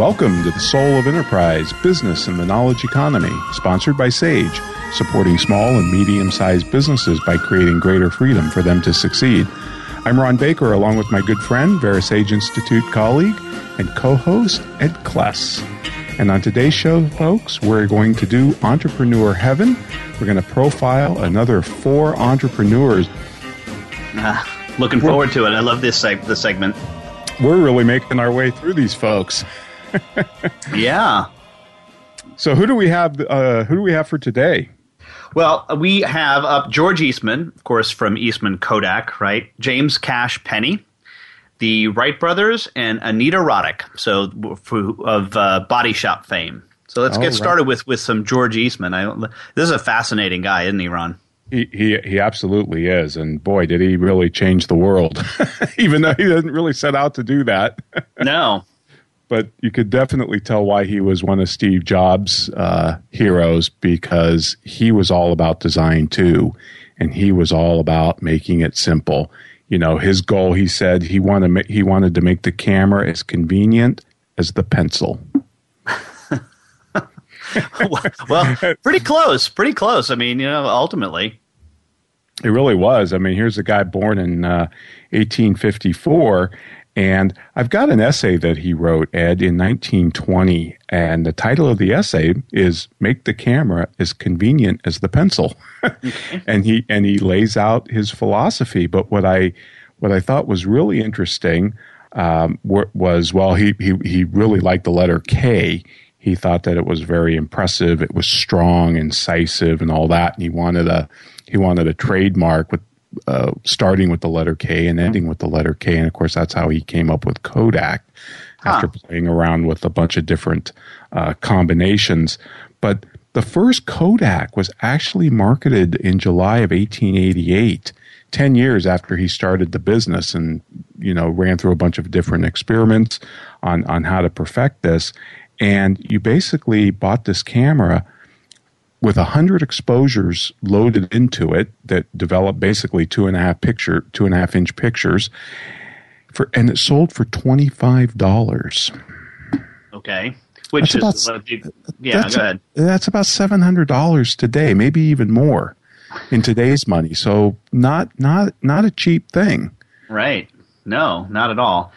Welcome 0.00 0.44
to 0.44 0.50
the 0.50 0.58
Soul 0.58 0.98
of 0.98 1.06
Enterprise 1.06 1.74
Business 1.82 2.26
and 2.26 2.40
the 2.40 2.46
Knowledge 2.46 2.84
Economy, 2.84 3.38
sponsored 3.52 3.98
by 3.98 4.08
SAGE, 4.08 4.58
supporting 4.94 5.36
small 5.36 5.78
and 5.78 5.92
medium 5.92 6.30
sized 6.30 6.70
businesses 6.70 7.20
by 7.26 7.36
creating 7.36 7.80
greater 7.80 8.08
freedom 8.08 8.48
for 8.48 8.62
them 8.62 8.80
to 8.80 8.94
succeed. 8.94 9.46
I'm 10.06 10.18
Ron 10.18 10.38
Baker, 10.38 10.72
along 10.72 10.96
with 10.96 11.12
my 11.12 11.20
good 11.20 11.36
friend, 11.40 11.78
VeraSage 11.78 12.32
Institute 12.32 12.82
colleague, 12.94 13.34
and 13.78 13.94
co 13.94 14.14
host, 14.16 14.62
Ed 14.80 14.94
Kless. 15.04 15.62
And 16.18 16.30
on 16.30 16.40
today's 16.40 16.72
show, 16.72 17.06
folks, 17.08 17.60
we're 17.60 17.86
going 17.86 18.14
to 18.14 18.26
do 18.26 18.56
Entrepreneur 18.62 19.34
Heaven. 19.34 19.76
We're 20.18 20.26
going 20.26 20.42
to 20.42 20.50
profile 20.50 21.22
another 21.22 21.60
four 21.60 22.16
entrepreneurs. 22.16 23.06
Uh, 24.14 24.42
looking 24.78 25.00
forward 25.00 25.30
to 25.32 25.44
it. 25.44 25.50
I 25.50 25.60
love 25.60 25.82
this, 25.82 26.02
seg- 26.02 26.24
this 26.24 26.40
segment. 26.40 26.74
We're 27.42 27.62
really 27.62 27.84
making 27.84 28.18
our 28.18 28.32
way 28.32 28.50
through 28.50 28.72
these 28.72 28.94
folks. 28.94 29.44
Yeah. 30.74 31.26
So 32.36 32.54
who 32.54 32.66
do 32.66 32.74
we 32.74 32.88
have? 32.88 33.20
Uh, 33.20 33.64
who 33.64 33.76
do 33.76 33.82
we 33.82 33.92
have 33.92 34.08
for 34.08 34.18
today? 34.18 34.70
Well, 35.34 35.66
we 35.76 36.00
have 36.00 36.44
up 36.44 36.70
George 36.70 37.00
Eastman, 37.00 37.52
of 37.54 37.64
course, 37.64 37.90
from 37.90 38.16
Eastman 38.16 38.58
Kodak, 38.58 39.20
right? 39.20 39.50
James 39.60 39.96
Cash 39.98 40.42
Penney, 40.42 40.84
the 41.58 41.88
Wright 41.88 42.18
brothers, 42.18 42.68
and 42.74 42.98
Anita 43.02 43.36
Roddick, 43.36 43.82
so 43.98 44.30
of 45.04 45.36
uh, 45.36 45.60
Body 45.68 45.92
Shop 45.92 46.26
fame. 46.26 46.62
So 46.88 47.02
let's 47.02 47.16
oh, 47.18 47.20
get 47.20 47.34
started 47.34 47.62
right. 47.62 47.68
with 47.68 47.86
with 47.86 48.00
some 48.00 48.24
George 48.24 48.56
Eastman. 48.56 48.94
I, 48.94 49.14
this 49.54 49.64
is 49.64 49.70
a 49.70 49.78
fascinating 49.78 50.42
guy, 50.42 50.64
isn't 50.64 50.78
he, 50.78 50.88
Ron? 50.88 51.18
He, 51.50 51.68
he 51.72 51.98
he 51.98 52.18
absolutely 52.18 52.86
is, 52.86 53.16
and 53.16 53.42
boy, 53.42 53.66
did 53.66 53.80
he 53.80 53.96
really 53.96 54.30
change 54.30 54.66
the 54.66 54.74
world! 54.74 55.24
Even 55.78 56.02
though 56.02 56.14
he 56.14 56.24
didn't 56.24 56.50
really 56.50 56.72
set 56.72 56.96
out 56.96 57.14
to 57.14 57.22
do 57.22 57.44
that. 57.44 57.78
no, 58.20 58.64
but 59.30 59.48
you 59.60 59.70
could 59.70 59.88
definitely 59.90 60.40
tell 60.40 60.64
why 60.64 60.84
he 60.84 61.00
was 61.00 61.22
one 61.22 61.38
of 61.38 61.48
Steve 61.48 61.84
Jobs' 61.84 62.50
uh, 62.50 62.98
heroes 63.10 63.68
because 63.68 64.56
he 64.64 64.90
was 64.90 65.08
all 65.08 65.30
about 65.32 65.60
design 65.60 66.08
too, 66.08 66.52
and 66.98 67.14
he 67.14 67.30
was 67.30 67.52
all 67.52 67.78
about 67.78 68.20
making 68.22 68.60
it 68.60 68.76
simple. 68.76 69.30
You 69.68 69.78
know, 69.78 69.98
his 69.98 70.20
goal, 70.20 70.54
he 70.54 70.66
said, 70.66 71.04
he 71.04 71.20
wanted 71.20 71.64
he 71.70 71.84
wanted 71.84 72.12
to 72.16 72.20
make 72.20 72.42
the 72.42 72.50
camera 72.50 73.08
as 73.08 73.22
convenient 73.22 74.04
as 74.36 74.52
the 74.52 74.64
pencil. 74.64 75.20
well, 78.28 78.56
pretty 78.82 79.00
close, 79.00 79.48
pretty 79.48 79.74
close. 79.74 80.10
I 80.10 80.16
mean, 80.16 80.40
you 80.40 80.46
know, 80.46 80.66
ultimately. 80.66 81.40
It 82.42 82.48
really 82.48 82.74
was. 82.74 83.12
I 83.12 83.18
mean, 83.18 83.34
here's 83.36 83.58
a 83.58 83.62
guy 83.62 83.84
born 83.84 84.18
in 84.18 84.44
uh, 84.44 84.66
1854 85.10 86.50
and 86.96 87.34
I've 87.54 87.70
got 87.70 87.90
an 87.90 88.00
essay 88.00 88.36
that 88.38 88.58
he 88.58 88.74
wrote, 88.74 89.08
Ed, 89.14 89.42
in 89.42 89.56
1920. 89.56 90.76
And 90.88 91.24
the 91.24 91.32
title 91.32 91.68
of 91.68 91.78
the 91.78 91.92
essay 91.92 92.34
is 92.52 92.88
Make 92.98 93.24
the 93.24 93.34
Camera 93.34 93.88
as 93.98 94.12
Convenient 94.12 94.80
as 94.84 94.98
the 94.98 95.08
Pencil. 95.08 95.54
and 96.46 96.64
he 96.64 96.84
and 96.88 97.04
he 97.04 97.18
lays 97.18 97.56
out 97.56 97.90
his 97.90 98.10
philosophy. 98.10 98.86
But 98.86 99.10
what 99.10 99.24
I 99.24 99.52
what 100.00 100.10
I 100.10 100.20
thought 100.20 100.48
was 100.48 100.66
really 100.66 101.00
interesting 101.00 101.74
um, 102.12 102.58
was 102.64 103.32
well, 103.32 103.54
he, 103.54 103.74
he 103.78 103.94
he 104.04 104.24
really 104.24 104.60
liked 104.60 104.84
the 104.84 104.90
letter 104.90 105.20
K. 105.20 105.84
He 106.18 106.34
thought 106.34 106.64
that 106.64 106.76
it 106.76 106.84
was 106.84 107.00
very 107.00 107.34
impressive. 107.34 108.02
It 108.02 108.14
was 108.14 108.26
strong, 108.26 108.96
incisive, 108.96 109.80
and 109.80 109.90
all 109.90 110.08
that. 110.08 110.34
And 110.34 110.42
he 110.42 110.50
wanted 110.50 110.88
a 110.88 111.08
he 111.46 111.56
wanted 111.56 111.86
a 111.86 111.94
trademark 111.94 112.72
with 112.72 112.80
uh, 113.26 113.52
starting 113.64 114.10
with 114.10 114.20
the 114.20 114.28
letter 114.28 114.54
K 114.54 114.86
and 114.86 115.00
ending 115.00 115.26
with 115.26 115.38
the 115.38 115.48
letter 115.48 115.74
K. 115.74 115.96
And 115.96 116.06
of 116.06 116.12
course, 116.12 116.34
that's 116.34 116.54
how 116.54 116.68
he 116.68 116.80
came 116.80 117.10
up 117.10 117.26
with 117.26 117.42
Kodak 117.42 118.04
huh. 118.60 118.70
after 118.70 118.88
playing 118.88 119.26
around 119.26 119.66
with 119.66 119.84
a 119.84 119.90
bunch 119.90 120.16
of 120.16 120.26
different 120.26 120.72
uh, 121.12 121.34
combinations. 121.34 122.38
But 122.80 123.06
the 123.32 123.42
first 123.42 123.86
Kodak 123.86 124.56
was 124.56 124.70
actually 124.82 125.30
marketed 125.30 125.96
in 125.96 126.18
July 126.18 126.58
of 126.58 126.70
1888. 126.70 127.92
10 128.32 128.54
years 128.54 128.86
after 128.86 129.16
he 129.16 129.26
started 129.26 129.72
the 129.72 129.80
business 129.80 130.36
and 130.36 130.62
you 131.00 131.12
know 131.12 131.28
ran 131.28 131.58
through 131.58 131.72
a 131.72 131.76
bunch 131.76 131.98
of 131.98 132.12
different 132.12 132.44
experiments 132.44 133.18
on 133.64 133.84
on 133.86 134.04
how 134.04 134.20
to 134.20 134.30
perfect 134.30 134.82
this 134.82 135.12
and 135.58 135.98
you 136.08 136.20
basically 136.20 136.90
bought 136.90 137.24
this 137.24 137.42
camera 137.42 138.04
with 139.00 139.16
a 139.16 139.24
hundred 139.24 139.62
exposures 139.62 140.52
loaded 140.62 141.12
into 141.12 141.54
it 141.54 141.72
that 141.84 142.06
developed 142.16 142.60
basically 142.60 143.06
two 143.06 143.26
and 143.26 143.36
a 143.36 143.40
half 143.40 143.60
picture, 143.60 144.06
two 144.12 144.26
and 144.26 144.34
a 144.34 144.38
half 144.38 144.54
inch 144.54 144.76
pictures, 144.76 145.30
for 146.32 146.50
and 146.54 146.70
it 146.70 146.78
sold 146.78 147.12
for 147.12 147.24
twenty 147.26 147.68
five 147.68 148.16
dollars. 148.16 148.90
Okay, 149.92 150.34
which 150.70 150.92
that's 150.92 151.22
is 151.22 151.28
about, 151.28 151.50
yeah, 152.00 152.22
that's, 152.22 152.36
go 152.36 152.42
ahead. 152.42 152.60
That's 152.74 153.08
about 153.08 153.26
seven 153.26 153.62
hundred 153.62 153.88
dollars 153.88 154.36
today, 154.36 154.74
maybe 154.74 155.00
even 155.00 155.30
more 155.30 155.76
in 156.30 156.42
today's 156.42 156.86
money. 156.86 157.14
So 157.14 157.56
not 157.72 158.18
not 158.18 158.54
not 158.62 158.84
a 158.84 158.90
cheap 158.90 159.30
thing. 159.32 159.70
Right. 160.08 160.48
No, 160.84 161.26
not 161.30 161.50
at 161.50 161.58
all 161.58 161.92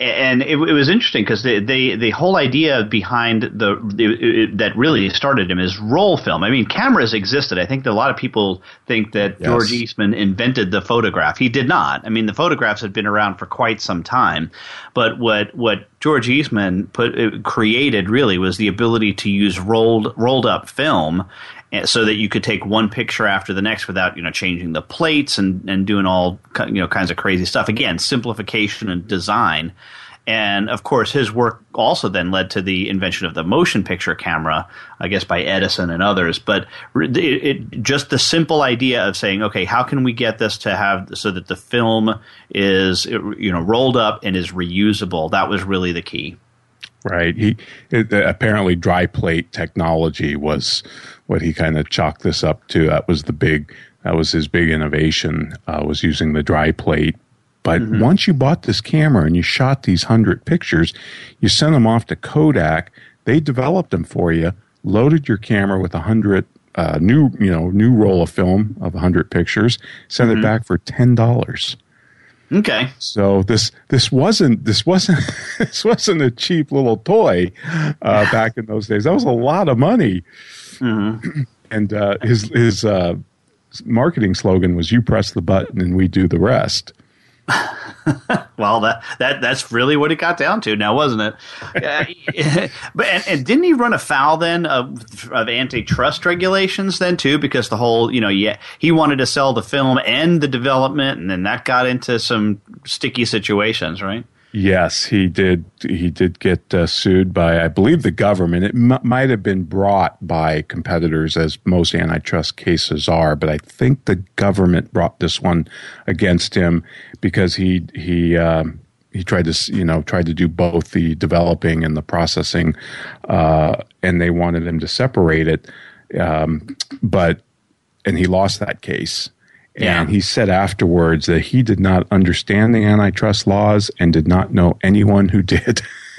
and 0.00 0.42
it, 0.42 0.52
it, 0.52 0.72
was 0.72 0.88
interesting 0.88 1.24
because 1.24 1.42
the, 1.42 1.58
the 1.58 1.96
the 1.96 2.10
whole 2.10 2.36
idea 2.36 2.84
behind 2.84 3.42
the, 3.42 3.76
it, 3.98 4.56
that 4.56 4.76
really 4.76 5.10
started 5.10 5.50
him 5.50 5.58
is 5.58 5.76
roll 5.80 6.16
film. 6.16 6.44
I 6.44 6.50
mean, 6.50 6.66
cameras 6.66 7.12
existed. 7.12 7.58
I 7.58 7.66
think 7.66 7.82
that 7.82 7.90
a 7.90 7.94
lot 7.94 8.08
of 8.08 8.16
people 8.16 8.62
think 8.86 9.12
that 9.12 9.40
yes. 9.40 9.48
George 9.48 9.72
Eastman 9.72 10.14
invented 10.14 10.70
the 10.70 10.80
photograph. 10.80 11.36
He 11.36 11.48
did 11.48 11.66
not. 11.66 12.06
I 12.06 12.10
mean, 12.10 12.26
the 12.26 12.34
photographs 12.34 12.80
had 12.80 12.92
been 12.92 13.06
around 13.06 13.38
for 13.38 13.46
quite 13.46 13.80
some 13.80 14.04
time, 14.04 14.52
but 14.94 15.18
what 15.18 15.52
what 15.56 15.88
George 15.98 16.28
Eastman 16.28 16.86
put 16.88 17.18
uh, 17.18 17.30
created 17.42 18.08
really 18.08 18.38
was 18.38 18.56
the 18.56 18.68
ability 18.68 19.14
to 19.14 19.30
use 19.30 19.58
rolled 19.58 20.14
rolled 20.16 20.46
up 20.46 20.68
film 20.68 21.28
Eh, 21.70 21.84
so 21.84 22.04
that 22.04 22.14
you 22.14 22.30
could 22.30 22.42
take 22.42 22.64
one 22.64 22.88
picture 22.88 23.26
after 23.26 23.52
the 23.52 23.60
next 23.60 23.86
without 23.86 24.16
you 24.16 24.22
know 24.22 24.30
changing 24.30 24.72
the 24.72 24.80
plates 24.80 25.36
and 25.36 25.68
and 25.68 25.86
doing 25.86 26.06
all 26.06 26.40
you 26.66 26.80
know 26.80 26.88
kinds 26.88 27.10
of 27.10 27.18
crazy 27.18 27.44
stuff. 27.44 27.68
Again, 27.68 27.98
simplification 27.98 28.88
and 28.88 29.06
design. 29.06 29.72
And 30.26 30.68
of 30.68 30.82
course, 30.82 31.10
his 31.10 31.32
work 31.32 31.62
also 31.74 32.08
then 32.08 32.30
led 32.30 32.50
to 32.50 32.60
the 32.60 32.88
invention 32.88 33.26
of 33.26 33.34
the 33.34 33.42
motion 33.42 33.82
picture 33.82 34.14
camera, 34.14 34.68
I 35.00 35.08
guess 35.08 35.24
by 35.24 35.40
Edison 35.40 35.88
and 35.88 36.02
others. 36.02 36.38
But 36.38 36.66
it, 36.94 37.16
it, 37.16 37.82
just 37.82 38.10
the 38.10 38.18
simple 38.18 38.60
idea 38.60 39.08
of 39.08 39.16
saying, 39.16 39.42
okay, 39.42 39.64
how 39.64 39.82
can 39.82 40.04
we 40.04 40.12
get 40.12 40.36
this 40.36 40.58
to 40.58 40.76
have 40.76 41.10
so 41.14 41.30
that 41.30 41.46
the 41.46 41.56
film 41.56 42.18
is 42.50 43.04
you 43.06 43.52
know 43.52 43.60
rolled 43.60 43.96
up 43.98 44.20
and 44.22 44.36
is 44.36 44.52
reusable? 44.52 45.30
That 45.30 45.50
was 45.50 45.64
really 45.64 45.92
the 45.92 46.02
key. 46.02 46.36
Right. 47.04 47.36
He 47.36 47.56
it, 47.90 48.12
apparently 48.12 48.74
dry 48.74 49.06
plate 49.06 49.52
technology 49.52 50.34
was 50.34 50.82
what 51.28 51.40
he 51.40 51.52
kind 51.52 51.78
of 51.78 51.88
chalked 51.88 52.22
this 52.22 52.42
up 52.42 52.66
to. 52.68 52.86
That 52.88 53.06
was 53.06 53.22
the 53.22 53.32
big, 53.32 53.72
that 54.02 54.16
was 54.16 54.32
his 54.32 54.48
big 54.48 54.68
innovation, 54.68 55.54
uh, 55.66 55.84
was 55.86 56.02
using 56.02 56.32
the 56.32 56.42
dry 56.42 56.72
plate. 56.72 57.16
But 57.62 57.82
mm-hmm. 57.82 58.00
once 58.00 58.26
you 58.26 58.34
bought 58.34 58.62
this 58.62 58.80
camera 58.80 59.24
and 59.24 59.36
you 59.36 59.42
shot 59.42 59.82
these 59.82 60.04
hundred 60.04 60.44
pictures, 60.44 60.94
you 61.40 61.48
sent 61.48 61.72
them 61.72 61.86
off 61.86 62.06
to 62.06 62.16
Kodak. 62.16 62.90
They 63.24 63.40
developed 63.40 63.90
them 63.90 64.04
for 64.04 64.32
you, 64.32 64.52
loaded 64.84 65.28
your 65.28 65.36
camera 65.36 65.78
with 65.78 65.94
a 65.94 66.00
hundred 66.00 66.46
uh, 66.76 66.98
new, 67.00 67.30
you 67.38 67.50
know, 67.50 67.70
new 67.70 67.92
roll 67.92 68.22
of 68.22 68.30
film 68.30 68.76
of 68.80 68.94
a 68.94 68.98
hundred 68.98 69.30
pictures, 69.30 69.78
sent 70.08 70.30
mm-hmm. 70.30 70.40
it 70.40 70.42
back 70.42 70.64
for 70.64 70.78
ten 70.78 71.14
dollars. 71.14 71.76
Okay. 72.50 72.88
So 72.98 73.42
this 73.42 73.70
this 73.88 74.10
wasn't 74.10 74.64
this 74.64 74.86
wasn't 74.86 75.20
this 75.58 75.84
wasn't 75.84 76.22
a 76.22 76.30
cheap 76.30 76.72
little 76.72 76.96
toy 76.98 77.52
uh, 77.66 77.92
back 78.32 78.56
in 78.56 78.66
those 78.66 78.86
days. 78.86 79.04
That 79.04 79.12
was 79.12 79.24
a 79.24 79.30
lot 79.30 79.68
of 79.68 79.78
money. 79.78 80.22
Mm-hmm. 80.78 81.42
And 81.70 81.92
uh, 81.92 82.16
his 82.22 82.48
his 82.48 82.84
uh, 82.84 83.16
marketing 83.84 84.34
slogan 84.34 84.76
was 84.76 84.90
"You 84.90 85.02
press 85.02 85.32
the 85.32 85.42
button 85.42 85.80
and 85.80 85.96
we 85.96 86.08
do 86.08 86.26
the 86.26 86.38
rest." 86.38 86.92
well, 88.58 88.80
that 88.80 89.02
that 89.18 89.40
that's 89.40 89.72
really 89.72 89.96
what 89.96 90.12
it 90.12 90.16
got 90.16 90.36
down 90.36 90.60
to 90.60 90.76
now, 90.76 90.94
wasn't 90.94 91.22
it? 91.22 91.34
but 92.94 93.06
and, 93.06 93.24
and, 93.26 93.46
didn't 93.46 93.64
he 93.64 93.72
run 93.72 93.92
afoul 93.92 94.36
then 94.36 94.66
of, 94.66 95.30
of 95.32 95.48
antitrust 95.48 96.26
regulations 96.26 96.98
then 96.98 97.16
too? 97.16 97.38
Because 97.38 97.68
the 97.68 97.76
whole 97.76 98.12
you 98.12 98.20
know 98.20 98.28
yeah 98.28 98.58
he 98.78 98.92
wanted 98.92 99.16
to 99.16 99.26
sell 99.26 99.52
the 99.52 99.62
film 99.62 99.98
and 100.06 100.40
the 100.40 100.48
development, 100.48 101.20
and 101.20 101.30
then 101.30 101.44
that 101.44 101.64
got 101.64 101.86
into 101.86 102.18
some 102.18 102.60
sticky 102.84 103.24
situations, 103.24 104.02
right? 104.02 104.24
Yes, 104.52 105.04
he 105.06 105.28
did. 105.28 105.66
He 105.82 106.10
did 106.10 106.40
get 106.40 106.72
uh, 106.72 106.86
sued 106.86 107.34
by, 107.34 107.62
I 107.62 107.68
believe, 107.68 108.02
the 108.02 108.10
government. 108.10 108.64
It 108.64 108.74
m- 108.74 108.98
might 109.02 109.28
have 109.28 109.42
been 109.42 109.64
brought 109.64 110.26
by 110.26 110.62
competitors, 110.62 111.36
as 111.36 111.58
most 111.66 111.94
antitrust 111.94 112.56
cases 112.56 113.08
are, 113.08 113.36
but 113.36 113.50
I 113.50 113.58
think 113.58 114.06
the 114.06 114.16
government 114.36 114.92
brought 114.92 115.20
this 115.20 115.42
one 115.42 115.68
against 116.06 116.54
him 116.54 116.82
because 117.20 117.56
he 117.56 117.86
he 117.94 118.38
um, 118.38 118.80
he 119.12 119.22
tried 119.22 119.44
to 119.52 119.72
you 119.72 119.84
know 119.84 120.00
tried 120.02 120.26
to 120.26 120.34
do 120.34 120.48
both 120.48 120.92
the 120.92 121.14
developing 121.16 121.84
and 121.84 121.94
the 121.94 122.02
processing, 122.02 122.74
uh, 123.28 123.76
and 124.02 124.18
they 124.18 124.30
wanted 124.30 124.66
him 124.66 124.80
to 124.80 124.88
separate 124.88 125.46
it, 125.46 125.70
um, 126.18 126.74
but 127.02 127.42
and 128.06 128.16
he 128.16 128.26
lost 128.26 128.60
that 128.60 128.80
case 128.80 129.28
yeah. 129.78 130.00
And 130.00 130.10
he 130.10 130.20
said 130.20 130.48
afterwards 130.48 131.26
that 131.26 131.40
he 131.40 131.62
did 131.62 131.78
not 131.78 132.06
understand 132.10 132.74
the 132.74 132.84
antitrust 132.84 133.46
laws 133.46 133.90
and 133.98 134.12
did 134.12 134.26
not 134.26 134.52
know 134.52 134.78
anyone 134.82 135.28
who 135.28 135.42
did. 135.42 135.82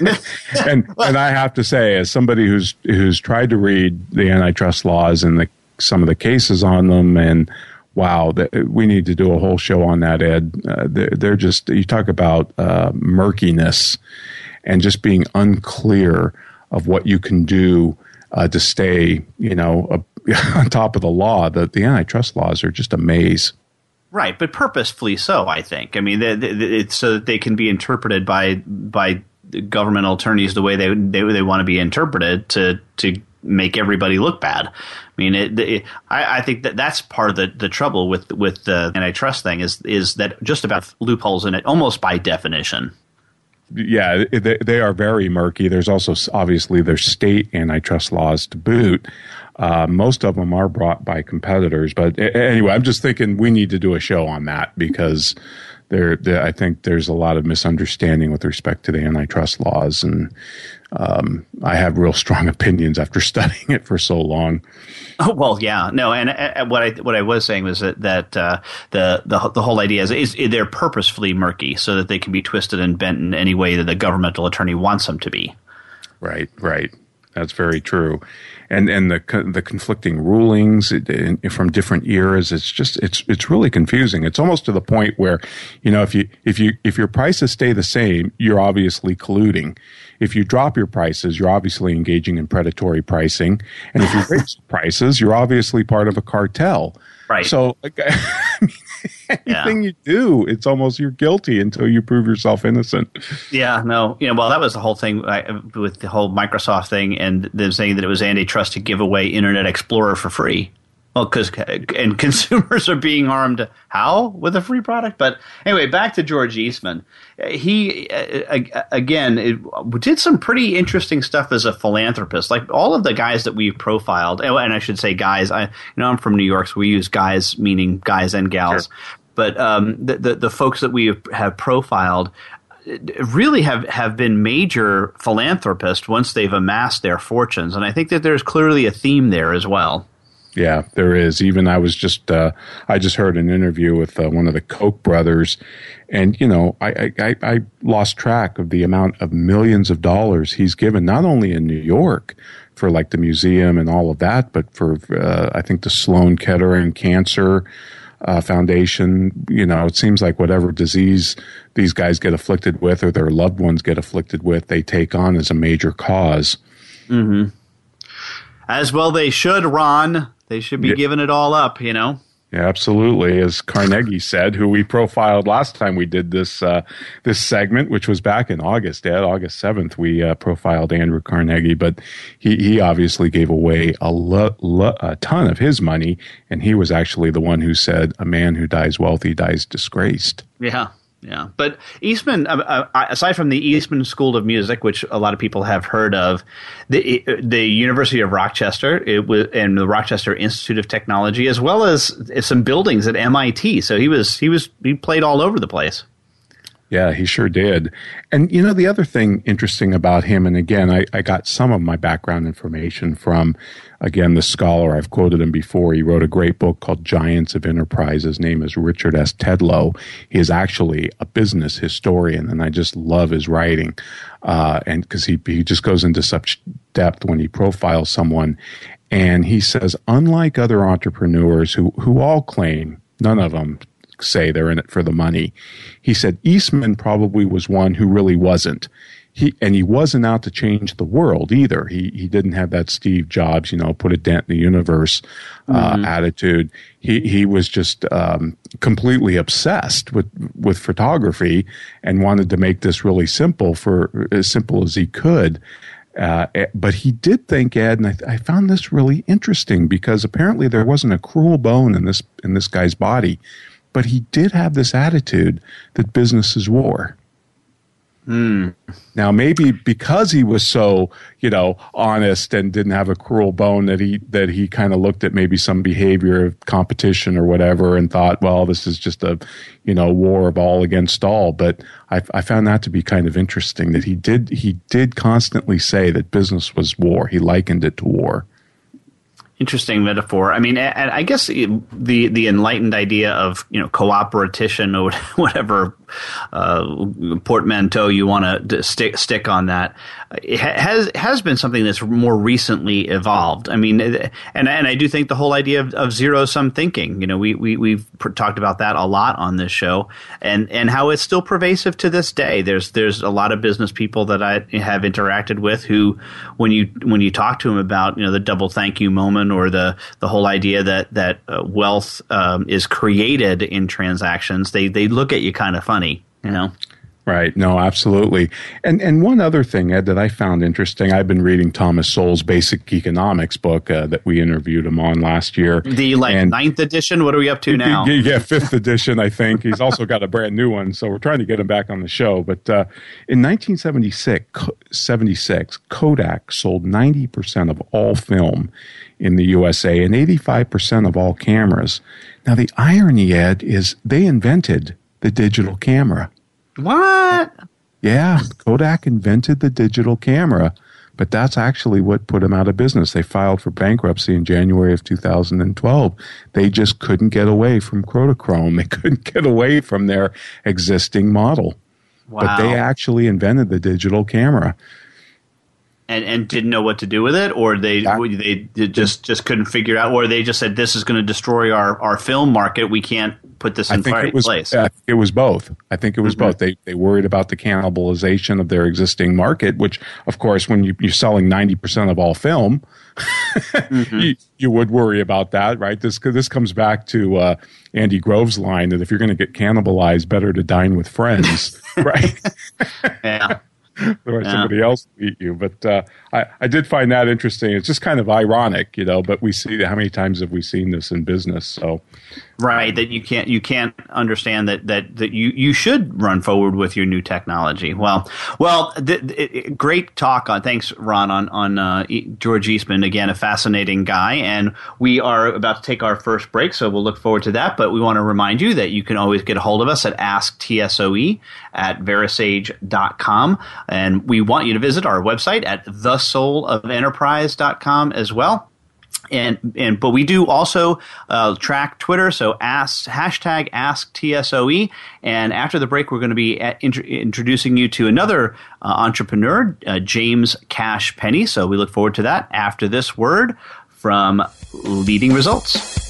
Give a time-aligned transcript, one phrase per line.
[0.66, 4.84] and and I have to say, as somebody who's who's tried to read the antitrust
[4.84, 5.48] laws and the,
[5.78, 7.50] some of the cases on them, and
[7.94, 10.60] wow, the, we need to do a whole show on that, Ed.
[10.66, 13.98] Uh, they're, they're, just you talk about uh, murkiness
[14.64, 16.32] and just being unclear
[16.70, 17.96] of what you can do
[18.32, 20.04] uh, to stay, you know,
[20.54, 21.48] on top of the law.
[21.48, 23.52] The, the antitrust laws are just a maze.
[24.12, 25.46] Right, but purposefully so.
[25.46, 25.96] I think.
[25.96, 29.22] I mean, it's so that they can be interpreted by by
[29.68, 34.18] governmental attorneys the way they they, they want to be interpreted to to make everybody
[34.18, 34.66] look bad.
[34.66, 34.72] I
[35.16, 38.64] mean, it, it, I, I, think that that's part of the, the trouble with with
[38.64, 42.92] the antitrust thing is is that just about loopholes in it almost by definition
[43.74, 45.68] yeah, they, they are very murky.
[45.68, 49.06] There's also obviously there's state antitrust laws to boot.
[49.56, 53.68] Uh, most of them are brought by competitors, but anyway, I'm just thinking we need
[53.70, 55.34] to do a show on that because
[55.90, 60.02] there, there I think there's a lot of misunderstanding with respect to the antitrust laws,
[60.02, 60.32] and
[60.92, 64.62] um, I have real strong opinions after studying it for so long.
[65.18, 68.36] Oh well, yeah, no, and uh, what I what I was saying was that that
[68.36, 68.60] uh,
[68.92, 72.40] the the the whole idea is, is they're purposefully murky so that they can be
[72.40, 75.54] twisted and bent in any way that the governmental attorney wants them to be.
[76.20, 76.94] Right, right.
[77.34, 78.20] That's very true,
[78.68, 79.22] and and the
[79.52, 80.92] the conflicting rulings
[81.50, 82.50] from different eras.
[82.50, 84.24] It's just it's it's really confusing.
[84.24, 85.40] It's almost to the point where,
[85.82, 89.76] you know, if you if you if your prices stay the same, you're obviously colluding
[90.20, 93.60] if you drop your prices, you're obviously engaging in predatory pricing.
[93.94, 96.94] And if you raise prices, you're obviously part of a cartel.
[97.28, 97.46] Right.
[97.46, 97.76] So
[99.46, 99.88] anything yeah.
[99.88, 103.08] you do, it's almost you're guilty until you prove yourself innocent.
[103.50, 105.22] Yeah, no, you know, well, that was the whole thing
[105.74, 109.26] with the whole Microsoft thing, and them saying that it was antitrust to give away
[109.26, 110.70] Internet Explorer for free.
[111.14, 115.18] Well, because uh, and consumers are being harmed how with a free product.
[115.18, 117.04] But anyway, back to George Eastman.
[117.48, 119.58] He uh, uh, again it,
[119.98, 122.50] did some pretty interesting stuff as a philanthropist.
[122.50, 125.50] Like all of the guys that we've profiled, oh, and I should say guys.
[125.50, 128.84] I you know I'm from New York, so we use guys meaning guys and gals.
[128.84, 128.94] Sure.
[129.34, 132.30] But um, the, the the folks that we have profiled
[133.32, 137.76] really have, have been major philanthropists once they've amassed their fortunes.
[137.76, 140.08] And I think that there's clearly a theme there as well.
[140.56, 141.40] Yeah, there is.
[141.40, 142.52] Even I was just uh,
[142.88, 145.56] I just heard an interview with uh, one of the Koch brothers,
[146.08, 150.54] and you know I, I I lost track of the amount of millions of dollars
[150.54, 152.34] he's given not only in New York
[152.74, 156.36] for like the museum and all of that, but for uh, I think the Sloan
[156.36, 157.64] Kettering Cancer
[158.22, 159.32] uh, Foundation.
[159.48, 161.36] You know, it seems like whatever disease
[161.74, 165.36] these guys get afflicted with or their loved ones get afflicted with, they take on
[165.36, 166.58] as a major because
[167.08, 167.50] mm-hmm.
[168.70, 170.28] As well, they should, Ron.
[170.50, 170.94] They should be yeah.
[170.96, 172.18] giving it all up, you know.
[172.52, 173.38] Yeah, absolutely.
[173.38, 176.82] As Carnegie said, who we profiled last time we did this uh,
[177.22, 181.74] this segment, which was back in August, Ed, August seventh, we uh, profiled Andrew Carnegie,
[181.74, 182.00] but
[182.40, 186.18] he he obviously gave away a, lo- lo- a ton of his money,
[186.50, 190.42] and he was actually the one who said, "A man who dies wealthy dies disgraced."
[190.58, 190.88] Yeah,
[191.22, 191.48] yeah.
[191.56, 192.56] But Eastman, uh,
[192.94, 196.14] uh, aside from the Eastman School of Music, which a lot of people have heard
[196.14, 196.42] of,
[196.88, 201.84] the the University of Rochester it was, and the Rochester Institute of Technology, as well
[201.84, 203.82] as some buildings at MIT.
[203.82, 206.04] So he was he was he played all over the place.
[206.90, 207.92] Yeah, he sure did.
[208.32, 211.70] And you know, the other thing interesting about him, and again, I, I got some
[211.70, 213.56] of my background information from,
[214.00, 214.96] again, the scholar.
[214.96, 215.92] I've quoted him before.
[215.92, 218.22] He wrote a great book called Giants of Enterprise.
[218.22, 219.32] His name is Richard S.
[219.32, 219.96] Tedlow.
[220.30, 223.96] He is actually a business historian, and I just love his writing.
[224.42, 226.60] Uh, and because he, he just goes into such
[226.94, 228.56] depth when he profiles someone.
[229.10, 233.78] And he says, unlike other entrepreneurs who, who all claim, none of them
[234.20, 235.52] say they're in it for the money.
[236.02, 238.88] He said Eastman probably was one who really wasn't.
[239.32, 241.86] He and he wasn't out to change the world either.
[241.86, 245.22] He he didn't have that Steve Jobs, you know, put a dent in the universe
[245.68, 246.04] uh, mm-hmm.
[246.04, 246.70] attitude.
[246.98, 251.64] He he was just um, completely obsessed with with photography
[252.02, 255.60] and wanted to make this really simple for as simple as he could.
[256.18, 260.24] Uh, eh, but he did think Ed, and I, I, found this really interesting because
[260.24, 263.38] apparently there wasn't a cruel bone in this in this guy's body,
[263.92, 265.60] but he did have this attitude
[265.94, 267.16] that business is war.
[268.28, 268.74] Mm.
[269.14, 271.10] Now, maybe because he was so,
[271.40, 275.00] you know, honest and didn't have a cruel bone, that he that he kind of
[275.00, 279.22] looked at maybe some behavior of competition or whatever, and thought, well, this is just
[279.22, 279.38] a,
[279.84, 281.52] you know, war of all against all.
[281.52, 285.16] But I, I found that to be kind of interesting that he did he did
[285.16, 287.26] constantly say that business was war.
[287.26, 288.46] He likened it to war
[289.60, 290.52] interesting metaphor.
[290.52, 295.96] I mean, and I guess the the enlightened idea of you know cooperation or whatever
[296.52, 297.06] uh,
[297.44, 299.94] portmanteau you want to stick stick on that
[300.30, 303.68] has has been something that's more recently evolved.
[303.68, 307.20] I mean, and and I do think the whole idea of, of zero sum thinking.
[307.20, 308.06] You know, we we we've
[308.36, 310.08] talked about that a lot on this show,
[310.40, 312.62] and and how it's still pervasive to this day.
[312.62, 316.20] There's there's a lot of business people that I have interacted with who,
[316.58, 319.50] when you when you talk to them about you know the double thank you moment
[319.50, 324.86] or the the whole idea that that uh, wealth um, is created in transactions, they
[324.86, 326.70] they look at you kind of funny, you know.
[327.30, 327.56] Right.
[327.56, 328.50] No, absolutely.
[328.82, 331.12] And and one other thing, Ed, that I found interesting.
[331.12, 335.56] I've been reading Thomas Sowell's Basic Economics book uh, that we interviewed him on last
[335.56, 335.80] year.
[335.82, 337.24] The like and, ninth edition.
[337.24, 338.04] What are we up to now?
[338.06, 339.62] Yeah, fifth edition, I think.
[339.62, 342.00] He's also got a brand new one, so we're trying to get him back on
[342.00, 342.42] the show.
[342.42, 342.84] But uh,
[343.28, 348.72] in 1976, 76, Kodak sold 90 percent of all film
[349.18, 352.00] in the USA and 85 percent of all cameras.
[352.46, 356.30] Now the irony, Ed, is they invented the digital camera.
[356.82, 357.52] What?
[358.02, 360.74] Yeah, Kodak invented the digital camera,
[361.16, 363.12] but that's actually what put them out of business.
[363.12, 366.14] They filed for bankruptcy in January of 2012.
[366.54, 368.76] They just couldn't get away from Kodachrome.
[368.76, 370.32] They couldn't get away from their
[370.64, 371.74] existing model.
[372.28, 372.42] Wow.
[372.42, 374.76] But they actually invented the digital camera
[376.10, 379.66] and, and didn't know what to do with it, or they they just just couldn't
[379.66, 382.86] figure out, or they just said this is going to destroy our, our film market.
[382.86, 384.74] We can't put this in it was, place.
[384.74, 385.70] Uh, it was both.
[385.92, 386.46] I think it was mm-hmm.
[386.48, 386.58] both.
[386.58, 390.96] They they worried about the cannibalization of their existing market, which of course, when you,
[390.98, 392.82] you're selling ninety percent of all film,
[393.16, 394.18] mm-hmm.
[394.18, 396.00] you, you, would worry about that, right?
[396.00, 397.54] This this comes back to uh,
[397.94, 401.80] Andy Grove's line that if you're going to get cannibalized, better to dine with friends,
[401.96, 402.40] right?
[403.24, 403.60] yeah.
[404.26, 404.50] or yeah.
[404.52, 405.54] somebody else will eat you.
[405.54, 407.72] But uh, I, I did find that interesting.
[407.72, 409.22] It's just kind of ironic, you know.
[409.22, 411.66] But we see how many times have we seen this in business?
[411.66, 412.00] So
[412.58, 416.76] right that you can't you can't understand that that that you you should run forward
[416.76, 417.94] with your new technology.
[417.94, 420.62] Well, well, th- th- great talk on.
[420.62, 422.06] Thanks, Ron, on on uh,
[422.38, 426.74] George Eastman again, a fascinating guy, and we are about to take our first break,
[426.74, 427.76] so we'll look forward to that.
[427.76, 430.04] But we want to remind you that you can always get a hold of us
[430.06, 431.40] at asktsoe
[431.72, 433.58] at verasage.com.
[433.88, 435.84] And we want you to visit our website at
[436.20, 438.70] thesoulofenterprise.com as well
[439.30, 440.98] and and but we do also
[441.28, 442.30] uh, track Twitter.
[442.30, 444.90] So ask hashtag ask TSOE.
[445.22, 448.88] And after the break, we're going to be at, int- introducing you to another uh,
[448.88, 451.46] entrepreneur, uh, James Cash Penney.
[451.46, 453.56] So we look forward to that after this word
[453.88, 456.09] from Leading Results.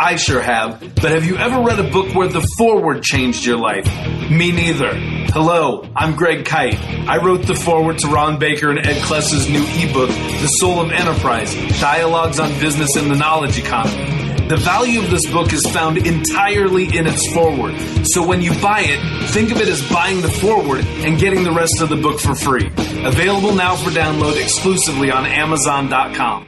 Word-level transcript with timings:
I 0.00 0.16
sure 0.16 0.40
have. 0.40 0.80
But 0.80 1.12
have 1.12 1.24
you 1.24 1.36
ever 1.36 1.60
read 1.60 1.80
a 1.80 1.90
book 1.90 2.14
where 2.14 2.28
the 2.28 2.46
foreword 2.56 3.02
changed 3.02 3.44
your 3.44 3.56
life? 3.56 3.86
Me 4.30 4.52
neither. 4.52 4.92
Hello, 4.94 5.88
I'm 5.96 6.14
Greg 6.14 6.44
Kyte. 6.44 6.78
I 7.08 7.22
wrote 7.22 7.46
the 7.46 7.54
foreword 7.54 7.98
to 7.98 8.08
Ron 8.08 8.38
Baker 8.38 8.70
and 8.70 8.78
Ed 8.78 9.02
Kless's 9.02 9.48
new 9.50 9.64
ebook, 9.64 10.08
The 10.08 10.46
Soul 10.46 10.80
of 10.80 10.92
Enterprise 10.92 11.54
Dialogues 11.80 12.38
on 12.38 12.50
Business 12.60 12.96
and 12.96 13.10
the 13.10 13.16
Knowledge 13.16 13.58
Economy. 13.58 14.46
The 14.48 14.56
value 14.56 15.02
of 15.02 15.10
this 15.10 15.30
book 15.30 15.52
is 15.52 15.66
found 15.66 15.98
entirely 15.98 16.96
in 16.96 17.06
its 17.06 17.30
foreword. 17.34 17.76
So 18.06 18.26
when 18.26 18.40
you 18.40 18.52
buy 18.62 18.80
it, 18.86 19.30
think 19.30 19.50
of 19.50 19.60
it 19.60 19.68
as 19.68 19.86
buying 19.90 20.22
the 20.22 20.30
foreword 20.30 20.86
and 20.86 21.18
getting 21.18 21.44
the 21.44 21.52
rest 21.52 21.82
of 21.82 21.90
the 21.90 21.96
book 21.96 22.18
for 22.18 22.34
free. 22.34 22.66
Available 23.04 23.54
now 23.54 23.76
for 23.76 23.90
download 23.90 24.40
exclusively 24.40 25.10
on 25.10 25.26
Amazon.com. 25.26 26.47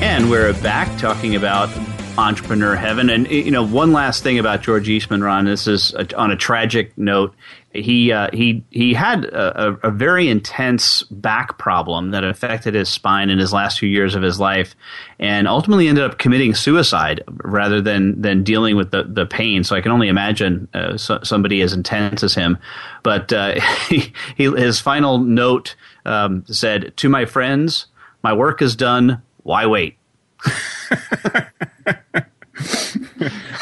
And 0.00 0.30
we're 0.30 0.52
back 0.62 0.96
talking 0.98 1.34
about 1.34 1.68
entrepreneur 2.16 2.76
heaven. 2.76 3.10
And 3.10 3.28
you 3.28 3.50
know, 3.50 3.64
one 3.64 3.92
last 3.92 4.22
thing 4.22 4.38
about 4.38 4.62
George 4.62 4.88
Eastman, 4.88 5.22
Ron. 5.22 5.44
This 5.44 5.66
is 5.66 5.92
a, 5.94 6.16
on 6.16 6.30
a 6.30 6.36
tragic 6.36 6.96
note. 6.96 7.34
He 7.72 8.12
uh, 8.12 8.28
he 8.32 8.64
he 8.70 8.94
had 8.94 9.24
a, 9.24 9.76
a, 9.82 9.90
very 9.90 10.28
intense 10.28 11.02
back 11.02 11.58
problem 11.58 12.12
that 12.12 12.22
affected 12.22 12.74
his 12.74 12.88
spine 12.88 13.28
in 13.28 13.38
his 13.38 13.52
last 13.52 13.80
few 13.80 13.88
years 13.88 14.14
of 14.14 14.22
his 14.22 14.38
life, 14.38 14.76
and 15.18 15.46
ultimately 15.48 15.88
ended 15.88 16.04
up 16.04 16.18
committing 16.18 16.54
suicide 16.54 17.22
rather 17.28 17.80
than 17.80 18.20
than 18.20 18.44
dealing 18.44 18.76
with 18.76 18.92
the, 18.92 19.02
the 19.02 19.26
pain. 19.26 19.64
So 19.64 19.74
I 19.74 19.80
can 19.80 19.92
only 19.92 20.08
imagine 20.08 20.68
uh, 20.74 20.96
so, 20.96 21.18
somebody 21.24 21.60
as 21.60 21.72
intense 21.72 22.22
as 22.22 22.34
him. 22.34 22.56
But 23.02 23.32
uh, 23.32 23.60
he, 23.88 24.12
he, 24.36 24.44
his 24.44 24.80
final 24.80 25.18
note 25.18 25.74
um, 26.06 26.44
said, 26.46 26.96
"To 26.98 27.08
my 27.08 27.26
friends, 27.26 27.86
my 28.22 28.32
work 28.32 28.62
is 28.62 28.76
done. 28.76 29.22
Why 29.48 29.64
wait?" 29.64 29.96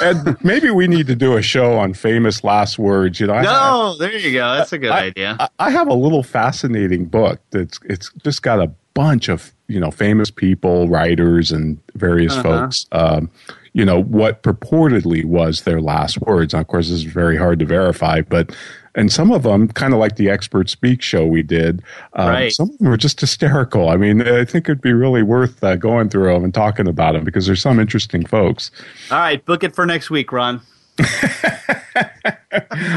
and 0.01 0.37
maybe 0.43 0.71
we 0.71 0.89
need 0.89 1.07
to 1.07 1.15
do 1.15 1.37
a 1.37 1.43
show 1.43 1.79
on 1.79 1.95
famous 1.95 2.43
last 2.43 2.77
words. 2.77 3.21
You 3.21 3.29
know, 3.29 3.41
no, 3.41 3.97
there 3.97 4.17
you 4.17 4.33
go. 4.33 4.57
That's 4.57 4.73
a 4.73 4.79
good 4.79 4.91
I, 4.91 5.05
idea. 5.05 5.37
I, 5.39 5.49
I 5.61 5.71
have 5.71 5.87
a 5.87 5.95
little 5.95 6.25
fascinating 6.25 7.05
book 7.05 7.41
that's 7.51 7.79
it's 7.85 8.11
just 8.25 8.43
got 8.43 8.61
a 8.61 8.67
bunch 8.95 9.29
of 9.29 9.53
you 9.69 9.79
know 9.79 9.93
famous 9.93 10.29
people, 10.29 10.89
writers, 10.89 11.53
and 11.53 11.79
various 11.95 12.33
uh-huh. 12.33 12.43
folks. 12.43 12.87
Um, 12.91 13.31
you 13.73 13.85
know 13.85 14.03
what 14.03 14.43
purportedly 14.43 15.25
was 15.25 15.63
their 15.63 15.81
last 15.81 16.21
words. 16.21 16.53
Now, 16.53 16.63
of 16.63 16.67
course, 16.67 16.89
this 16.89 16.97
is 16.97 17.05
very 17.05 17.37
hard 17.37 17.61
to 17.61 17.65
verify, 17.65 18.23
but 18.23 18.57
and 18.97 19.13
some 19.13 19.31
of 19.31 19.45
them, 19.45 19.69
kind 19.69 19.93
of 19.93 20.01
like 20.01 20.17
the 20.17 20.29
expert 20.29 20.69
speak 20.69 21.03
show 21.03 21.25
we 21.25 21.43
did, 21.43 21.83
um, 22.15 22.29
right. 22.29 22.53
some 22.53 22.71
of 22.71 22.79
them 22.79 22.89
were 22.89 22.97
just 22.97 23.21
hysterical. 23.21 23.91
I 23.91 23.97
mean, 23.97 24.27
I 24.27 24.45
think 24.45 24.69
it'd 24.69 24.81
be 24.81 24.95
really 24.95 25.23
worth 25.23 25.63
uh, 25.63 25.77
going 25.77 26.09
through 26.09 26.33
them 26.33 26.43
and 26.43 26.53
talking 26.53 26.89
about 26.89 27.13
them 27.13 27.23
because 27.23 27.47
there's 27.47 27.63
some 27.63 27.79
interesting 27.79 28.27
folks. 28.27 28.71
All 29.11 29.19
right, 29.19 29.45
book 29.45 29.63
it 29.63 29.75
for 29.75 29.87
next 29.87 30.11
week, 30.11 30.33
Ron. 30.33 30.63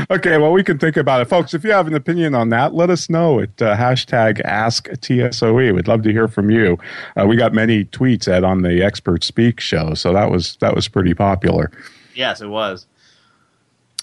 okay, 0.09 0.37
well, 0.37 0.53
we 0.53 0.63
can 0.63 0.77
think 0.77 0.95
about 0.95 1.19
it. 1.21 1.25
Folks, 1.25 1.53
if 1.53 1.65
you 1.65 1.71
have 1.71 1.85
an 1.85 1.93
opinion 1.93 2.33
on 2.33 2.47
that, 2.49 2.73
let 2.73 2.89
us 2.89 3.09
know 3.09 3.41
at 3.41 3.61
uh, 3.61 3.75
hashtag 3.75 4.41
AskTSOE. 4.45 5.75
We'd 5.75 5.87
love 5.89 6.03
to 6.03 6.11
hear 6.13 6.29
from 6.29 6.49
you. 6.49 6.77
Uh, 7.19 7.25
we 7.27 7.35
got 7.35 7.53
many 7.53 7.83
tweets, 7.85 8.27
Ed, 8.27 8.45
on 8.45 8.61
the 8.61 8.81
Expert 8.81 9.23
Speak 9.23 9.59
show, 9.59 9.93
so 9.95 10.13
that 10.13 10.31
was, 10.31 10.55
that 10.61 10.75
was 10.75 10.87
pretty 10.87 11.13
popular. 11.13 11.71
Yes, 12.15 12.39
it 12.41 12.47
was. 12.47 12.85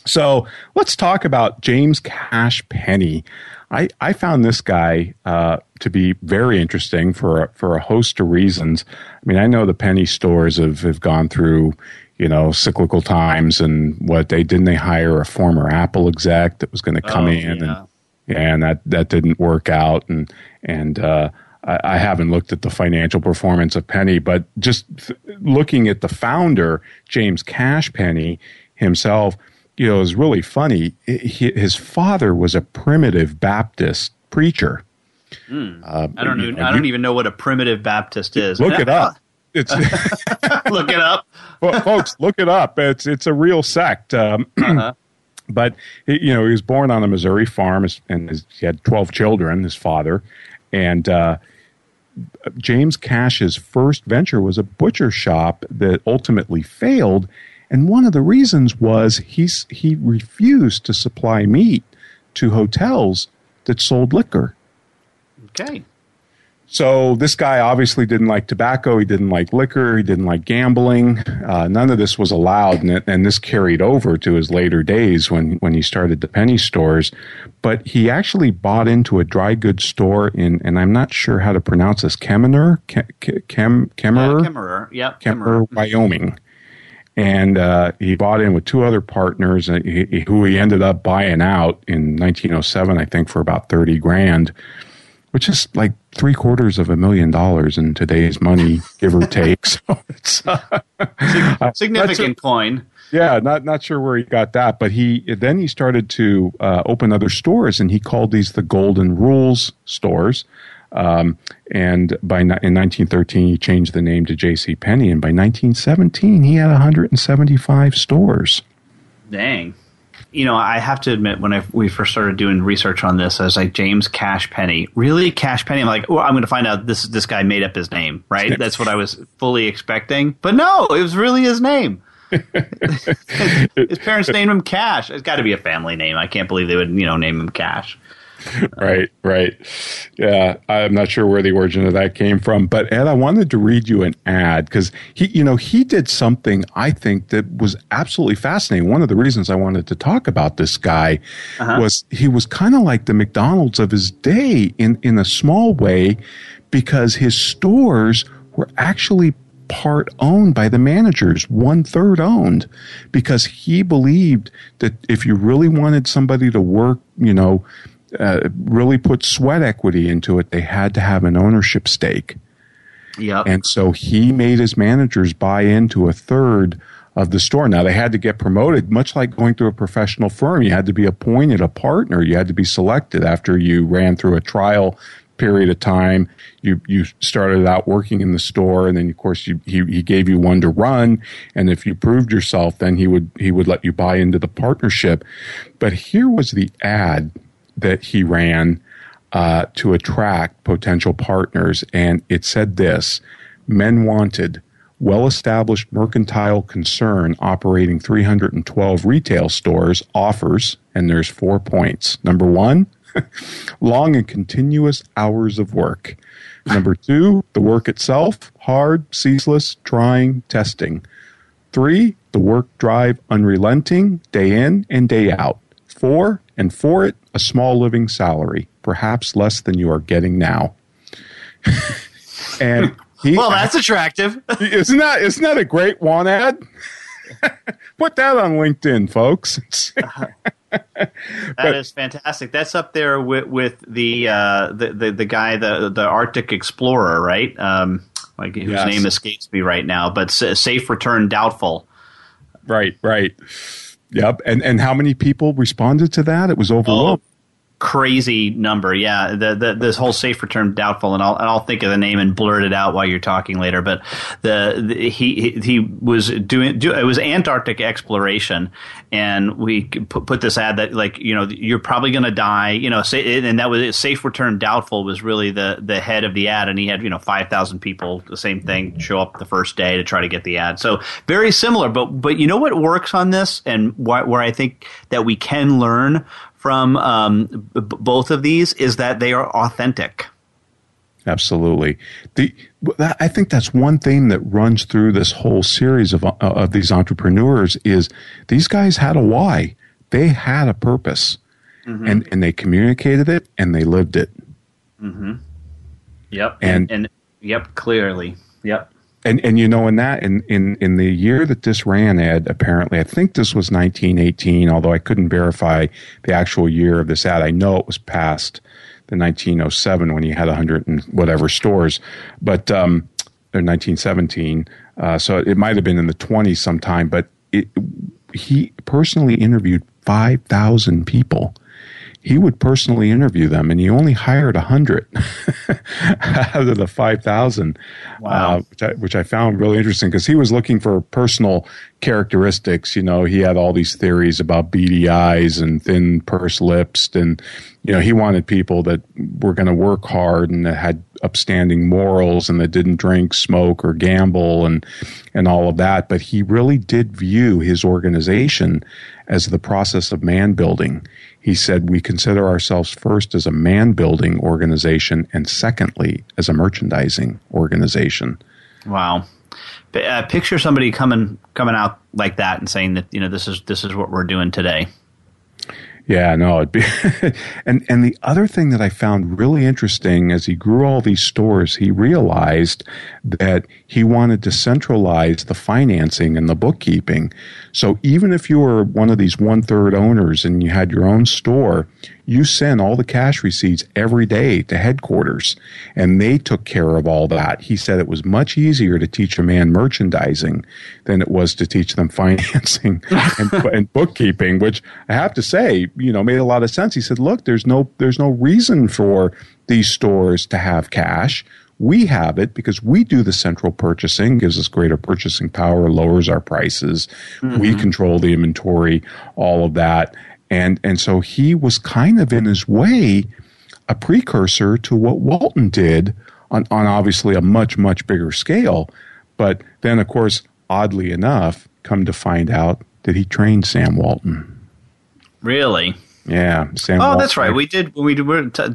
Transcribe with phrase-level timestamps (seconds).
[0.06, 3.24] So let's talk about James Cash Penney.
[3.70, 8.20] I, I found this guy uh, to be very interesting for a, for a host
[8.20, 8.84] of reasons.
[8.88, 11.72] I mean, I know the Penney stores have, have gone through,
[12.18, 16.70] you know, cyclical times and what they didn't they hire a former Apple exec that
[16.70, 17.78] was going to come oh, in yeah.
[17.80, 17.88] and
[18.28, 21.30] and that that didn't work out and and uh,
[21.64, 26.00] I, I, haven't looked at the financial performance of Penney, but just th- looking at
[26.00, 28.40] the founder James Cash Penney
[28.74, 29.36] himself
[29.76, 30.94] you know, is really funny.
[31.06, 34.82] His father was a primitive Baptist preacher.
[35.48, 35.82] Mm.
[35.84, 38.60] Uh, I don't even, know, I don't even know what a primitive Baptist is.
[38.60, 39.16] Look it up.
[39.58, 39.72] It's
[40.70, 41.26] look it up,
[41.62, 42.14] well, folks.
[42.18, 42.78] Look it up.
[42.78, 44.12] It's it's a real sect.
[44.12, 44.92] Um, uh-huh.
[45.48, 45.74] But
[46.06, 49.62] you know, he was born on a Missouri farm, and his, he had twelve children.
[49.62, 50.22] His father,
[50.72, 51.38] and uh,
[52.58, 57.26] James Cash's first venture was a butcher shop that ultimately failed
[57.70, 61.82] and one of the reasons was he's, he refused to supply meat
[62.34, 63.28] to hotels
[63.64, 64.54] that sold liquor.
[65.46, 65.84] Okay.
[66.68, 68.98] So this guy obviously didn't like tobacco.
[68.98, 69.96] He didn't like liquor.
[69.96, 71.20] He didn't like gambling.
[71.46, 74.82] Uh, none of this was allowed, and, it, and, this carried over to his later
[74.82, 77.12] days when when he started the Penney stores.
[77.62, 81.52] But he actually bought into a dry goods store in, and I'm not sure how
[81.52, 83.06] to pronounce this, Kemmerer, Kem,
[83.46, 86.36] Kem, Kemmerer, yeah, Kemmerer, yep, Kemmerer, Wyoming
[87.16, 91.02] and uh, he bought in with two other partners uh, he, who he ended up
[91.02, 94.52] buying out in 1907 i think for about 30 grand
[95.36, 99.66] which is like three quarters of a million dollars in today's money give or take.
[99.66, 100.80] So it's uh,
[101.74, 102.86] significant coin.
[103.12, 106.82] Yeah not not sure where he got that but he then he started to uh,
[106.86, 110.46] open other stores and he called these the golden rules stores
[110.92, 111.38] um,
[111.70, 114.76] and by in 1913, he changed the name to J.C.
[114.76, 118.62] Penney, and by 1917, he had 175 stores.
[119.30, 119.74] Dang.
[120.32, 123.40] You know, I have to admit, when I, we first started doing research on this,
[123.40, 124.86] I was like, James Cash Penney.
[124.94, 125.80] really Cash Penney?
[125.80, 128.24] I'm like, well, I'm going to find out this this guy made up his name,
[128.28, 128.58] right?
[128.58, 132.02] That's what I was fully expecting, but no, it was really his name.
[132.30, 135.10] his parents named him Cash.
[135.10, 136.16] It's got to be a family name.
[136.16, 137.98] I can't believe they would, you know, name him Cash.
[138.76, 139.54] right, right.
[140.18, 143.50] Yeah, I'm not sure where the origin of that came from, but Ed, I wanted
[143.50, 147.50] to read you an ad because he, you know, he did something I think that
[147.56, 148.90] was absolutely fascinating.
[148.90, 151.18] One of the reasons I wanted to talk about this guy
[151.58, 151.78] uh-huh.
[151.80, 155.74] was he was kind of like the McDonald's of his day in in a small
[155.74, 156.16] way
[156.70, 158.24] because his stores
[158.56, 159.34] were actually
[159.68, 162.68] part owned by the managers, one third owned,
[163.12, 167.64] because he believed that if you really wanted somebody to work, you know,
[168.20, 172.36] uh, really put sweat equity into it, they had to have an ownership stake.
[173.18, 173.46] Yep.
[173.46, 176.80] And so he made his managers buy into a third
[177.14, 177.68] of the store.
[177.68, 180.62] Now they had to get promoted, much like going through a professional firm.
[180.62, 182.22] You had to be appointed a partner.
[182.22, 184.98] You had to be selected after you ran through a trial
[185.38, 186.28] period of time.
[186.60, 190.02] You you started out working in the store, and then of course you, he he
[190.02, 191.22] gave you one to run.
[191.54, 194.48] And if you proved yourself, then he would he would let you buy into the
[194.48, 195.24] partnership.
[195.78, 197.30] But here was the ad
[197.76, 198.80] that he ran
[199.32, 203.20] uh, to attract potential partners, and it said this:
[203.66, 204.62] "Men wanted."
[204.98, 212.16] Well established mercantile concern operating 312 retail stores offers, and there's four points.
[212.24, 212.86] Number one,
[213.80, 216.16] long and continuous hours of work.
[216.66, 221.04] Number two, the work itself, hard, ceaseless, trying, testing.
[221.72, 225.58] Three, the work drive unrelenting, day in and day out.
[225.86, 230.74] Four, and for it, a small living salary, perhaps less than you are getting now.
[232.60, 234.40] and he, well, that's attractive.
[234.60, 236.58] isn't that isn't that a great one ad?
[237.98, 239.60] Put that on LinkedIn, folks.
[240.70, 242.52] That but, is fantastic.
[242.52, 247.20] That's up there with, with the, uh, the, the the guy, the the Arctic explorer,
[247.20, 247.58] right?
[247.58, 248.04] Um,
[248.38, 248.86] like whose yes.
[248.86, 251.88] name escapes me right now, but safe return doubtful.
[252.66, 253.34] Right, right.
[254.10, 254.42] Yep.
[254.46, 256.50] And and how many people responded to that?
[256.50, 257.20] It was overwhelming.
[257.78, 258.94] Crazy number.
[258.94, 261.98] Yeah, the, the this whole safe return doubtful, and I'll and I'll think of the
[261.98, 263.82] name and blurt it out while you're talking later.
[263.82, 264.00] But
[264.40, 268.70] the, the he he was doing do, it was Antarctic exploration,
[269.12, 272.70] and we put, put this ad that like you know you're probably going to die.
[272.70, 276.32] You know, say, and that was safe return doubtful was really the the head of
[276.32, 279.38] the ad, and he had you know five thousand people the same thing show up
[279.38, 280.80] the first day to try to get the ad.
[280.80, 284.50] So very similar, but but you know what works on this, and wh- where I
[284.50, 286.24] think that we can learn
[286.66, 290.26] from um, b- both of these is that they are authentic.
[291.24, 291.96] Absolutely.
[292.34, 292.52] The
[292.98, 296.90] I think that's one thing that runs through this whole series of uh, of these
[296.90, 298.08] entrepreneurs is
[298.48, 299.76] these guys had a why.
[300.10, 301.38] They had a purpose,
[301.86, 302.04] mm-hmm.
[302.04, 304.30] and and they communicated it and they lived it.
[305.00, 305.34] Mm-hmm.
[306.30, 306.58] Yep.
[306.62, 307.08] And, and and
[307.40, 308.34] yep, clearly.
[308.64, 308.92] Yep
[309.24, 312.46] and and you know in that in in in the year that this ran ad
[312.48, 315.86] apparently i think this was 1918 although i couldn't verify
[316.24, 317.42] the actual year of this ad.
[317.42, 318.60] I know it was past
[319.08, 322.00] the 1907 when he had 100 and whatever stores
[322.40, 323.08] but um
[323.54, 324.66] or 1917
[324.98, 327.68] uh, so it might have been in the 20s sometime but it,
[328.34, 331.54] he personally interviewed 5000 people
[332.26, 335.06] he would personally interview them, and he only hired a hundred
[336.20, 337.78] out of the five thousand,
[338.18, 338.56] wow.
[338.56, 341.68] uh, which, I, which I found really interesting because he was looking for personal
[342.00, 342.96] characteristics.
[342.96, 347.40] You know, he had all these theories about beady eyes and thin pursed lips, and
[347.84, 349.02] you know, he wanted people that
[349.40, 353.84] were going to work hard and that had upstanding morals and that didn't drink, smoke,
[353.84, 354.84] or gamble, and
[355.32, 356.08] and all of that.
[356.08, 358.82] But he really did view his organization
[359.28, 361.06] as the process of man building
[361.46, 366.52] he said, We consider ourselves first as a man building organization and secondly as a
[366.52, 368.42] merchandising organization.
[368.84, 369.26] Wow.
[369.94, 373.62] Uh, picture somebody coming coming out like that and saying that you know this is
[373.66, 374.88] this is what we're doing today.
[376.08, 376.82] Yeah, no, it'd be,
[377.66, 381.20] and and the other thing that I found really interesting as he grew all these
[381.20, 382.82] stores, he realized
[383.22, 387.32] that he wanted to centralize the financing and the bookkeeping.
[387.72, 391.04] So even if you were one of these one third owners and you had your
[391.04, 391.86] own store,
[392.24, 395.54] you sent all the cash receipts every day to headquarters
[395.94, 397.60] and they took care of all that.
[397.62, 400.66] He said it was much easier to teach a man merchandising
[401.04, 403.02] than it was to teach them financing
[403.38, 406.94] and, and, bookkeeping, which I have to say, you know, made a lot of sense.
[406.94, 409.32] He said, look, there's no, there's no reason for
[409.68, 411.44] these stores to have cash.
[411.78, 416.28] We have it because we do the central purchasing, gives us greater purchasing power, lowers
[416.28, 417.06] our prices.
[417.40, 417.58] Mm-hmm.
[417.58, 419.02] We control the inventory,
[419.34, 420.16] all of that.
[420.48, 423.24] And, and so he was kind of in his way
[423.88, 426.14] a precursor to what Walton did
[426.50, 428.88] on, on obviously a much, much bigger scale.
[429.36, 434.68] But then, of course, oddly enough, come to find out that he trained Sam Walton.
[435.42, 435.94] Really?
[436.26, 437.00] Yeah, Sam.
[437.00, 437.18] Oh, Walton.
[437.20, 437.54] that's right.
[437.54, 437.94] We did.
[437.94, 438.68] when We were t-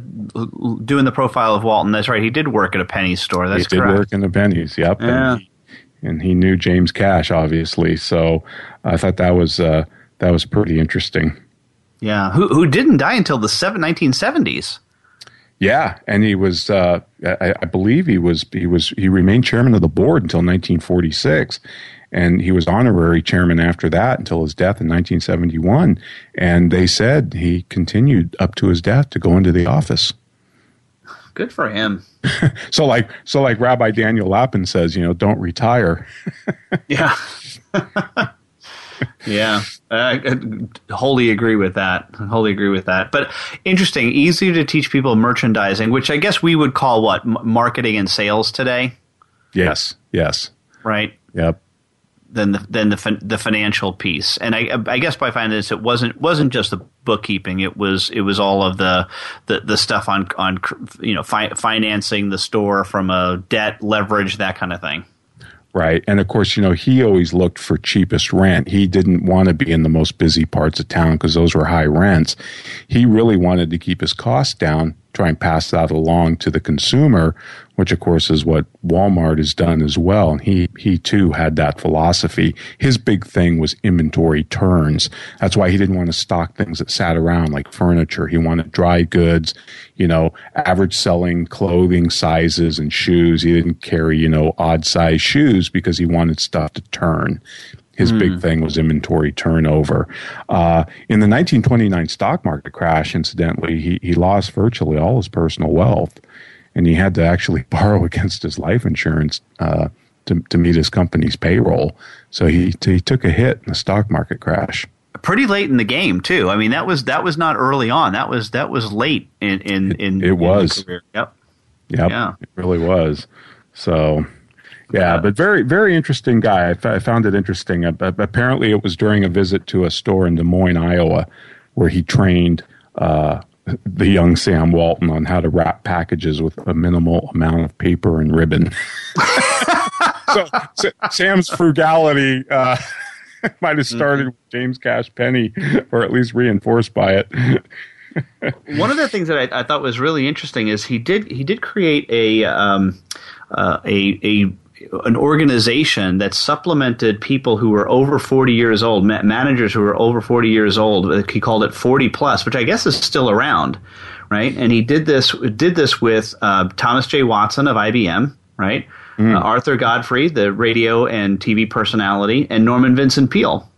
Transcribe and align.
doing 0.86 1.06
the 1.06 1.12
profile 1.12 1.54
of 1.54 1.64
Walton. 1.64 1.92
That's 1.92 2.08
right. 2.08 2.22
He 2.22 2.30
did 2.30 2.50
work 2.50 2.76
at 2.76 2.82
a 2.82 2.86
Penney 2.86 3.16
store. 3.16 3.50
That's 3.50 3.68
correct. 3.68 3.74
he 3.74 3.78
correct. 3.78 3.92
did 3.92 4.00
work 4.00 4.14
in 4.14 4.22
the 4.22 4.30
pennies. 4.30 4.78
Yep. 4.78 5.02
Yeah. 5.02 5.34
And 5.34 5.42
he, 5.42 5.50
and 6.08 6.22
he 6.22 6.34
knew 6.34 6.56
James 6.56 6.92
Cash, 6.92 7.30
obviously. 7.30 7.98
So 7.98 8.44
I 8.84 8.98
thought 8.98 9.18
that 9.18 9.32
was 9.32 9.60
uh, 9.60 9.86
that 10.20 10.32
was 10.32 10.46
pretty 10.46 10.80
interesting. 10.80 11.38
Yeah, 12.00 12.32
who 12.32 12.48
who 12.48 12.66
didn't 12.68 12.98
die 12.98 13.14
until 13.14 13.38
the 13.38 13.50
seven, 13.50 13.82
1970s. 13.82 14.80
Yeah, 15.60 16.00
and 16.08 16.24
he 16.24 16.34
was, 16.34 16.72
uh, 16.72 17.02
I, 17.24 17.54
I, 17.62 17.66
believe 17.66 18.08
he 18.08 18.18
was, 18.18 18.44
he 18.52 18.66
was, 18.66 18.90
he 18.98 19.08
remained 19.08 19.44
chairman 19.44 19.76
of 19.76 19.82
the 19.82 19.88
board 19.88 20.24
until 20.24 20.40
1946, 20.40 21.60
and 22.12 22.42
he 22.42 22.52
was 22.52 22.68
honorary 22.68 23.22
chairman 23.22 23.60
after 23.60 23.90
that 23.90 24.20
until 24.20 24.44
his 24.44 24.54
death 24.54 24.82
in 24.82 24.88
1971. 24.88 25.98
And 26.36 26.72
they 26.72 26.88
said 26.88 27.34
he 27.34 27.64
continued 27.64 28.36
up 28.40 28.56
to 28.56 28.68
his 28.68 28.82
death 28.82 29.10
to 29.12 29.20
go 29.20 29.38
into 29.38 29.52
the 29.52 29.66
office. 29.66 30.14
good 31.34 31.54
for 31.54 31.70
him. 31.70 32.04
so 32.72 32.86
like 32.86 33.10
so 33.24 33.42
like 33.42 33.60
Rabbi 33.60 33.92
Daniel 33.92 34.28
Lapin 34.28 34.66
says, 34.66 34.96
you 34.96 35.04
know, 35.04 35.14
don't 35.14 35.40
retire. 35.40 36.06
yeah. 36.88 37.16
yeah, 39.26 39.64
I 39.90 40.22
wholly 40.90 41.32
agree 41.32 41.56
with 41.56 41.76
that. 41.76 42.10
I 42.20 42.26
Wholly 42.26 42.52
agree 42.52 42.70
with 42.70 42.86
that. 42.86 43.12
But 43.12 43.32
interesting, 43.64 44.12
easy 44.12 44.52
to 44.52 44.66
teach 44.66 44.92
people 44.92 45.16
merchandising, 45.16 45.90
which 45.92 46.12
I 46.12 46.18
guess 46.18 46.44
we 46.44 46.56
would 46.56 46.74
call 46.74 47.02
what 47.02 47.26
marketing 47.26 47.96
and 47.96 48.10
sales 48.10 48.52
today. 48.52 48.94
Yes. 49.54 49.96
Yes. 50.12 50.52
Right. 50.84 51.14
Yep 51.34 51.62
than 52.32 52.54
the 52.54 52.66
than 52.70 52.90
the 52.90 53.18
the 53.22 53.38
financial 53.38 53.94
piece. 53.94 54.38
And 54.38 54.56
I, 54.56 54.70
I 54.88 55.00
guess 55.00 55.16
by 55.16 55.32
finding 55.32 55.58
this, 55.58 55.72
it 55.72 55.82
wasn't 55.82 56.20
wasn't 56.20 56.54
just 56.54 56.72
the 56.72 56.78
bookkeeping. 57.04 57.60
It 57.60 57.78
was 57.78 58.10
it 58.10 58.22
was 58.22 58.40
all 58.40 58.64
of 58.64 58.78
the 58.78 59.08
the, 59.48 59.60
the 59.62 59.78
stuff 59.78 60.08
on 60.08 60.28
on 60.38 60.60
you 61.00 61.14
know 61.14 61.24
fi- 61.24 61.54
financing 61.54 62.30
the 62.30 62.38
store 62.38 62.84
from 62.84 63.10
a 63.10 63.44
debt 63.50 63.84
leverage 63.84 64.38
that 64.38 64.58
kind 64.58 64.74
of 64.74 64.82
thing. 64.82 65.06
Right. 65.74 66.04
And 66.06 66.20
of 66.20 66.28
course, 66.28 66.58
you 66.58 66.64
know, 66.64 66.74
he 66.74 67.02
always 67.02 67.34
looked 67.34 67.58
for 67.58 67.78
cheapest 67.78 68.34
rent. 68.34 68.68
He 68.68 68.88
didn't 68.88 69.26
want 69.26 69.48
to 69.48 69.54
be 69.54 69.72
in 69.72 69.84
the 69.84 69.90
most 69.90 70.18
busy 70.18 70.46
parts 70.46 70.82
of 70.82 70.90
town 70.90 71.14
because 71.14 71.34
those 71.34 71.56
were 71.56 71.66
high 71.66 71.86
rents. 71.86 72.36
He 72.90 73.06
really 73.06 73.38
wanted 73.38 73.70
to 73.70 73.78
keep 73.78 74.02
his 74.02 74.12
costs 74.12 74.54
down, 74.54 74.96
try 75.14 75.30
and 75.30 75.40
pass 75.40 75.72
that 75.72 75.92
along 75.92 76.38
to 76.38 76.50
the 76.50 76.60
consumer 76.60 77.36
which 77.82 77.92
of 77.92 78.00
course 78.00 78.30
is 78.30 78.46
what 78.46 78.68
Walmart 78.86 79.40
has 79.40 79.56
done 79.56 79.82
as 79.82 79.98
well. 79.98 80.30
And 80.32 80.42
he, 80.42 80.70
he 80.78 81.00
too 81.00 81.32
had 81.32 81.56
that 81.56 81.82
philosophy. 81.82 82.56
His 82.78 83.00
big 83.00 83.26
thing 83.26 83.58
was 83.58 83.76
inventory 83.82 84.44
turns. 84.44 85.10
That's 85.40 85.58
why 85.58 85.72
he 85.72 85.78
didn't 85.78 85.96
want 85.96 86.06
to 86.06 86.14
stock 86.14 86.56
things 86.56 86.78
that 86.78 86.92
sat 86.92 87.18
around 87.18 87.52
like 87.52 87.74
furniture. 87.74 88.28
He 88.28 88.38
wanted 88.38 88.72
dry 88.72 89.02
goods, 89.02 89.56
you 89.96 90.08
know, 90.08 90.32
average 90.56 90.96
selling 90.96 91.48
clothing 91.48 92.12
sizes 92.12 92.78
and 92.78 92.94
shoes. 92.94 93.42
He 93.42 93.52
didn't 93.52 93.82
carry, 93.82 94.16
you 94.16 94.30
know, 94.30 94.54
odd 94.60 94.86
size 94.86 95.24
shoes 95.24 95.68
because 95.68 95.98
he 95.98 96.06
wanted 96.06 96.40
stuff 96.40 96.74
to 96.74 96.82
turn. 96.92 97.42
His 97.98 98.12
mm. 98.12 98.20
big 98.20 98.42
thing 98.42 98.62
was 98.62 98.78
inventory 98.78 99.32
turnover. 99.32 100.08
Uh, 100.50 100.86
in 101.10 101.20
the 101.20 101.28
1929 101.28 102.08
stock 102.08 102.46
market 102.46 102.72
crash, 102.72 103.14
incidentally, 103.14 103.80
he, 103.82 104.00
he 104.02 104.14
lost 104.14 104.52
virtually 104.52 104.98
all 104.98 105.18
his 105.18 105.28
personal 105.28 105.72
wealth 105.72 106.20
and 106.76 106.88
he 106.88 106.94
had 106.94 107.16
to 107.16 107.24
actually 107.24 107.64
borrow 107.70 108.04
against 108.04 108.44
his 108.44 108.60
life 108.60 108.86
insurance 108.86 109.42
uh, 109.60 109.90
to 110.26 110.40
to 110.50 110.58
meet 110.58 110.76
his 110.76 110.90
company's 110.90 111.36
payroll. 111.36 111.96
So 112.30 112.48
he 112.48 112.74
he 112.84 113.00
took 113.00 113.24
a 113.24 113.32
hit 113.32 113.58
in 113.60 113.70
the 113.70 113.76
stock 113.76 114.10
market 114.10 114.40
crash. 114.40 114.88
Pretty 115.22 115.46
late 115.46 115.70
in 115.70 115.78
the 115.78 115.84
game 115.84 116.22
too. 116.22 116.50
I 116.50 116.56
mean 116.56 116.72
that 116.72 116.88
was 116.88 117.06
that 117.06 117.24
was 117.24 117.38
not 117.38 117.56
early 117.58 117.90
on. 117.90 118.14
That 118.14 118.30
was 118.30 118.52
that 118.52 118.70
was 118.70 118.92
late 118.92 119.30
in 119.40 119.62
in 119.62 119.92
in. 119.94 120.24
It, 120.24 120.38
was. 120.38 120.86
Yep. 121.14 121.36
Yep. 121.90 122.10
Yeah. 122.10 122.34
It 122.42 122.50
really 122.56 122.80
was. 122.80 123.28
So. 123.74 124.26
Yeah, 124.94 125.18
but 125.18 125.36
very, 125.36 125.64
very 125.64 125.96
interesting 125.96 126.40
guy. 126.40 126.68
I, 126.68 126.72
f- 126.72 126.86
I 126.86 127.00
found 127.00 127.26
it 127.26 127.36
interesting. 127.36 127.86
Uh, 127.86 127.94
apparently, 128.00 128.72
it 128.72 128.84
was 128.84 128.96
during 128.96 129.24
a 129.24 129.30
visit 129.30 129.68
to 129.68 129.86
a 129.86 129.92
store 129.92 130.28
in 130.28 130.36
Des 130.36 130.44
Moines, 130.44 130.78
Iowa, 130.78 131.28
where 131.76 131.90
he 131.90 132.04
trained 132.04 132.64
uh, 132.96 133.42
the 133.86 134.08
young 134.08 134.36
Sam 134.36 134.72
Walton 134.72 135.10
on 135.10 135.26
how 135.26 135.42
to 135.42 135.50
wrap 135.50 135.84
packages 135.84 136.42
with 136.42 136.58
a 136.68 136.74
minimal 136.74 137.30
amount 137.34 137.62
of 137.62 137.78
paper 137.78 138.20
and 138.20 138.36
ribbon. 138.36 138.72
so, 140.34 140.48
so, 140.76 140.92
Sam's 141.10 141.50
frugality 141.50 142.44
uh, 142.50 142.78
might 143.62 143.78
have 143.78 143.88
started 143.88 144.22
mm-hmm. 144.22 144.30
with 144.30 144.50
James 144.52 144.78
Cash 144.78 145.14
Penney, 145.16 145.54
or 145.92 146.04
at 146.04 146.12
least 146.12 146.34
reinforced 146.34 146.94
by 146.94 147.16
it. 147.16 147.32
One 148.78 148.92
of 148.92 148.98
the 148.98 149.08
things 149.08 149.28
that 149.30 149.38
I, 149.38 149.60
I, 149.60 149.64
thought 149.64 149.82
was 149.82 150.00
really 150.00 150.28
interesting 150.28 150.68
is 150.68 150.84
he 150.84 151.00
did 151.00 151.32
he 151.32 151.46
did 151.46 151.62
create 151.62 152.10
a 152.10 152.44
um, 152.44 153.02
uh, 153.52 153.80
a 153.86 154.20
a 154.22 154.52
an 155.06 155.16
organization 155.16 156.18
that 156.20 156.34
supplemented 156.34 157.20
people 157.20 157.58
who 157.58 157.70
were 157.70 157.88
over 157.90 158.20
40 158.20 158.54
years 158.54 158.84
old, 158.84 159.06
ma- 159.06 159.22
managers 159.22 159.74
who 159.74 159.82
were 159.82 160.00
over 160.00 160.22
40 160.22 160.50
years 160.50 160.78
old. 160.78 161.30
He 161.30 161.40
called 161.40 161.64
it 161.64 161.74
40 161.74 162.10
plus, 162.10 162.46
which 162.46 162.56
I 162.56 162.64
guess 162.64 162.86
is 162.86 162.96
still 162.96 163.30
around, 163.30 163.80
right? 164.30 164.56
And 164.58 164.72
he 164.72 164.82
did 164.82 165.06
this 165.06 165.32
did 165.56 165.76
this 165.76 166.02
with 166.02 166.36
uh, 166.42 166.70
Thomas 166.78 167.08
J. 167.08 167.24
Watson 167.24 167.68
of 167.68 167.76
IBM, 167.76 168.34
right? 168.58 168.88
Mm. 169.18 169.36
Uh, 169.36 169.40
Arthur 169.40 169.76
Godfrey, 169.76 170.30
the 170.30 170.52
radio 170.52 171.06
and 171.06 171.40
TV 171.40 171.70
personality, 171.70 172.48
and 172.50 172.66
Norman 172.66 172.96
Vincent 172.96 173.30
Peale, 173.30 173.70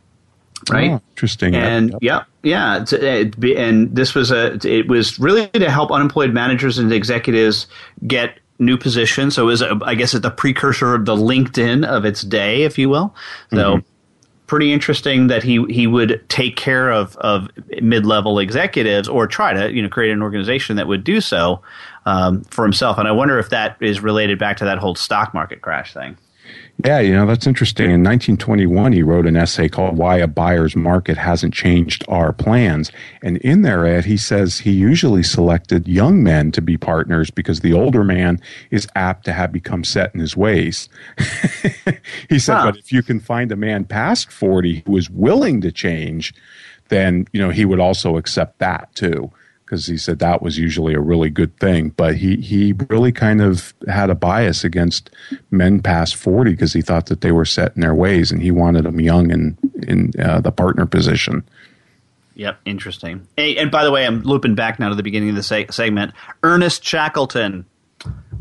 right? 0.70 0.92
Oh, 0.92 1.02
interesting. 1.12 1.56
And 1.56 1.96
yep. 2.02 2.28
yeah, 2.44 2.86
yeah. 2.92 3.58
And 3.58 3.96
this 3.96 4.16
was 4.16 4.32
a. 4.32 4.60
It 4.68 4.88
was 4.88 5.20
really 5.20 5.48
to 5.50 5.70
help 5.70 5.92
unemployed 5.92 6.34
managers 6.34 6.78
and 6.78 6.94
executives 6.94 7.68
get 8.06 8.38
new 8.64 8.78
position. 8.78 9.32
So 9.32 9.50
a, 9.50 9.80
I 9.84 9.96
guess, 9.96 10.14
it's 10.14 10.24
the 10.24 10.32
precursor 10.32 10.96
of 10.96 11.06
the 11.06 11.16
LinkedIn 11.16 11.86
of 11.86 12.06
its 12.06 12.22
day, 12.22 12.64
if 12.64 12.78
you 12.78 12.90
will. 12.90 13.16
So 13.52 13.78
mm-hmm. 13.78 13.88
pretty 14.48 14.74
interesting 14.74 15.28
that 15.28 15.44
he 15.44 15.64
he 15.70 15.88
would 15.88 16.24
take 16.30 16.56
care 16.56 16.92
of 16.92 17.16
of 17.18 17.50
mid 17.82 18.06
level 18.06 18.40
executives 18.40 19.08
or 19.08 19.28
try 19.28 19.54
to 19.54 19.72
you 19.72 19.82
know 19.82 19.90
create 19.90 20.12
an 20.12 20.22
organization 20.22 20.76
that 20.78 20.88
would 20.88 21.04
do 21.04 21.22
so 21.22 21.62
um, 22.06 22.44
for 22.46 22.64
himself. 22.64 22.98
And 22.98 23.08
I 23.08 23.12
wonder 23.12 23.40
if 23.40 23.50
that 23.50 23.78
is 23.80 24.02
related 24.02 24.40
back 24.40 24.58
to 24.58 24.66
that 24.66 24.78
whole 24.78 24.96
stock 24.96 25.34
market 25.34 25.62
crash 25.62 25.94
thing. 25.94 26.18
Yeah, 26.84 27.00
you 27.00 27.14
know, 27.14 27.26
that's 27.26 27.48
interesting. 27.48 27.86
In 27.86 28.04
1921, 28.04 28.94
he 28.94 29.04
wrote 29.04 29.28
an 29.28 29.38
essay 29.38 29.70
called 29.70 29.96
Why 29.96 30.18
a 30.18 30.28
Buyer's 30.28 30.76
Market 30.76 31.18
Hasn't 31.18 31.54
Changed 31.54 32.04
Our 32.10 32.34
Plans. 32.34 32.92
And 33.22 33.38
in 33.38 33.62
there, 33.62 33.86
Ed, 33.86 34.06
he 34.06 34.18
says 34.18 34.60
he 34.60 34.72
usually 34.72 35.24
selected 35.24 35.88
young 35.88 36.24
men 36.24 36.52
to 36.52 36.62
be 36.62 36.76
partners 36.76 37.30
because 37.30 37.60
the 37.60 37.74
older 37.74 38.04
man 38.04 38.42
is 38.72 38.88
apt 38.96 39.24
to 39.26 39.34
have 39.34 39.52
become 39.52 39.84
set 39.84 40.14
in 40.14 40.20
his 40.20 40.36
ways. 40.36 40.90
he 42.30 42.40
said, 42.40 42.56
huh. 42.56 42.72
but 42.72 42.78
if 42.78 42.92
you 42.92 43.04
can 43.04 43.20
find 43.20 43.52
a 43.52 43.56
man 43.56 43.86
past 43.86 44.32
40 44.32 44.84
who 44.86 44.98
is 44.98 45.10
willing 45.10 45.62
to 45.62 45.72
change, 45.72 46.34
then, 46.90 47.28
you 47.32 47.40
know, 47.40 47.52
he 47.52 47.66
would 47.66 47.80
also 47.80 48.18
accept 48.18 48.60
that 48.60 48.94
too 48.96 49.32
because 49.66 49.88
he 49.88 49.98
said 49.98 50.20
that 50.20 50.42
was 50.42 50.58
usually 50.58 50.94
a 50.94 51.00
really 51.00 51.30
good 51.30 51.58
thing. 51.60 51.90
But 51.90 52.16
he, 52.16 52.38
he 52.38 52.74
really 52.90 53.12
kind 53.12 53.42
of 53.42 53.74
had 53.88 54.10
a 54.10 54.16
bias 54.16 54.64
against 54.64 55.10
men 55.52 55.82
past 55.82 56.16
40 56.16 56.52
because 56.52 56.74
he 56.74 56.82
thought 56.82 57.08
that 57.08 57.22
they 57.22 57.32
were 57.32 57.46
set 57.46 57.76
in 57.76 57.82
their 57.82 57.96
ways 57.96 58.32
and 58.32 58.42
he 58.42 58.52
wanted 58.52 58.86
them 58.86 59.00
young 59.00 59.32
and 59.32 59.58
in 59.88 60.12
uh, 60.20 60.42
the 60.42 60.52
partner 60.52 60.86
position. 60.86 61.44
Yep, 62.36 62.60
interesting. 62.66 63.28
Hey, 63.38 63.58
and 63.58 63.72
by 63.72 63.84
the 63.84 63.92
way, 63.92 64.06
I'm 64.06 64.22
looping 64.24 64.56
back 64.56 64.80
now 64.80 64.90
to 64.90 64.96
the 64.96 65.04
beginning 65.04 65.30
of 65.30 65.36
the 65.36 65.42
seg- 65.42 65.74
segment. 65.74 66.14
Ernest 66.42 66.84
Shackleton. 66.84 67.66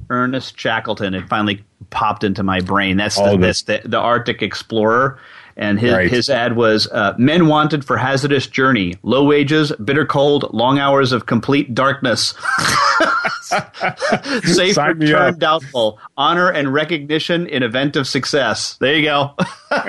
Ernest 0.09 0.59
Shackleton. 0.59 1.15
It 1.15 1.29
finally 1.29 1.65
popped 1.91 2.25
into 2.25 2.43
my 2.43 2.61
brain. 2.61 2.97
That's 2.97 3.17
the, 3.17 3.37
that's 3.37 3.63
the, 3.63 3.83
the 3.85 3.99
Arctic 3.99 4.43
explorer 4.43 5.19
and 5.57 5.81
his, 5.81 5.93
right. 5.93 6.11
his 6.11 6.31
ad 6.31 6.57
was 6.57 6.87
uh, 6.89 7.15
men 7.19 7.47
wanted 7.47 7.85
for 7.85 7.97
hazardous 7.97 8.47
journey 8.47 8.97
low 9.03 9.25
wages 9.25 9.73
bitter 9.85 10.07
cold 10.07 10.53
long 10.53 10.79
hours 10.79 11.13
of 11.13 11.27
complete 11.27 11.75
darkness 11.75 12.29
safe 14.45 14.75
Sign 14.75 14.99
return 14.99 15.39
doubtful 15.39 15.99
honor 16.17 16.51
and 16.51 16.73
recognition 16.73 17.47
in 17.47 17.63
event 17.63 17.97
of 17.97 18.07
success 18.07 18.77
there 18.79 18.97
you 18.97 19.03
go 19.03 19.35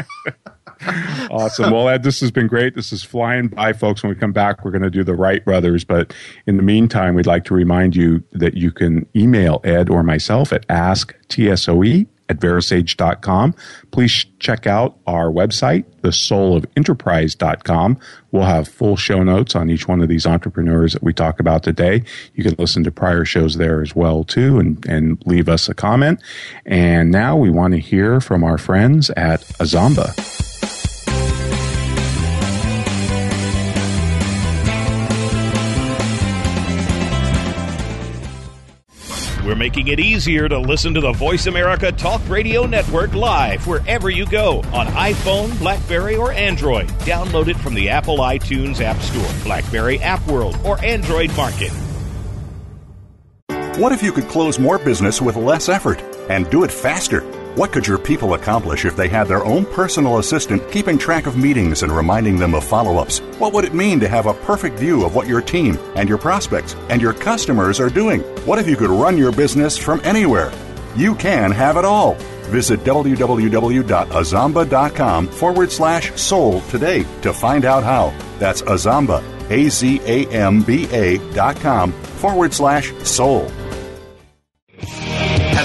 awesome. 1.31 1.71
Well, 1.71 1.89
Ed, 1.89 2.03
this 2.03 2.19
has 2.21 2.31
been 2.31 2.47
great. 2.47 2.75
This 2.75 2.91
is 2.91 3.03
flying 3.03 3.47
by, 3.47 3.73
folks. 3.73 4.03
When 4.03 4.09
we 4.09 4.15
come 4.15 4.33
back, 4.33 4.63
we're 4.63 4.71
going 4.71 4.83
to 4.83 4.89
do 4.89 5.03
the 5.03 5.15
Wright 5.15 5.43
brothers. 5.43 5.83
But 5.83 6.13
in 6.47 6.57
the 6.57 6.63
meantime, 6.63 7.15
we'd 7.15 7.25
like 7.25 7.45
to 7.45 7.53
remind 7.53 7.95
you 7.95 8.23
that 8.31 8.55
you 8.55 8.71
can 8.71 9.07
email 9.15 9.61
Ed 9.63 9.89
or 9.89 10.03
myself 10.03 10.53
at 10.53 10.67
asktsoe 10.67 12.07
at 12.33 12.39
verasage.com. 12.39 13.55
Please 13.91 14.25
check 14.39 14.65
out 14.67 14.97
our 15.07 15.27
website, 15.27 15.85
thesoulofenterprise.com. 16.01 17.99
We'll 18.31 18.43
have 18.43 18.67
full 18.67 18.97
show 18.97 19.23
notes 19.23 19.55
on 19.55 19.69
each 19.69 19.87
one 19.87 20.01
of 20.01 20.09
these 20.09 20.25
entrepreneurs 20.25 20.93
that 20.93 21.03
we 21.03 21.13
talk 21.13 21.39
about 21.39 21.63
today. 21.63 22.03
You 22.33 22.43
can 22.43 22.55
listen 22.57 22.83
to 22.83 22.91
prior 22.91 23.25
shows 23.25 23.57
there 23.57 23.81
as 23.81 23.95
well 23.95 24.23
too 24.23 24.59
and, 24.59 24.85
and 24.85 25.23
leave 25.25 25.47
us 25.47 25.69
a 25.69 25.73
comment. 25.73 26.21
And 26.65 27.11
now 27.11 27.37
we 27.37 27.49
want 27.49 27.73
to 27.73 27.79
hear 27.79 28.19
from 28.19 28.43
our 28.43 28.57
friends 28.57 29.09
at 29.11 29.41
Azamba. 29.59 30.52
We're 39.53 39.59
making 39.59 39.89
it 39.89 39.99
easier 39.99 40.49
to 40.49 40.57
listen 40.57 40.95
to 40.95 40.99
the 40.99 41.11
Voice 41.11 41.45
America 41.45 41.91
Talk 41.91 42.27
Radio 42.27 42.65
Network 42.65 43.13
live 43.13 43.67
wherever 43.67 44.09
you 44.09 44.25
go 44.25 44.61
on 44.73 44.87
iPhone, 44.87 45.55
Blackberry, 45.59 46.15
or 46.15 46.31
Android. 46.31 46.87
Download 47.05 47.47
it 47.47 47.57
from 47.57 47.75
the 47.75 47.87
Apple 47.87 48.17
iTunes 48.17 48.81
App 48.81 48.99
Store, 48.99 49.43
Blackberry 49.43 49.99
App 49.99 50.25
World, 50.25 50.57
or 50.65 50.83
Android 50.83 51.29
Market. 51.37 51.71
What 53.77 53.91
if 53.91 54.01
you 54.01 54.11
could 54.11 54.27
close 54.27 54.57
more 54.57 54.79
business 54.79 55.21
with 55.21 55.35
less 55.35 55.69
effort 55.69 56.01
and 56.31 56.49
do 56.49 56.63
it 56.63 56.71
faster? 56.71 57.21
What 57.55 57.71
could 57.71 57.85
your 57.85 57.99
people 57.99 58.33
accomplish 58.33 58.83
if 58.83 58.95
they 58.95 59.07
had 59.07 59.27
their 59.27 59.45
own 59.45 59.67
personal 59.67 60.17
assistant 60.17 60.71
keeping 60.71 60.97
track 60.97 61.27
of 61.27 61.37
meetings 61.37 61.83
and 61.83 61.91
reminding 61.91 62.37
them 62.37 62.55
of 62.55 62.63
follow 62.63 62.97
ups? 62.97 63.19
What 63.37 63.53
would 63.53 63.63
it 63.63 63.75
mean 63.75 63.99
to 63.99 64.07
have 64.07 64.25
a 64.25 64.33
perfect 64.33 64.79
view 64.79 65.05
of 65.05 65.13
what 65.13 65.27
your 65.27 65.41
team 65.41 65.77
and 65.95 66.09
your 66.09 66.17
prospects 66.17 66.75
and 66.89 66.99
your 66.99 67.13
customers 67.13 67.79
are 67.79 67.91
doing? 67.91 68.21
What 68.47 68.57
if 68.57 68.67
you 68.67 68.75
could 68.75 68.89
run 68.89 69.19
your 69.19 69.31
business 69.31 69.77
from 69.77 70.01
anywhere? 70.03 70.51
You 70.95 71.13
can 71.13 71.51
have 71.51 71.77
it 71.77 71.85
all. 71.85 72.15
Visit 72.49 72.79
www.azamba.com 72.79 75.27
forward 75.27 75.71
slash 75.71 76.19
soul 76.19 76.61
today 76.61 77.05
to 77.21 77.31
find 77.31 77.65
out 77.65 77.83
how. 77.83 78.15
That's 78.39 78.63
Azamba, 78.63 79.23
A 79.51 79.69
Z 79.69 80.01
A 80.05 80.25
M 80.29 80.63
B 80.63 80.87
A 80.91 81.19
dot 81.35 81.55
com 81.57 81.91
forward 81.91 82.51
slash 82.51 82.91
soul. 83.03 83.47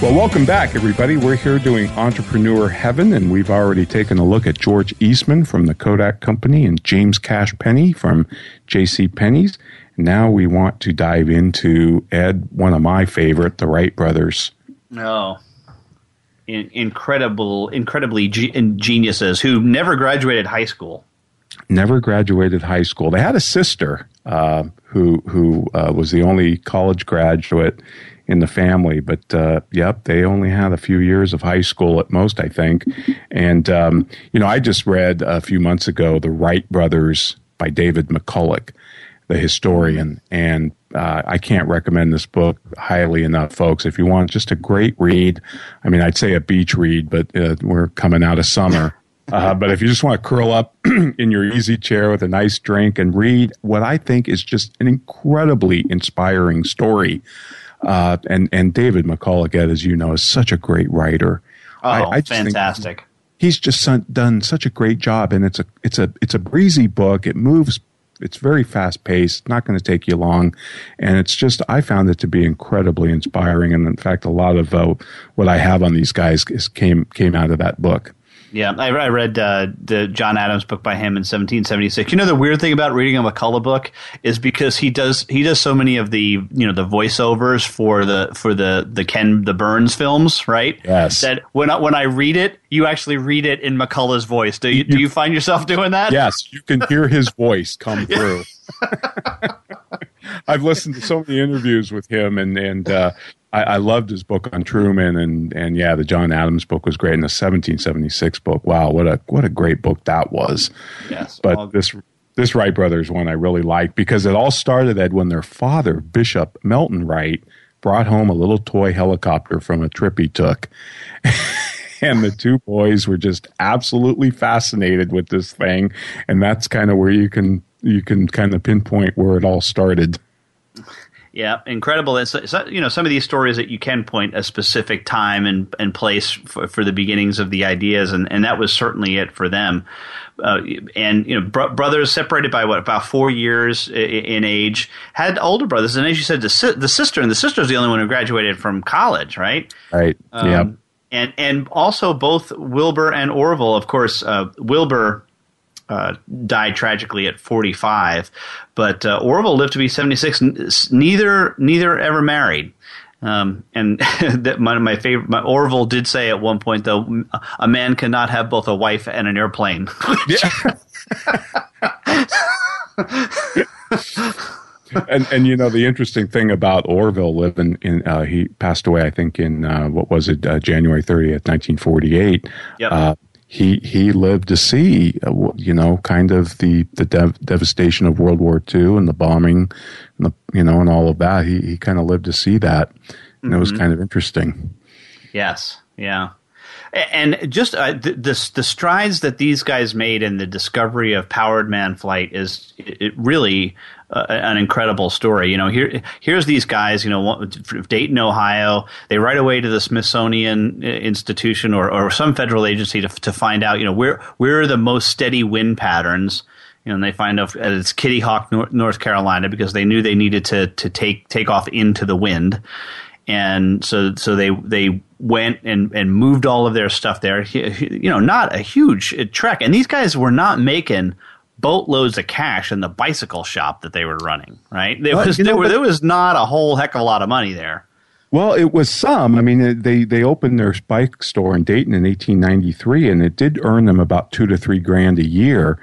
Well, 0.00 0.14
welcome 0.14 0.44
back, 0.44 0.76
everybody. 0.76 1.16
We're 1.16 1.34
here 1.34 1.58
doing 1.58 1.90
Entrepreneur 1.90 2.68
Heaven, 2.68 3.12
and 3.12 3.32
we've 3.32 3.50
already 3.50 3.84
taken 3.84 4.16
a 4.18 4.24
look 4.24 4.46
at 4.46 4.56
George 4.56 4.94
Eastman 5.00 5.44
from 5.44 5.66
the 5.66 5.74
Kodak 5.74 6.20
Company 6.20 6.64
and 6.64 6.82
James 6.84 7.18
Cash 7.18 7.58
Penney 7.58 7.92
from 7.92 8.24
J.C. 8.68 9.08
Penney's. 9.08 9.58
Now 9.96 10.30
we 10.30 10.46
want 10.46 10.78
to 10.82 10.92
dive 10.92 11.28
into 11.28 12.06
Ed, 12.12 12.46
one 12.52 12.74
of 12.74 12.80
my 12.80 13.06
favorite, 13.06 13.58
the 13.58 13.66
Wright 13.66 13.94
brothers. 13.96 14.52
No. 14.88 15.38
In, 16.46 16.70
incredible, 16.72 17.68
incredibly 17.70 18.28
ge- 18.28 18.52
geniuses 18.76 19.40
who 19.40 19.60
never 19.60 19.96
graduated 19.96 20.46
high 20.46 20.66
school. 20.66 21.04
Never 21.68 21.98
graduated 21.98 22.62
high 22.62 22.84
school. 22.84 23.10
They 23.10 23.20
had 23.20 23.34
a 23.34 23.40
sister 23.40 24.08
uh, 24.24 24.62
who 24.84 25.24
who 25.26 25.66
uh, 25.74 25.92
was 25.92 26.12
the 26.12 26.22
only 26.22 26.58
college 26.58 27.04
graduate 27.04 27.80
in 28.28 28.40
the 28.40 28.46
family, 28.46 29.00
but 29.00 29.34
uh, 29.34 29.60
yep, 29.72 30.04
they 30.04 30.22
only 30.22 30.50
had 30.50 30.72
a 30.72 30.76
few 30.76 30.98
years 30.98 31.32
of 31.32 31.42
high 31.42 31.62
school 31.62 31.98
at 31.98 32.10
most, 32.10 32.38
I 32.38 32.48
think. 32.48 32.84
And 33.30 33.68
um, 33.70 34.06
you 34.32 34.40
know, 34.40 34.46
I 34.46 34.60
just 34.60 34.86
read 34.86 35.22
a 35.22 35.40
few 35.40 35.58
months 35.58 35.88
ago 35.88 36.18
the 36.18 36.30
Wright 36.30 36.68
brothers 36.70 37.36
by 37.56 37.70
David 37.70 38.08
McCullough 38.08 38.70
the 39.28 39.38
historian. 39.38 40.20
And 40.30 40.72
uh, 40.94 41.22
I 41.26 41.38
can't 41.38 41.68
recommend 41.68 42.12
this 42.12 42.26
book 42.26 42.58
highly 42.76 43.22
enough, 43.22 43.54
folks. 43.54 43.86
If 43.86 43.98
you 43.98 44.06
want 44.06 44.30
just 44.30 44.50
a 44.50 44.56
great 44.56 44.94
read, 44.98 45.40
I 45.84 45.90
mean, 45.90 46.00
I'd 46.00 46.16
say 46.16 46.34
a 46.34 46.40
beach 46.40 46.74
read, 46.74 47.08
but 47.08 47.34
uh, 47.36 47.56
we're 47.62 47.88
coming 47.88 48.24
out 48.24 48.38
of 48.38 48.46
summer. 48.46 48.94
Uh, 49.30 49.52
but 49.52 49.70
if 49.70 49.82
you 49.82 49.86
just 49.86 50.02
want 50.02 50.22
to 50.22 50.26
curl 50.26 50.50
up 50.50 50.74
in 51.18 51.30
your 51.30 51.44
easy 51.44 51.76
chair 51.76 52.10
with 52.10 52.22
a 52.22 52.28
nice 52.28 52.58
drink 52.58 52.98
and 52.98 53.14
read 53.14 53.52
what 53.60 53.82
I 53.82 53.98
think 53.98 54.26
is 54.26 54.42
just 54.42 54.74
an 54.80 54.88
incredibly 54.88 55.84
inspiring 55.90 56.64
story. 56.64 57.20
Uh, 57.82 58.16
and, 58.28 58.48
and 58.52 58.74
David 58.74 59.04
McCullough, 59.04 59.70
as 59.70 59.84
you 59.84 59.96
know, 59.96 60.12
is 60.12 60.22
such 60.22 60.52
a 60.52 60.56
great 60.56 60.90
writer. 60.90 61.42
Oh, 61.82 61.88
I, 61.88 62.16
I 62.16 62.20
fantastic. 62.22 63.04
He's 63.38 63.58
just 63.58 63.88
done 64.12 64.40
such 64.40 64.66
a 64.66 64.70
great 64.70 64.98
job, 64.98 65.32
and 65.32 65.44
it's 65.44 65.60
a 65.60 65.64
it's 65.84 65.98
a 65.98 66.12
it's 66.20 66.34
a 66.34 66.40
breezy 66.40 66.88
book. 66.88 67.24
It 67.24 67.36
moves 67.36 67.78
it's 68.20 68.36
very 68.36 68.64
fast 68.64 69.04
paced, 69.04 69.48
not 69.48 69.64
going 69.64 69.78
to 69.78 69.84
take 69.84 70.06
you 70.06 70.16
long, 70.16 70.54
and 70.98 71.16
it's 71.16 71.34
just 71.34 71.62
I 71.68 71.80
found 71.80 72.10
it 72.10 72.18
to 72.18 72.26
be 72.26 72.44
incredibly 72.44 73.12
inspiring. 73.12 73.72
And 73.72 73.86
in 73.86 73.96
fact, 73.96 74.24
a 74.24 74.30
lot 74.30 74.56
of 74.56 74.74
uh, 74.74 74.94
what 75.36 75.48
I 75.48 75.58
have 75.58 75.82
on 75.82 75.94
these 75.94 76.12
guys 76.12 76.44
is, 76.50 76.68
came 76.68 77.04
came 77.14 77.34
out 77.34 77.50
of 77.50 77.58
that 77.58 77.80
book. 77.80 78.14
Yeah, 78.52 78.72
I, 78.78 78.88
I 78.88 79.08
read 79.08 79.38
uh, 79.38 79.68
the 79.82 80.08
John 80.08 80.36
Adams 80.38 80.64
book 80.64 80.82
by 80.82 80.94
him 80.94 81.16
in 81.16 81.20
1776. 81.20 82.12
You 82.12 82.18
know, 82.18 82.26
the 82.26 82.34
weird 82.34 82.60
thing 82.60 82.72
about 82.72 82.92
reading 82.92 83.16
a 83.16 83.22
McCullough 83.22 83.62
book 83.62 83.92
is 84.22 84.38
because 84.38 84.76
he 84.76 84.90
does 84.90 85.26
he 85.28 85.42
does 85.42 85.60
so 85.60 85.74
many 85.74 85.96
of 85.96 86.10
the 86.10 86.40
you 86.50 86.66
know 86.66 86.72
the 86.72 86.86
voiceovers 86.86 87.66
for 87.66 88.04
the 88.04 88.30
for 88.34 88.54
the 88.54 88.88
the 88.90 89.04
Ken 89.04 89.44
the 89.44 89.54
Burns 89.54 89.94
films, 89.94 90.48
right? 90.48 90.80
Yes. 90.84 91.20
That 91.20 91.42
when 91.52 91.70
I, 91.70 91.76
when 91.76 91.94
I 91.94 92.02
read 92.02 92.36
it, 92.36 92.58
you 92.70 92.86
actually 92.86 93.16
read 93.16 93.46
it 93.46 93.60
in 93.60 93.76
McCullough's 93.76 94.24
voice. 94.24 94.58
Do 94.58 94.68
you, 94.68 94.78
you 94.78 94.84
do 94.84 94.98
you 94.98 95.08
find 95.08 95.34
yourself 95.34 95.66
doing 95.66 95.90
that? 95.92 96.12
Yes, 96.12 96.34
you 96.50 96.62
can 96.62 96.80
hear 96.88 97.08
his 97.08 97.30
voice 97.30 97.76
come 97.76 98.06
through. 98.06 98.44
I've 100.46 100.62
listened 100.62 100.94
to 100.96 101.00
so 101.00 101.24
many 101.26 101.40
interviews 101.40 101.92
with 101.92 102.10
him, 102.10 102.38
and 102.38 102.56
and 102.58 102.88
uh, 102.88 103.12
I, 103.52 103.62
I, 103.62 103.76
loved 103.76 104.10
his 104.10 104.22
book 104.22 104.48
on 104.52 104.62
Truman, 104.62 105.16
and 105.16 105.52
and 105.54 105.76
yeah, 105.76 105.94
the 105.94 106.04
John 106.04 106.32
Adams 106.32 106.64
book 106.64 106.86
was 106.86 106.96
great, 106.96 107.14
and 107.14 107.22
the 107.22 107.26
1776 107.26 108.38
book. 108.40 108.64
Wow, 108.64 108.90
what 108.90 109.06
a 109.06 109.20
what 109.26 109.44
a 109.44 109.48
great 109.48 109.82
book 109.82 110.04
that 110.04 110.32
was. 110.32 110.70
Yes, 111.10 111.40
but 111.42 111.72
this 111.72 111.94
this 112.36 112.54
Wright 112.54 112.74
brothers 112.74 113.10
one 113.10 113.28
I 113.28 113.32
really 113.32 113.62
liked 113.62 113.96
because 113.96 114.24
it 114.24 114.34
all 114.34 114.50
started 114.50 114.98
at 114.98 115.12
when 115.12 115.28
their 115.28 115.42
father 115.42 116.00
Bishop 116.00 116.56
Milton 116.62 117.06
Wright 117.06 117.42
brought 117.80 118.06
home 118.06 118.28
a 118.28 118.34
little 118.34 118.58
toy 118.58 118.92
helicopter 118.92 119.60
from 119.60 119.82
a 119.82 119.88
trip 119.88 120.18
he 120.18 120.28
took. 120.28 120.68
and 122.00 122.22
the 122.22 122.30
two 122.30 122.58
boys 122.60 123.08
were 123.08 123.16
just 123.16 123.48
absolutely 123.58 124.30
fascinated 124.30 125.12
with 125.12 125.28
this 125.30 125.52
thing 125.52 125.92
and 126.28 126.40
that's 126.40 126.68
kind 126.68 126.90
of 126.90 126.96
where 126.96 127.10
you 127.10 127.28
can 127.28 127.62
you 127.82 128.02
can 128.02 128.26
kind 128.26 128.54
of 128.54 128.62
pinpoint 128.62 129.16
where 129.16 129.36
it 129.36 129.44
all 129.44 129.60
started 129.60 130.18
yeah, 131.38 131.60
incredible. 131.66 132.16
It's, 132.16 132.34
you 132.68 132.80
know 132.80 132.88
some 132.88 133.06
of 133.06 133.10
these 133.10 133.22
stories 133.22 133.56
that 133.58 133.68
you 133.68 133.78
can 133.78 134.02
point 134.02 134.34
a 134.34 134.42
specific 134.42 135.06
time 135.06 135.46
and, 135.46 135.72
and 135.78 135.94
place 135.94 136.32
for, 136.32 136.66
for 136.66 136.84
the 136.84 136.92
beginnings 136.92 137.38
of 137.38 137.50
the 137.50 137.64
ideas, 137.64 138.12
and, 138.12 138.30
and 138.32 138.44
that 138.44 138.58
was 138.58 138.72
certainly 138.72 139.18
it 139.18 139.30
for 139.30 139.48
them. 139.48 139.84
Uh, 140.42 140.62
and 140.96 141.26
you 141.26 141.38
know, 141.38 141.46
br- 141.46 141.68
brothers 141.68 142.10
separated 142.10 142.50
by 142.50 142.64
what 142.64 142.80
about 142.80 143.04
four 143.04 143.30
years 143.30 143.88
in 143.88 144.42
age 144.42 144.90
had 145.12 145.38
older 145.38 145.66
brothers, 145.66 145.94
and 145.94 146.06
as 146.06 146.16
you 146.16 146.24
said, 146.24 146.40
the 146.40 146.48
si- 146.48 146.72
the 146.72 146.88
sister 146.88 147.20
and 147.20 147.30
the 147.30 147.36
sister 147.36 147.60
is 147.60 147.68
the 147.68 147.76
only 147.76 147.88
one 147.88 148.00
who 148.00 148.08
graduated 148.08 148.58
from 148.58 148.82
college, 148.82 149.36
right? 149.36 149.72
Right. 149.92 150.16
Um, 150.32 150.50
yeah. 150.50 150.64
And 151.12 151.32
and 151.38 151.68
also 151.70 152.14
both 152.14 152.50
Wilbur 152.50 153.12
and 153.12 153.30
Orville, 153.30 153.76
of 153.76 153.86
course, 153.86 154.24
uh, 154.24 154.50
Wilbur 154.58 155.24
uh, 155.88 156.14
died 156.46 156.76
tragically 156.76 157.26
at 157.26 157.40
45, 157.40 158.30
but 158.74 159.06
uh, 159.06 159.18
Orville 159.22 159.56
lived 159.56 159.72
to 159.72 159.78
be 159.78 159.88
76. 159.88 160.90
Neither 160.90 161.54
neither 161.58 161.98
ever 161.98 162.22
married. 162.22 162.72
Um, 163.20 163.64
and 163.74 163.98
that 164.20 164.60
my, 164.60 164.78
my 164.78 164.96
favorite, 164.96 165.28
my 165.28 165.42
Orville 165.42 165.86
did 165.86 166.06
say 166.06 166.28
at 166.28 166.40
one 166.40 166.60
point 166.60 166.84
though, 166.84 167.24
a 167.58 167.66
man 167.66 167.96
cannot 167.96 168.30
have 168.30 168.48
both 168.48 168.68
a 168.68 168.74
wife 168.74 169.08
and 169.08 169.26
an 169.26 169.36
airplane. 169.36 169.88
and 175.08 175.26
and 175.32 175.46
you 175.46 175.56
know 175.56 175.68
the 175.68 175.84
interesting 175.84 176.26
thing 176.26 176.50
about 176.50 176.84
Orville 176.88 177.34
living 177.34 177.78
in 177.82 178.06
uh, 178.06 178.22
he 178.22 178.48
passed 178.48 178.86
away 178.86 179.02
I 179.02 179.10
think 179.10 179.38
in 179.38 179.64
uh, 179.64 179.88
what 179.88 180.10
was 180.10 180.28
it 180.28 180.46
uh, 180.46 180.58
January 180.58 181.02
30th 181.02 181.46
1948 181.48 182.48
yep. 182.78 182.92
He 183.50 183.80
he 183.82 184.12
lived 184.12 184.48
to 184.48 184.58
see 184.58 185.18
uh, 185.26 185.32
you 185.56 185.72
know 185.72 185.96
kind 185.98 186.30
of 186.30 186.58
the 186.58 186.84
the 186.92 187.06
dev- 187.06 187.40
devastation 187.40 188.06
of 188.06 188.20
World 188.20 188.40
War 188.40 188.62
II 188.72 188.98
and 188.98 189.08
the 189.08 189.14
bombing 189.14 189.72
and 190.18 190.26
the 190.26 190.32
you 190.52 190.62
know 190.62 190.80
and 190.80 190.88
all 190.88 191.08
of 191.08 191.18
that 191.18 191.46
he 191.46 191.60
he 191.62 191.78
kind 191.78 191.98
of 191.98 192.04
lived 192.04 192.26
to 192.26 192.32
see 192.32 192.58
that 192.58 192.90
and 192.90 193.50
mm-hmm. 193.50 193.54
it 193.54 193.58
was 193.58 193.70
mm-hmm. 193.70 193.80
kind 193.80 193.92
of 193.94 194.00
interesting 194.02 194.74
yes 195.32 195.80
yeah 195.96 196.30
And 197.12 197.50
just 197.50 197.74
uh, 197.74 197.92
the, 197.92 198.12
the, 198.12 198.50
the 198.54 198.62
strides 198.62 199.20
that 199.20 199.38
these 199.38 199.62
guys 199.62 199.94
made 199.94 200.22
in 200.22 200.36
the 200.36 200.46
discovery 200.46 201.14
of 201.14 201.28
powered 201.28 201.70
man 201.70 201.96
flight 201.96 202.34
is 202.34 202.74
it 202.76 203.12
really 203.16 203.76
uh, 204.10 204.26
an 204.28 204.56
incredible 204.56 205.10
story. 205.10 205.50
You 205.50 205.56
know, 205.56 205.68
here 205.68 206.02
here's 206.20 206.46
these 206.46 206.64
guys. 206.64 207.04
You 207.04 207.10
know, 207.10 207.44
Dayton, 207.88 208.18
Ohio. 208.18 208.86
They 209.08 209.18
write 209.18 209.36
away 209.36 209.60
to 209.60 209.68
the 209.68 209.80
Smithsonian 209.80 210.82
uh, 210.82 210.86
Institution 210.86 211.74
or, 211.74 211.92
or 211.92 212.10
some 212.10 212.34
federal 212.34 212.66
agency 212.66 213.00
to 213.00 213.08
to 213.08 213.32
find 213.32 213.62
out. 213.62 213.78
You 213.78 213.84
know, 213.84 213.92
where 213.92 214.18
where 214.38 214.60
are 214.60 214.66
the 214.66 214.76
most 214.76 215.08
steady 215.08 215.44
wind 215.44 215.78
patterns. 215.78 216.42
You 216.84 216.90
know, 216.90 216.94
and 216.94 217.04
they 217.04 217.12
find 217.12 217.38
out 217.38 217.54
it's 217.54 217.92
Kitty 217.92 218.20
Hawk, 218.20 218.50
North 218.72 218.98
Carolina, 218.98 219.50
because 219.50 219.74
they 219.74 219.84
knew 219.84 220.00
they 220.00 220.14
needed 220.14 220.46
to 220.46 220.68
to 220.68 220.88
take 220.88 221.28
take 221.28 221.50
off 221.50 221.68
into 221.68 222.06
the 222.06 222.16
wind 222.16 222.62
and 223.28 223.84
so 223.84 224.14
so 224.14 224.34
they 224.34 224.48
they 224.64 225.02
went 225.20 225.60
and 225.62 225.92
and 225.92 226.12
moved 226.12 226.46
all 226.46 226.66
of 226.66 226.74
their 226.74 226.88
stuff 226.88 227.20
there. 227.20 227.42
You 227.42 228.08
know, 228.08 228.20
not 228.20 228.54
a 228.54 228.58
huge 228.58 229.14
trek, 229.32 229.60
and 229.60 229.72
these 229.72 229.86
guys 229.86 230.16
were 230.16 230.30
not 230.30 230.58
making 230.58 231.14
boatloads 231.58 232.18
of 232.18 232.26
cash 232.26 232.70
in 232.70 232.80
the 232.80 232.88
bicycle 232.88 233.44
shop 233.44 233.82
that 233.82 233.92
they 233.92 234.04
were 234.04 234.18
running. 234.18 234.58
Right, 234.70 235.02
there 235.02 235.16
was 235.16 235.36
there, 235.36 235.56
were, 235.56 235.68
there 235.68 235.80
was 235.80 236.02
not 236.02 236.36
a 236.36 236.46
whole 236.46 236.76
heck 236.76 236.94
of 236.94 237.00
a 237.00 237.04
lot 237.04 237.22
of 237.22 237.28
money 237.28 237.52
there. 237.52 237.86
Well, 238.30 238.52
it 238.52 238.72
was 238.74 238.90
some. 238.90 239.36
I 239.36 239.40
mean, 239.40 239.80
they 239.82 240.04
they 240.04 240.22
opened 240.22 240.60
their 240.60 240.74
bike 240.86 241.22
store 241.22 241.56
in 241.56 241.64
Dayton 241.64 241.94
in 241.94 242.02
1893, 242.02 243.10
and 243.10 243.22
it 243.22 243.36
did 243.36 243.58
earn 243.64 243.86
them 243.86 243.98
about 243.98 244.32
two 244.32 244.46
to 244.46 244.58
three 244.58 244.78
grand 244.78 245.18
a 245.18 245.26
year, 245.26 245.78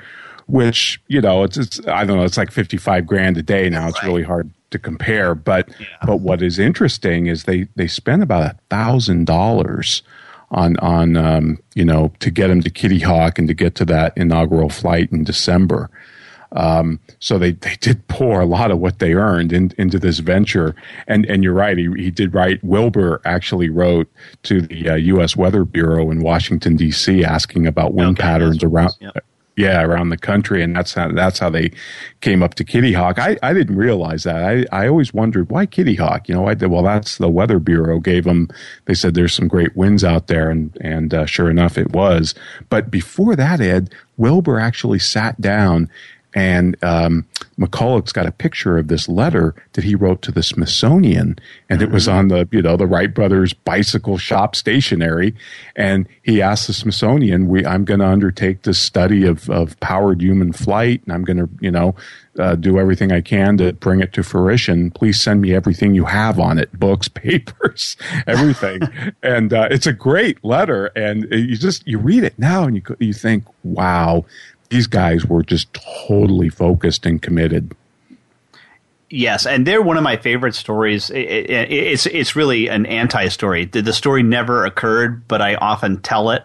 which 0.45 1.01
you 1.07 1.21
know 1.21 1.43
it's 1.43 1.57
it's 1.57 1.80
I 1.88 2.05
don't 2.05 2.17
know 2.17 2.23
it's 2.23 2.38
like 2.38 2.51
55 2.51 3.07
grand 3.07 3.38
a 3.38 3.41
day 3.41 3.69
now. 3.69 3.88
It's 3.88 4.01
right. 4.03 4.07
really 4.07 4.23
hard 4.23 4.51
to 4.69 4.78
compare. 4.78 5.34
But 5.34 5.69
yeah. 5.80 5.88
but 6.05 6.17
what 6.17 6.43
is 6.43 6.59
interesting 6.59 7.26
is 7.26 7.45
they 7.45 7.67
they 7.76 7.88
spent 7.88 8.21
about 8.21 8.43
a 8.43 8.57
thousand 8.69 9.26
dollars 9.26 10.03
on 10.55 10.77
on 10.77 11.15
um, 11.15 11.59
you 11.75 11.85
know 11.85 12.11
to 12.19 12.31
get 12.31 12.49
him 12.49 12.61
to 12.63 12.69
Kitty 12.71 12.99
Hawk 12.99 13.37
and 13.37 13.47
to 13.47 13.53
get 13.53 13.75
to 13.75 13.85
that 13.85 14.17
inaugural 14.17 14.69
flight 14.69 15.11
in 15.11 15.23
December. 15.23 15.91
Um, 16.51 16.99
so 17.19 17.37
they, 17.37 17.51
they 17.51 17.75
did 17.81 18.07
pour 18.07 18.39
a 18.39 18.45
lot 18.45 18.71
of 18.71 18.79
what 18.79 18.99
they 18.99 19.13
earned 19.13 19.51
in, 19.51 19.73
into 19.77 19.99
this 19.99 20.19
venture. 20.19 20.73
And 21.07 21.25
and 21.25 21.43
you're 21.43 21.53
right, 21.53 21.77
he, 21.77 21.89
he 21.97 22.09
did 22.09 22.33
write. 22.33 22.63
Wilbur 22.63 23.21
actually 23.25 23.69
wrote 23.69 24.07
to 24.43 24.61
the 24.61 24.89
uh, 24.89 24.95
U.S. 24.95 25.35
Weather 25.35 25.65
Bureau 25.65 26.09
in 26.09 26.21
Washington 26.21 26.77
D.C. 26.77 27.23
asking 27.23 27.67
about 27.67 27.93
wind 27.93 28.17
okay, 28.17 28.23
patterns 28.23 28.63
around. 28.63 28.93
Yep 28.99 29.23
yeah, 29.57 29.81
around 29.83 30.09
the 30.09 30.17
country, 30.17 30.61
and 30.61 30.75
that's 30.75 30.93
how 30.93 31.11
that's 31.11 31.39
how 31.39 31.49
they 31.49 31.71
came 32.19 32.43
up 32.43 32.55
to 32.55 32.63
Kitty 32.63 32.91
Hawk. 32.91 33.17
I, 33.19 33.37
I 33.41 33.53
didn't 33.53 33.77
realize 33.77 34.23
that. 34.23 34.35
I, 34.35 34.65
I 34.71 34.87
always 34.87 35.13
wondered 35.13 35.49
why 35.49 35.65
Kitty 35.65 35.95
Hawk. 35.95 36.27
You 36.27 36.35
know, 36.35 36.47
I 36.47 36.55
did, 36.55 36.67
well, 36.67 36.83
that's 36.83 37.17
the 37.17 37.29
Weather 37.29 37.59
Bureau 37.59 37.99
gave 37.99 38.25
them. 38.25 38.49
They 38.85 38.93
said 38.93 39.13
there's 39.13 39.33
some 39.33 39.47
great 39.47 39.75
winds 39.75 40.03
out 40.03 40.27
there, 40.27 40.49
and 40.49 40.77
and 40.81 41.13
uh, 41.13 41.25
sure 41.25 41.49
enough, 41.49 41.77
it 41.77 41.91
was. 41.93 42.35
But 42.69 42.91
before 42.91 43.35
that, 43.37 43.61
Ed 43.61 43.93
Wilbur 44.17 44.59
actually 44.59 44.99
sat 44.99 45.39
down 45.39 45.89
and 46.36 46.75
um, 46.83 47.25
McCullough's 47.57 48.11
got 48.11 48.25
a 48.25 48.31
picture 48.31 48.77
of 48.77 48.89
this 48.89 49.07
letter 49.07 49.55
that 49.73 49.86
he 49.86 49.95
wrote 49.95 50.21
to 50.23 50.31
the 50.33 50.43
Smithsonian, 50.43 51.39
and 51.69 51.81
it 51.81 51.89
was 51.89 52.07
mm-hmm. 52.07 52.17
on 52.17 52.27
the 52.27 52.47
you 52.51 52.61
know 52.61 52.75
the 52.75 52.86
Wright 52.86 53.13
brothers 53.13 53.53
bicycle 53.53 54.17
shop 54.17 54.55
stationery. 54.55 55.33
And 55.77 56.07
he 56.23 56.41
asked 56.41 56.67
the 56.67 56.73
Smithsonian, 56.73 57.47
"We 57.47 57.65
I'm 57.65 57.86
going 57.86 58.01
to 58.01 58.07
undertake 58.07 58.63
this 58.63 58.77
study 58.77 59.25
of 59.25 59.49
of 59.49 59.79
powered 59.79 60.21
human 60.21 60.51
flight, 60.51 61.01
and 61.05 61.13
I'm 61.13 61.23
going 61.23 61.38
to 61.38 61.49
you 61.61 61.71
know 61.71 61.95
uh, 62.38 62.55
do 62.55 62.77
everything 62.79 63.13
I 63.13 63.21
can 63.21 63.55
to 63.57 63.71
bring 63.71 64.01
it 64.01 64.11
to 64.13 64.23
fruition. 64.23 64.91
Please 64.91 65.21
send 65.21 65.41
me 65.41 65.53
everything 65.53 65.95
you 65.95 66.03
have 66.03 66.38
on 66.38 66.59
it, 66.59 66.77
books, 66.77 67.07
papers, 67.13 67.95
everything." 68.27 68.81
and 69.23 69.53
uh, 69.53 69.69
it's 69.71 69.88
a 69.88 69.93
great 69.93 70.43
letter, 70.43 70.88
and 70.97 71.27
you 71.31 71.55
just 71.55 71.88
you 71.88 71.97
read 71.97 72.25
it 72.25 72.38
now, 72.38 72.65
and 72.65 72.75
you 72.75 72.81
you 72.99 73.13
think, 73.13 73.45
"Wow." 73.63 74.25
These 74.70 74.88
guys 74.88 75.26
were 75.26 75.43
just 75.43 75.74
totally 76.07 76.49
focused 76.49 77.05
and 77.05 77.22
committed. 77.22 77.76
Yes, 79.09 79.45
and 79.45 79.68
they're 79.68 79.84
one 79.84 79.97
of 79.97 80.03
my 80.03 80.18
favorite 80.18 80.55
stories. 80.55 81.11
it's 81.13 82.07
it's 82.07 82.36
really 82.36 82.68
an 82.68 82.86
anti-story. 82.88 83.66
The 83.66 83.93
story 83.93 84.24
never 84.24 84.66
occurred, 84.66 85.28
but 85.28 85.41
I 85.41 85.55
often 85.55 86.01
tell 86.01 86.32
it, 86.32 86.43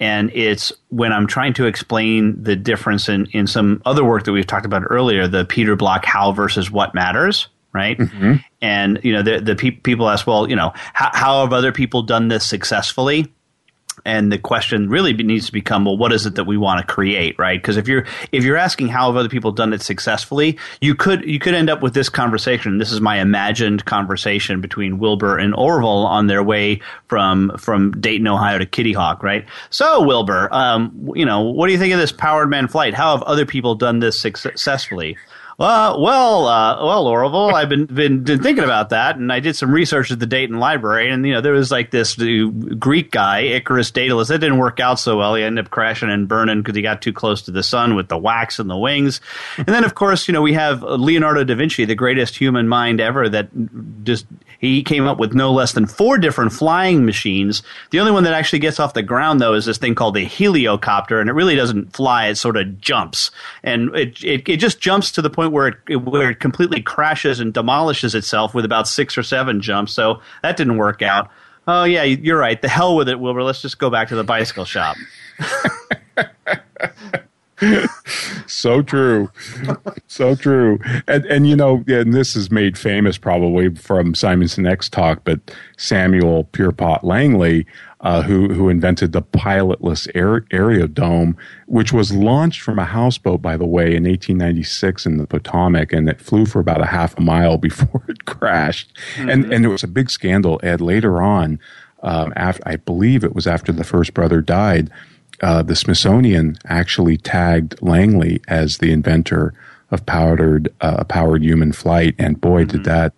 and 0.00 0.30
it's 0.34 0.72
when 0.88 1.12
I'm 1.12 1.28
trying 1.28 1.54
to 1.54 1.66
explain 1.66 2.42
the 2.42 2.56
difference 2.56 3.08
in 3.08 3.26
in 3.26 3.46
some 3.46 3.80
other 3.86 4.04
work 4.04 4.24
that 4.24 4.32
we've 4.32 4.46
talked 4.46 4.66
about 4.66 4.82
earlier, 4.90 5.28
the 5.28 5.44
Peter 5.44 5.76
Block 5.76 6.04
how 6.04 6.32
versus 6.32 6.70
what 6.70 6.94
matters 6.94 7.48
right? 7.72 7.98
Mm-hmm. 7.98 8.34
And 8.60 8.98
you 9.04 9.12
know, 9.12 9.22
the 9.22 9.40
the 9.40 9.54
pe- 9.54 9.70
people 9.70 10.08
ask, 10.08 10.26
well, 10.26 10.50
you 10.50 10.56
know, 10.56 10.72
how, 10.92 11.10
how, 11.12 11.40
have 11.42 11.52
other 11.52 11.70
people 11.70 12.02
done 12.02 12.26
this 12.26 12.44
successfully? 12.44 13.32
And 14.10 14.32
the 14.32 14.38
question 14.38 14.88
really 14.88 15.12
needs 15.12 15.46
to 15.46 15.52
become 15.52 15.84
well 15.84 15.96
what 15.96 16.12
is 16.12 16.26
it 16.26 16.34
that 16.34 16.44
we 16.44 16.56
want 16.56 16.80
to 16.80 16.92
create 16.92 17.38
right? 17.38 17.60
Because 17.60 17.76
if 17.76 17.86
you're 17.86 18.04
if 18.32 18.42
you're 18.42 18.56
asking 18.56 18.88
how 18.88 19.06
have 19.06 19.16
other 19.16 19.28
people 19.28 19.52
done 19.52 19.72
it 19.72 19.82
successfully 19.82 20.58
you 20.80 20.96
could 20.96 21.24
you 21.24 21.38
could 21.38 21.54
end 21.54 21.70
up 21.70 21.80
with 21.80 21.94
this 21.94 22.08
conversation. 22.08 22.78
This 22.78 22.90
is 22.90 23.00
my 23.00 23.20
imagined 23.20 23.84
conversation 23.84 24.60
between 24.60 24.98
wilbur 24.98 25.38
and 25.38 25.54
orville 25.54 26.06
on 26.06 26.26
their 26.26 26.42
way 26.42 26.80
from 27.06 27.56
from 27.56 27.92
dayton 27.92 28.26
ohio 28.26 28.58
to 28.58 28.66
kitty 28.66 28.92
hawk 28.92 29.22
right? 29.22 29.46
So 29.70 30.04
wilbur 30.04 30.48
um, 30.52 31.12
you 31.14 31.24
know 31.24 31.42
what 31.42 31.68
do 31.68 31.72
you 31.72 31.78
think 31.78 31.94
of 31.94 32.00
this 32.00 32.12
powered 32.12 32.50
man 32.50 32.66
flight? 32.66 32.94
How 32.94 33.16
have 33.16 33.22
other 33.22 33.46
people 33.46 33.76
done 33.76 34.00
this 34.00 34.20
successfully 34.20 35.16
well, 35.60 36.00
well, 36.00 36.46
uh, 36.46 36.82
well, 36.86 37.06
Orville, 37.06 37.54
I've 37.54 37.68
been, 37.68 37.84
been, 37.84 38.24
been 38.24 38.42
thinking 38.42 38.64
about 38.64 38.88
that, 38.88 39.16
and 39.16 39.30
I 39.30 39.40
did 39.40 39.56
some 39.56 39.70
research 39.70 40.10
at 40.10 40.18
the 40.18 40.24
Dayton 40.24 40.58
Library, 40.58 41.10
and 41.10 41.26
you 41.26 41.34
know 41.34 41.42
there 41.42 41.52
was 41.52 41.70
like 41.70 41.90
this 41.90 42.14
Greek 42.14 43.10
guy, 43.10 43.40
Icarus 43.40 43.90
Daedalus. 43.90 44.28
That 44.28 44.38
didn't 44.38 44.56
work 44.56 44.80
out 44.80 44.98
so 44.98 45.18
well. 45.18 45.34
He 45.34 45.42
ended 45.42 45.66
up 45.66 45.70
crashing 45.70 46.08
and 46.08 46.26
burning 46.26 46.62
because 46.62 46.76
he 46.76 46.80
got 46.80 47.02
too 47.02 47.12
close 47.12 47.42
to 47.42 47.50
the 47.50 47.62
sun 47.62 47.94
with 47.94 48.08
the 48.08 48.16
wax 48.16 48.58
and 48.58 48.70
the 48.70 48.76
wings. 48.78 49.20
And 49.58 49.66
then, 49.66 49.84
of 49.84 49.94
course, 49.94 50.28
you 50.28 50.32
know 50.32 50.40
we 50.40 50.54
have 50.54 50.82
Leonardo 50.82 51.44
da 51.44 51.54
Vinci, 51.54 51.84
the 51.84 51.94
greatest 51.94 52.38
human 52.38 52.66
mind 52.66 52.98
ever. 52.98 53.28
That 53.28 53.50
just 54.02 54.24
he 54.60 54.82
came 54.82 55.06
up 55.06 55.18
with 55.18 55.32
no 55.32 55.52
less 55.52 55.72
than 55.72 55.86
four 55.86 56.18
different 56.18 56.52
flying 56.52 57.06
machines. 57.06 57.62
The 57.90 57.98
only 57.98 58.12
one 58.12 58.24
that 58.24 58.34
actually 58.34 58.58
gets 58.58 58.78
off 58.78 58.92
the 58.92 59.02
ground 59.02 59.40
though 59.40 59.54
is 59.54 59.64
this 59.64 59.78
thing 59.78 59.94
called 59.94 60.14
the 60.14 60.26
heliocopter, 60.26 61.18
and 61.18 61.30
it 61.30 61.32
really 61.32 61.56
doesn't 61.56 61.94
fly; 61.94 62.26
it 62.26 62.34
sort 62.36 62.58
of 62.58 62.78
jumps, 62.80 63.30
and 63.64 63.94
it 63.96 64.22
it, 64.22 64.48
it 64.48 64.56
just 64.58 64.78
jumps 64.78 65.10
to 65.12 65.22
the 65.22 65.30
point 65.30 65.52
where 65.52 65.68
it 65.88 65.96
where 65.96 66.30
it 66.30 66.40
completely 66.40 66.82
crashes 66.82 67.40
and 67.40 67.54
demolishes 67.54 68.14
itself 68.14 68.54
with 68.54 68.66
about 68.66 68.86
six 68.86 69.16
or 69.16 69.22
seven 69.22 69.62
jumps. 69.62 69.92
So 69.94 70.20
that 70.42 70.58
didn't 70.58 70.76
work 70.76 71.00
out. 71.00 71.30
Oh 71.66 71.84
yeah, 71.84 72.02
you're 72.02 72.38
right. 72.38 72.60
The 72.60 72.68
hell 72.68 72.96
with 72.96 73.08
it, 73.08 73.18
Wilbur. 73.18 73.42
Let's 73.42 73.62
just 73.62 73.78
go 73.78 73.88
back 73.88 74.08
to 74.08 74.16
the 74.16 74.24
bicycle 74.24 74.66
shop. 74.66 74.96
so 78.46 78.82
true, 78.82 79.30
so 80.06 80.34
true, 80.34 80.78
and 81.06 81.24
and 81.26 81.48
you 81.48 81.56
know, 81.56 81.84
and 81.86 82.14
this 82.14 82.36
is 82.36 82.50
made 82.50 82.78
famous 82.78 83.18
probably 83.18 83.74
from 83.74 84.14
Simon 84.14 84.48
Sinek's 84.48 84.88
talk, 84.88 85.22
but 85.24 85.40
Samuel 85.76 86.44
Pierpont 86.44 87.04
Langley 87.04 87.66
uh, 88.02 88.22
who 88.22 88.48
who 88.52 88.68
invented 88.68 89.12
the 89.12 89.22
pilotless 89.22 90.08
aer- 90.14 90.46
aerodrome, 90.50 91.36
which 91.66 91.92
was 91.92 92.12
launched 92.12 92.62
from 92.62 92.78
a 92.78 92.84
houseboat, 92.84 93.42
by 93.42 93.56
the 93.56 93.66
way, 93.66 93.94
in 93.94 94.04
1896 94.04 95.06
in 95.06 95.18
the 95.18 95.26
Potomac, 95.26 95.92
and 95.92 96.08
it 96.08 96.20
flew 96.20 96.46
for 96.46 96.60
about 96.60 96.80
a 96.80 96.86
half 96.86 97.16
a 97.18 97.20
mile 97.20 97.58
before 97.58 98.02
it 98.08 98.24
crashed. 98.24 98.92
Mm-hmm. 99.16 99.28
And 99.28 99.52
and 99.52 99.64
it 99.64 99.68
was 99.68 99.82
a 99.82 99.88
big 99.88 100.10
scandal. 100.10 100.58
Ed 100.62 100.80
later 100.80 101.20
on, 101.20 101.60
um, 102.02 102.32
after 102.36 102.62
I 102.66 102.76
believe 102.76 103.22
it 103.22 103.34
was 103.34 103.46
after 103.46 103.70
the 103.70 103.84
first 103.84 104.14
brother 104.14 104.40
died, 104.40 104.90
uh, 105.42 105.62
the 105.62 105.76
Smithsonian 105.76 106.56
actually 106.66 107.16
tagged 107.16 107.80
Langley 107.82 108.40
as 108.48 108.78
the 108.78 108.92
inventor 108.92 109.54
of 109.90 110.04
powered 110.06 110.72
uh, 110.80 111.04
powered 111.04 111.42
human 111.42 111.72
flight, 111.72 112.14
and 112.18 112.40
boy, 112.40 112.62
mm-hmm. 112.62 112.78
did 112.78 112.84
that 112.84 113.12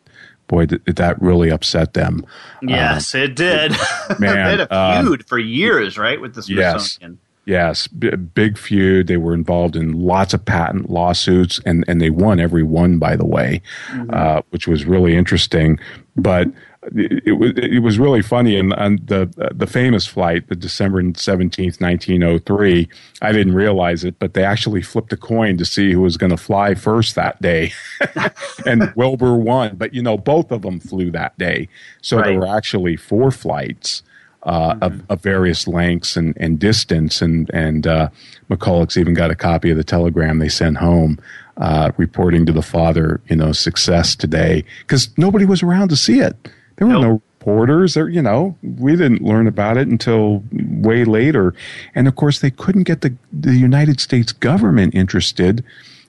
boy, 0.47 0.67
did, 0.67 0.85
that 0.85 1.21
really 1.21 1.51
upset 1.51 1.95
them. 1.95 2.25
Yes, 2.63 3.15
it 3.15 3.35
did. 3.35 3.73
Man, 4.19 4.35
they 4.35 4.41
had 4.41 4.61
a 4.61 4.75
um, 4.75 5.07
feud 5.07 5.21
um, 5.21 5.27
for 5.27 5.39
years, 5.39 5.99
right, 5.99 6.21
with 6.21 6.35
the 6.35 6.43
Smithsonian. 6.43 7.19
Yes, 7.45 7.87
yes, 7.87 7.87
b- 7.87 8.15
big 8.17 8.59
feud. 8.59 9.07
They 9.07 9.17
were 9.17 9.35
involved 9.35 9.77
in 9.77 9.93
lots 9.93 10.35
of 10.35 10.45
patent 10.45 10.91
lawsuits, 10.91 11.61
and 11.67 11.85
and 11.89 12.01
they 12.01 12.11
won 12.11 12.39
every 12.39 12.63
one, 12.63 12.99
by 12.99 13.17
the 13.17 13.27
way, 13.27 13.63
mm-hmm. 13.89 14.11
uh, 14.13 14.43
which 14.51 14.69
was 14.69 14.85
really 14.85 15.17
interesting. 15.17 15.79
But 16.17 16.49
it, 16.95 17.39
was 17.39 17.53
it 17.57 17.81
was 17.81 17.99
really 17.99 18.23
funny. 18.23 18.57
And, 18.57 18.73
and 18.73 19.07
the 19.07 19.53
the 19.55 19.67
famous 19.67 20.07
flight, 20.07 20.49
the 20.49 20.57
December 20.57 21.03
seventeenth, 21.15 21.81
nineteen 21.81 22.23
oh 22.23 22.39
three. 22.39 22.89
I 23.21 23.33
didn't 23.33 23.55
realize 23.55 24.05
it, 24.05 24.19
but 24.19 24.35
they 24.35 24.45
actually 24.45 24.83
flipped 24.83 25.13
a 25.13 25.17
coin 25.17 25.59
to 25.59 25.65
see 25.65 25.93
who 25.93 26.01
was 26.01 26.17
going 26.17 26.31
to 26.31 26.37
fly 26.37 26.75
first 26.75 27.15
that 27.15 27.41
day, 27.41 27.73
and 28.67 28.93
Wilbur 28.97 29.37
won. 29.37 29.77
But 29.77 29.95
you 29.95 30.03
know, 30.03 30.17
both 30.19 30.51
of 30.51 30.63
them 30.63 30.81
flew 30.81 31.11
that 31.13 31.37
day, 31.39 31.69
so 32.01 32.17
right. 32.17 32.27
there 32.27 32.39
were 32.39 32.49
actually 32.49 32.97
four 32.97 33.31
flights. 33.31 34.03
Uh, 34.45 34.75
mm-hmm. 34.75 34.83
of, 34.83 35.03
of, 35.09 35.23
various 35.23 35.69
lengths 35.69 36.17
and, 36.17 36.37
and 36.37 36.59
distance, 36.59 37.23
and 37.23 37.49
and 37.55 37.87
uh, 37.87 38.09
McCullough's 38.51 38.97
even 38.97 39.15
got 39.15 39.31
a 39.31 39.37
copy 39.37 39.71
of 39.71 39.77
the 39.77 39.85
telegram 39.85 40.41
they 40.41 40.49
sent 40.49 40.79
home, 40.79 41.21
uh, 41.59 41.93
reporting 41.97 42.45
to 42.45 42.51
the 42.51 42.61
father, 42.61 43.21
you 43.29 43.37
know, 43.37 43.53
success 43.53 44.17
today, 44.17 44.65
because 44.81 45.17
nobody 45.17 45.45
was 45.45 45.63
around 45.63 45.91
to 45.91 45.97
see 45.97 46.19
it. 46.19 46.35
There 46.77 46.87
were 46.87 46.95
nope. 46.95 47.03
no 47.03 47.23
reporters. 47.43 47.95
There, 47.95 48.09
you 48.09 48.23
know, 48.23 48.57
we 48.63 48.93
didn't 48.93 49.23
learn 49.23 49.47
about 49.47 49.77
it 49.77 49.89
until 49.89 50.45
way 50.53 51.05
later. 51.05 51.55
And 51.95 52.07
of 52.07 52.17
course, 52.17 52.41
they 52.41 52.51
couldn't 52.51 52.85
get 52.85 53.01
the, 53.01 53.15
the 53.33 53.55
United 53.55 54.01
States 54.01 54.33
government 54.33 54.95
interested 54.95 55.65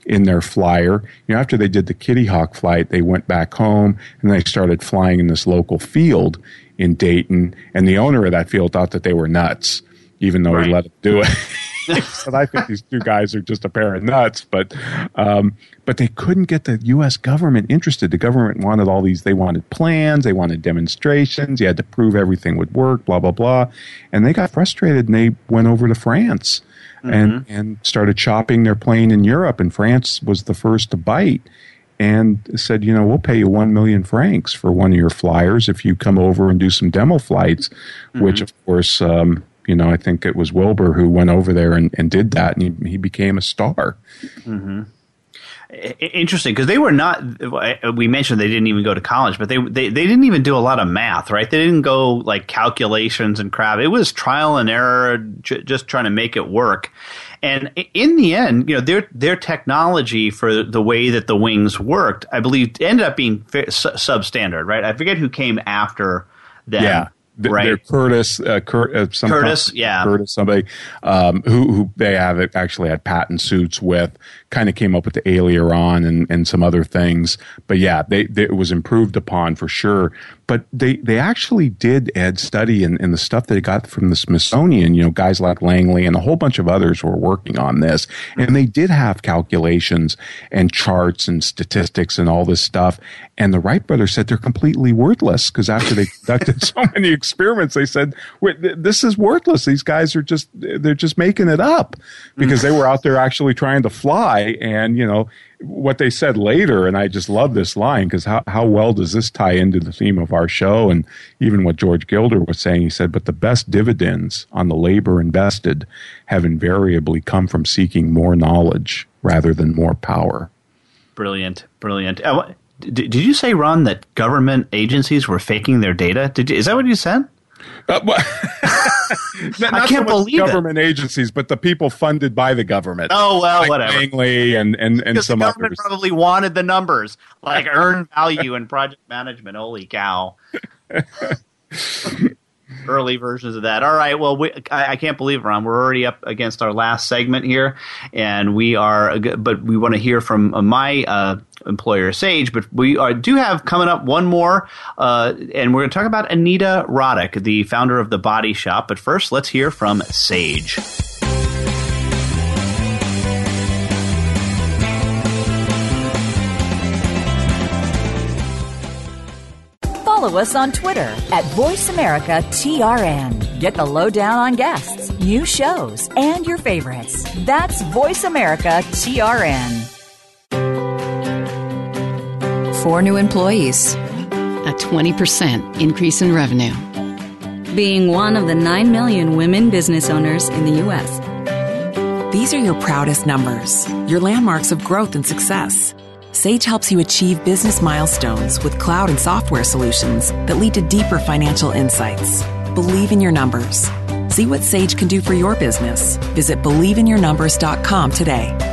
in 0.06 0.24
their 0.24 0.42
flyer. 0.42 1.04
You 1.28 1.36
know, 1.36 1.42
after 1.42 1.58
they 1.58 1.68
did 1.68 1.88
the 1.88 1.94
Kitty 1.94 2.26
Hawk 2.26 2.56
flight, 2.56 2.90
they 2.90 3.02
went 3.02 3.28
back 3.28 3.54
home 3.54 3.98
and 4.22 4.32
they 4.32 4.42
started 4.42 4.84
flying 4.84 5.20
in 5.20 5.28
this 5.28 5.48
local 5.48 5.80
field 5.80 6.40
in 6.78 6.96
Dayton. 6.96 7.56
And 7.74 7.88
the 7.88 7.98
owner 7.98 8.26
of 8.26 8.32
that 8.32 8.50
field 8.50 8.74
thought 8.74 8.92
that 8.92 9.04
they 9.04 9.14
were 9.14 9.28
nuts, 9.28 9.82
even 10.24 10.44
though 10.44 10.54
right. 10.54 10.68
he 10.68 10.74
let 10.74 10.84
them 10.86 10.94
do 11.02 11.22
it. 11.22 11.28
but 12.26 12.34
I 12.34 12.46
think 12.46 12.68
these 12.68 12.82
two 12.82 13.00
guys 13.00 13.36
are 13.36 13.42
just 13.42 13.66
a 13.66 13.70
pair 13.70 13.94
of 13.94 14.04
nuts. 14.04 14.46
But 14.46 14.74
um, 15.16 15.58
but 15.86 15.98
they 15.98 16.08
couldn't 16.08 16.46
get 16.46 16.64
the 16.64 16.80
U.S. 16.84 17.18
government 17.18 17.68
interested. 17.70 18.12
The 18.12 18.18
government 18.18 18.62
wanted 18.62 18.88
all 18.88 19.02
these. 19.02 19.24
They 19.24 19.34
wanted 19.34 19.70
plans. 19.70 20.24
They 20.24 20.32
wanted 20.32 20.62
demonstrations. 20.62 21.60
You 21.60 21.68
had 21.68 21.78
to 21.78 21.84
prove 21.84 22.16
everything 22.16 22.56
would 22.58 22.74
work. 22.74 23.04
Blah 23.06 23.20
blah 23.20 23.32
blah. 23.32 23.70
And 24.14 24.26
they 24.26 24.32
got 24.32 24.52
frustrated 24.52 25.08
and 25.08 25.16
they 25.16 25.32
went 25.50 25.68
over 25.68 25.88
to 25.88 25.96
France 25.96 26.62
mm-hmm. 27.00 27.14
and 27.14 27.46
and 27.50 27.78
started 27.84 28.18
shopping 28.18 28.64
their 28.64 28.76
plane 28.76 29.12
in 29.12 29.26
Europe. 29.26 29.60
And 29.60 29.74
France 29.74 30.22
was 30.24 30.44
the 30.44 30.54
first 30.54 30.92
to 30.92 30.98
bite 30.98 31.42
and 32.00 32.50
said, 32.56 32.84
you 32.84 32.94
know, 32.94 33.06
we'll 33.06 33.20
pay 33.20 33.38
you 33.38 33.48
one 33.48 33.74
million 33.74 34.04
francs 34.04 34.54
for 34.54 34.72
one 34.72 34.92
of 34.92 34.98
your 34.98 35.10
flyers 35.10 35.70
if 35.70 35.86
you 35.86 35.96
come 35.96 36.18
over 36.18 36.50
and 36.50 36.60
do 36.60 36.70
some 36.70 36.90
demo 36.90 37.18
flights, 37.18 37.70
mm-hmm. 37.70 38.24
which 38.24 38.42
of 38.42 38.66
course, 38.66 39.02
um, 39.02 39.44
you 39.68 39.76
know, 39.76 39.90
I 39.90 39.98
think 39.98 40.26
it 40.26 40.36
was 40.36 40.52
Wilbur 40.52 40.94
who 40.94 41.10
went 41.10 41.30
over 41.30 41.54
there 41.54 41.74
and, 41.74 41.94
and 41.98 42.10
did 42.10 42.32
that, 42.32 42.58
and 42.58 42.86
he, 42.86 42.92
he 42.92 42.98
became 42.98 43.38
a 43.38 43.42
star. 43.42 43.98
Mm-hmm. 44.40 44.84
Interesting 46.00 46.54
because 46.54 46.68
they 46.68 46.78
were 46.78 46.92
not 46.92 47.24
we 47.96 48.08
mentioned 48.08 48.40
they 48.40 48.48
didn't 48.48 48.68
even 48.68 48.84
go 48.84 48.94
to 48.94 49.02
college 49.02 49.40
but 49.40 49.50
they, 49.50 49.58
they 49.58 49.90
they 49.90 50.06
didn't 50.06 50.26
even 50.26 50.44
do 50.44 50.56
a 50.56 50.60
lot 50.60 50.80
of 50.80 50.88
math 50.88 51.32
right? 51.32 51.50
They 51.50 51.66
didn't 51.66 51.82
go 51.82 52.14
like 52.14 52.46
calculations 52.46 53.40
and 53.40 53.52
crap. 53.52 53.80
It 53.80 53.88
was 53.88 54.12
trial 54.12 54.58
and 54.58 54.70
error 54.70 55.18
j- 55.18 55.64
just 55.64 55.88
trying 55.88 56.04
to 56.04 56.12
make 56.12 56.36
it 56.36 56.48
work. 56.48 56.92
And 57.42 57.72
in 57.96 58.18
the 58.18 58.36
end 58.36 58.70
you 58.70 58.76
know 58.76 58.82
their 58.82 59.08
their 59.12 59.36
technology 59.36 60.30
for 60.30 60.62
the 60.64 60.82
way 60.82 61.10
that 61.10 61.26
the 61.26 61.36
wings 61.36 61.80
worked 61.80 62.26
i 62.32 62.40
believe 62.40 62.80
ended 62.80 63.06
up 63.06 63.18
being 63.18 63.40
substandard 63.40 64.68
right? 64.68 64.84
I 64.84 64.94
forget 64.94 65.18
who 65.18 65.30
came 65.30 65.60
after 65.66 66.28
them. 66.68 66.84
Yeah 66.84 67.08
right. 67.38 67.86
Curtiss, 67.88 68.40
uh, 68.40 68.60
Cur- 68.62 68.96
uh, 68.96 69.08
some 69.12 69.30
Curtiss, 69.30 69.74
yeah, 69.74 70.04
Curtiss, 70.04 70.32
somebody 70.34 70.66
um, 71.02 71.42
who 71.44 71.72
who 71.72 71.92
they 71.96 72.14
have 72.14 72.40
actually 72.56 72.90
had 72.90 73.04
patent 73.04 73.42
suits 73.42 73.82
with, 73.82 74.18
kind 74.54 74.70
of 74.70 74.76
came 74.76 74.96
up 74.96 75.04
with 75.04 75.16
the 75.16 75.28
aileron 75.28 76.06
and, 76.06 76.30
and 76.30 76.48
some 76.48 76.62
other 76.62 76.84
things. 76.84 77.40
But 77.66 77.80
yeah, 77.80 78.04
they, 78.08 78.28
they, 78.28 78.44
it 78.44 78.56
was 78.56 78.72
improved 78.72 79.18
upon 79.18 79.56
for 79.56 79.68
sure. 79.68 80.14
But 80.46 80.66
they, 80.72 80.98
they 80.98 81.18
actually 81.18 81.70
did 81.70 82.12
add 82.16 82.38
study 82.38 82.84
and, 82.84 83.00
in 83.02 83.12
the 83.12 83.18
stuff 83.18 83.48
they 83.48 83.62
got 83.62 83.88
from 83.88 84.10
the 84.12 84.16
Smithsonian. 84.16 84.94
You 84.94 85.04
know, 85.04 85.10
guys 85.10 85.40
like 85.42 85.64
Langley 85.64 86.06
and 86.06 86.16
a 86.16 86.20
whole 86.20 86.36
bunch 86.36 86.60
of 86.60 86.68
others 86.68 87.04
were 87.04 87.18
working 87.18 87.58
on 87.58 87.80
this. 87.80 88.06
And 88.38 88.56
they 88.56 88.66
did 88.66 88.92
have 88.92 89.24
calculations 89.24 90.18
and 90.52 90.72
charts 90.72 91.28
and 91.28 91.44
statistics 91.44 92.20
and 92.20 92.30
all 92.30 92.46
this 92.46 92.62
stuff. 92.62 93.00
And 93.40 93.54
the 93.54 93.60
Wright 93.60 93.86
brothers 93.86 94.14
said 94.14 94.28
they're 94.28 94.38
completely 94.38 94.94
worthless 94.94 95.50
because 95.50 95.70
after 95.70 95.96
they 95.96 96.06
conducted 96.06 96.62
so 96.64 96.84
many 96.94 97.10
experiments, 97.10 97.74
they 97.74 97.88
said, 97.88 98.14
this 98.62 99.04
is 99.04 99.18
worthless. 99.18 99.66
These 99.66 99.82
guys 99.82 100.16
are 100.16 100.22
just, 100.22 100.50
they're 100.54 100.94
just 100.94 101.18
making 101.18 101.48
it 101.48 101.60
up 101.60 101.96
because 102.38 102.62
they 102.62 102.70
were 102.70 102.86
out 102.86 103.02
there 103.02 103.18
actually 103.18 103.56
trying 103.56 103.82
to 103.82 103.90
fly 103.90 104.43
and, 104.62 104.98
you 104.98 105.06
know, 105.06 105.30
what 105.60 105.98
they 105.98 106.10
said 106.10 106.38
later, 106.38 106.88
and 106.88 106.98
I 106.98 107.08
just 107.08 107.30
love 107.30 107.54
this 107.54 107.76
line 107.78 108.08
because 108.08 108.26
how, 108.26 108.44
how 108.48 108.66
well 108.66 108.94
does 108.94 109.14
this 109.14 109.30
tie 109.30 109.54
into 109.54 109.80
the 109.80 109.92
theme 109.92 110.18
of 110.18 110.34
our 110.34 110.48
show? 110.48 110.90
And 110.90 111.06
even 111.40 111.64
what 111.64 111.78
George 111.78 112.08
Gilder 112.08 112.40
was 112.40 112.60
saying, 112.60 112.82
he 112.82 112.90
said, 112.90 113.12
but 113.12 113.26
the 113.26 113.32
best 113.34 113.72
dividends 113.72 114.46
on 114.52 114.68
the 114.68 114.76
labor 114.76 115.22
invested 115.22 115.88
have 116.28 116.46
invariably 116.46 117.22
come 117.22 117.48
from 117.48 117.66
seeking 117.66 118.12
more 118.12 118.36
knowledge 118.36 119.08
rather 119.22 119.54
than 119.54 119.74
more 119.74 119.94
power. 119.94 120.50
Brilliant, 121.16 121.66
brilliant. 121.80 122.22
Uh, 122.22 122.54
did, 122.80 122.96
did 123.12 123.16
you 123.16 123.34
say, 123.34 123.54
Ron, 123.54 123.84
that 123.86 124.14
government 124.16 124.68
agencies 124.74 125.28
were 125.28 125.40
faking 125.40 125.80
their 125.80 125.94
data? 125.94 126.32
Did 126.34 126.50
you, 126.50 126.58
is 126.58 126.66
that 126.66 126.76
what 126.76 126.86
you 126.86 126.96
said? 126.96 127.28
Uh, 127.88 128.00
well, 128.04 128.18
not, 129.60 129.74
I 129.74 129.88
can't 129.88 130.08
so 130.08 130.16
believe 130.16 130.38
government 130.38 130.78
it. 130.78 130.86
agencies, 130.86 131.32
but 131.32 131.48
the 131.48 131.58
people 131.58 131.90
funded 131.90 132.36
by 132.36 132.54
the 132.54 132.64
government. 132.64 133.12
Oh 133.14 133.42
well, 133.42 133.62
like 133.62 133.70
whatever. 133.70 133.98
Langley 133.98 134.56
and 134.56 134.76
and 134.76 135.02
and 135.06 135.24
some 135.24 135.40
the 135.40 135.46
government 135.46 135.72
others. 135.72 135.80
probably 135.80 136.12
wanted 136.12 136.56
the 136.56 136.64
numbers, 136.64 137.18
like 137.42 137.68
earn 137.68 138.08
value 138.16 138.56
and 138.56 138.68
project 138.70 139.02
management. 139.10 139.58
Holy 139.58 139.86
cow! 139.86 140.36
early 142.88 143.18
versions 143.18 143.56
of 143.56 143.64
that. 143.64 143.84
All 143.84 143.96
right. 143.96 144.20
Well, 144.20 144.38
we, 144.38 144.52
I, 144.72 144.92
I, 144.92 144.96
can't 144.96 145.18
believe, 145.18 145.44
Ron, 145.44 145.64
we're 145.64 145.82
already 145.82 146.06
up 146.06 146.20
against 146.24 146.62
our 146.62 146.74
last 146.74 147.08
segment 147.08 147.46
here, 147.46 147.78
and 148.12 148.56
we 148.56 148.76
are. 148.76 149.20
But 149.20 149.64
we 149.64 149.78
want 149.78 149.94
to 149.94 150.00
hear 150.00 150.22
from 150.22 150.54
uh, 150.54 150.62
my 150.62 151.04
uh, 151.08 151.40
employer, 151.66 152.12
Sage. 152.14 152.52
But 152.52 152.72
we 152.74 152.98
are, 152.98 153.14
do 153.14 153.36
have 153.36 153.66
coming 153.66 153.88
up 153.88 154.04
one 154.04 154.26
more, 154.26 154.70
uh, 154.98 155.34
and 155.54 155.74
we're 155.74 155.82
going 155.82 155.90
to 155.90 155.94
talk 155.94 156.08
about 156.08 156.32
Anita 156.32 156.86
Roddick, 156.88 157.44
the 157.44 157.64
founder 157.64 158.00
of 158.00 158.10
the 158.10 158.20
Body 158.20 158.54
Shop. 158.54 158.88
But 158.88 159.00
first, 159.00 159.32
let's 159.32 159.50
hear 159.50 159.72
from 159.72 160.02
Sage. 160.04 160.80
follow 170.24 170.40
us 170.40 170.56
on 170.56 170.72
Twitter 170.72 171.14
at 171.32 171.44
VoiceAmericaTRN. 171.56 173.60
Get 173.60 173.74
the 173.74 173.86
lowdown 173.86 174.38
on 174.40 174.54
guests, 174.54 175.12
new 175.20 175.46
shows, 175.46 176.10
and 176.16 176.46
your 176.46 176.58
favorites. 176.58 177.28
That's 177.40 177.84
VoiceAmericaTRN. 177.84 179.83
Four 182.84 183.02
new 183.02 183.16
employees, 183.16 183.94
a 183.94 184.74
20% 184.78 185.80
increase 185.80 186.22
in 186.22 186.36
revenue. 186.36 186.74
Being 187.76 188.10
one 188.10 188.36
of 188.36 188.48
the 188.48 188.56
9 188.56 188.92
million 188.92 189.38
women 189.38 189.70
business 189.70 190.10
owners 190.10 190.50
in 190.50 190.66
the 190.66 190.82
U.S. 190.82 192.34
These 192.34 192.54
are 192.54 192.60
your 192.60 192.78
proudest 192.82 193.26
numbers, 193.26 193.90
your 194.10 194.20
landmarks 194.20 194.74
of 194.74 194.84
growth 194.84 195.16
and 195.16 195.26
success. 195.26 195.96
Sage 196.34 196.66
helps 196.66 196.92
you 196.92 197.00
achieve 197.00 197.46
business 197.46 197.82
milestones 197.82 198.62
with 198.66 198.78
cloud 198.80 199.10
and 199.10 199.18
software 199.18 199.64
solutions 199.64 200.32
that 200.32 200.58
lead 200.58 200.74
to 200.74 200.82
deeper 200.82 201.20
financial 201.20 201.72
insights. 201.72 202.44
Believe 202.76 203.14
in 203.14 203.22
your 203.22 203.32
numbers. 203.32 203.90
See 204.28 204.46
what 204.46 204.62
Sage 204.62 204.98
can 204.98 205.08
do 205.08 205.22
for 205.22 205.34
your 205.34 205.56
business. 205.56 206.18
Visit 206.36 206.62
believeinyournumbers.com 206.62 208.12
today. 208.12 208.73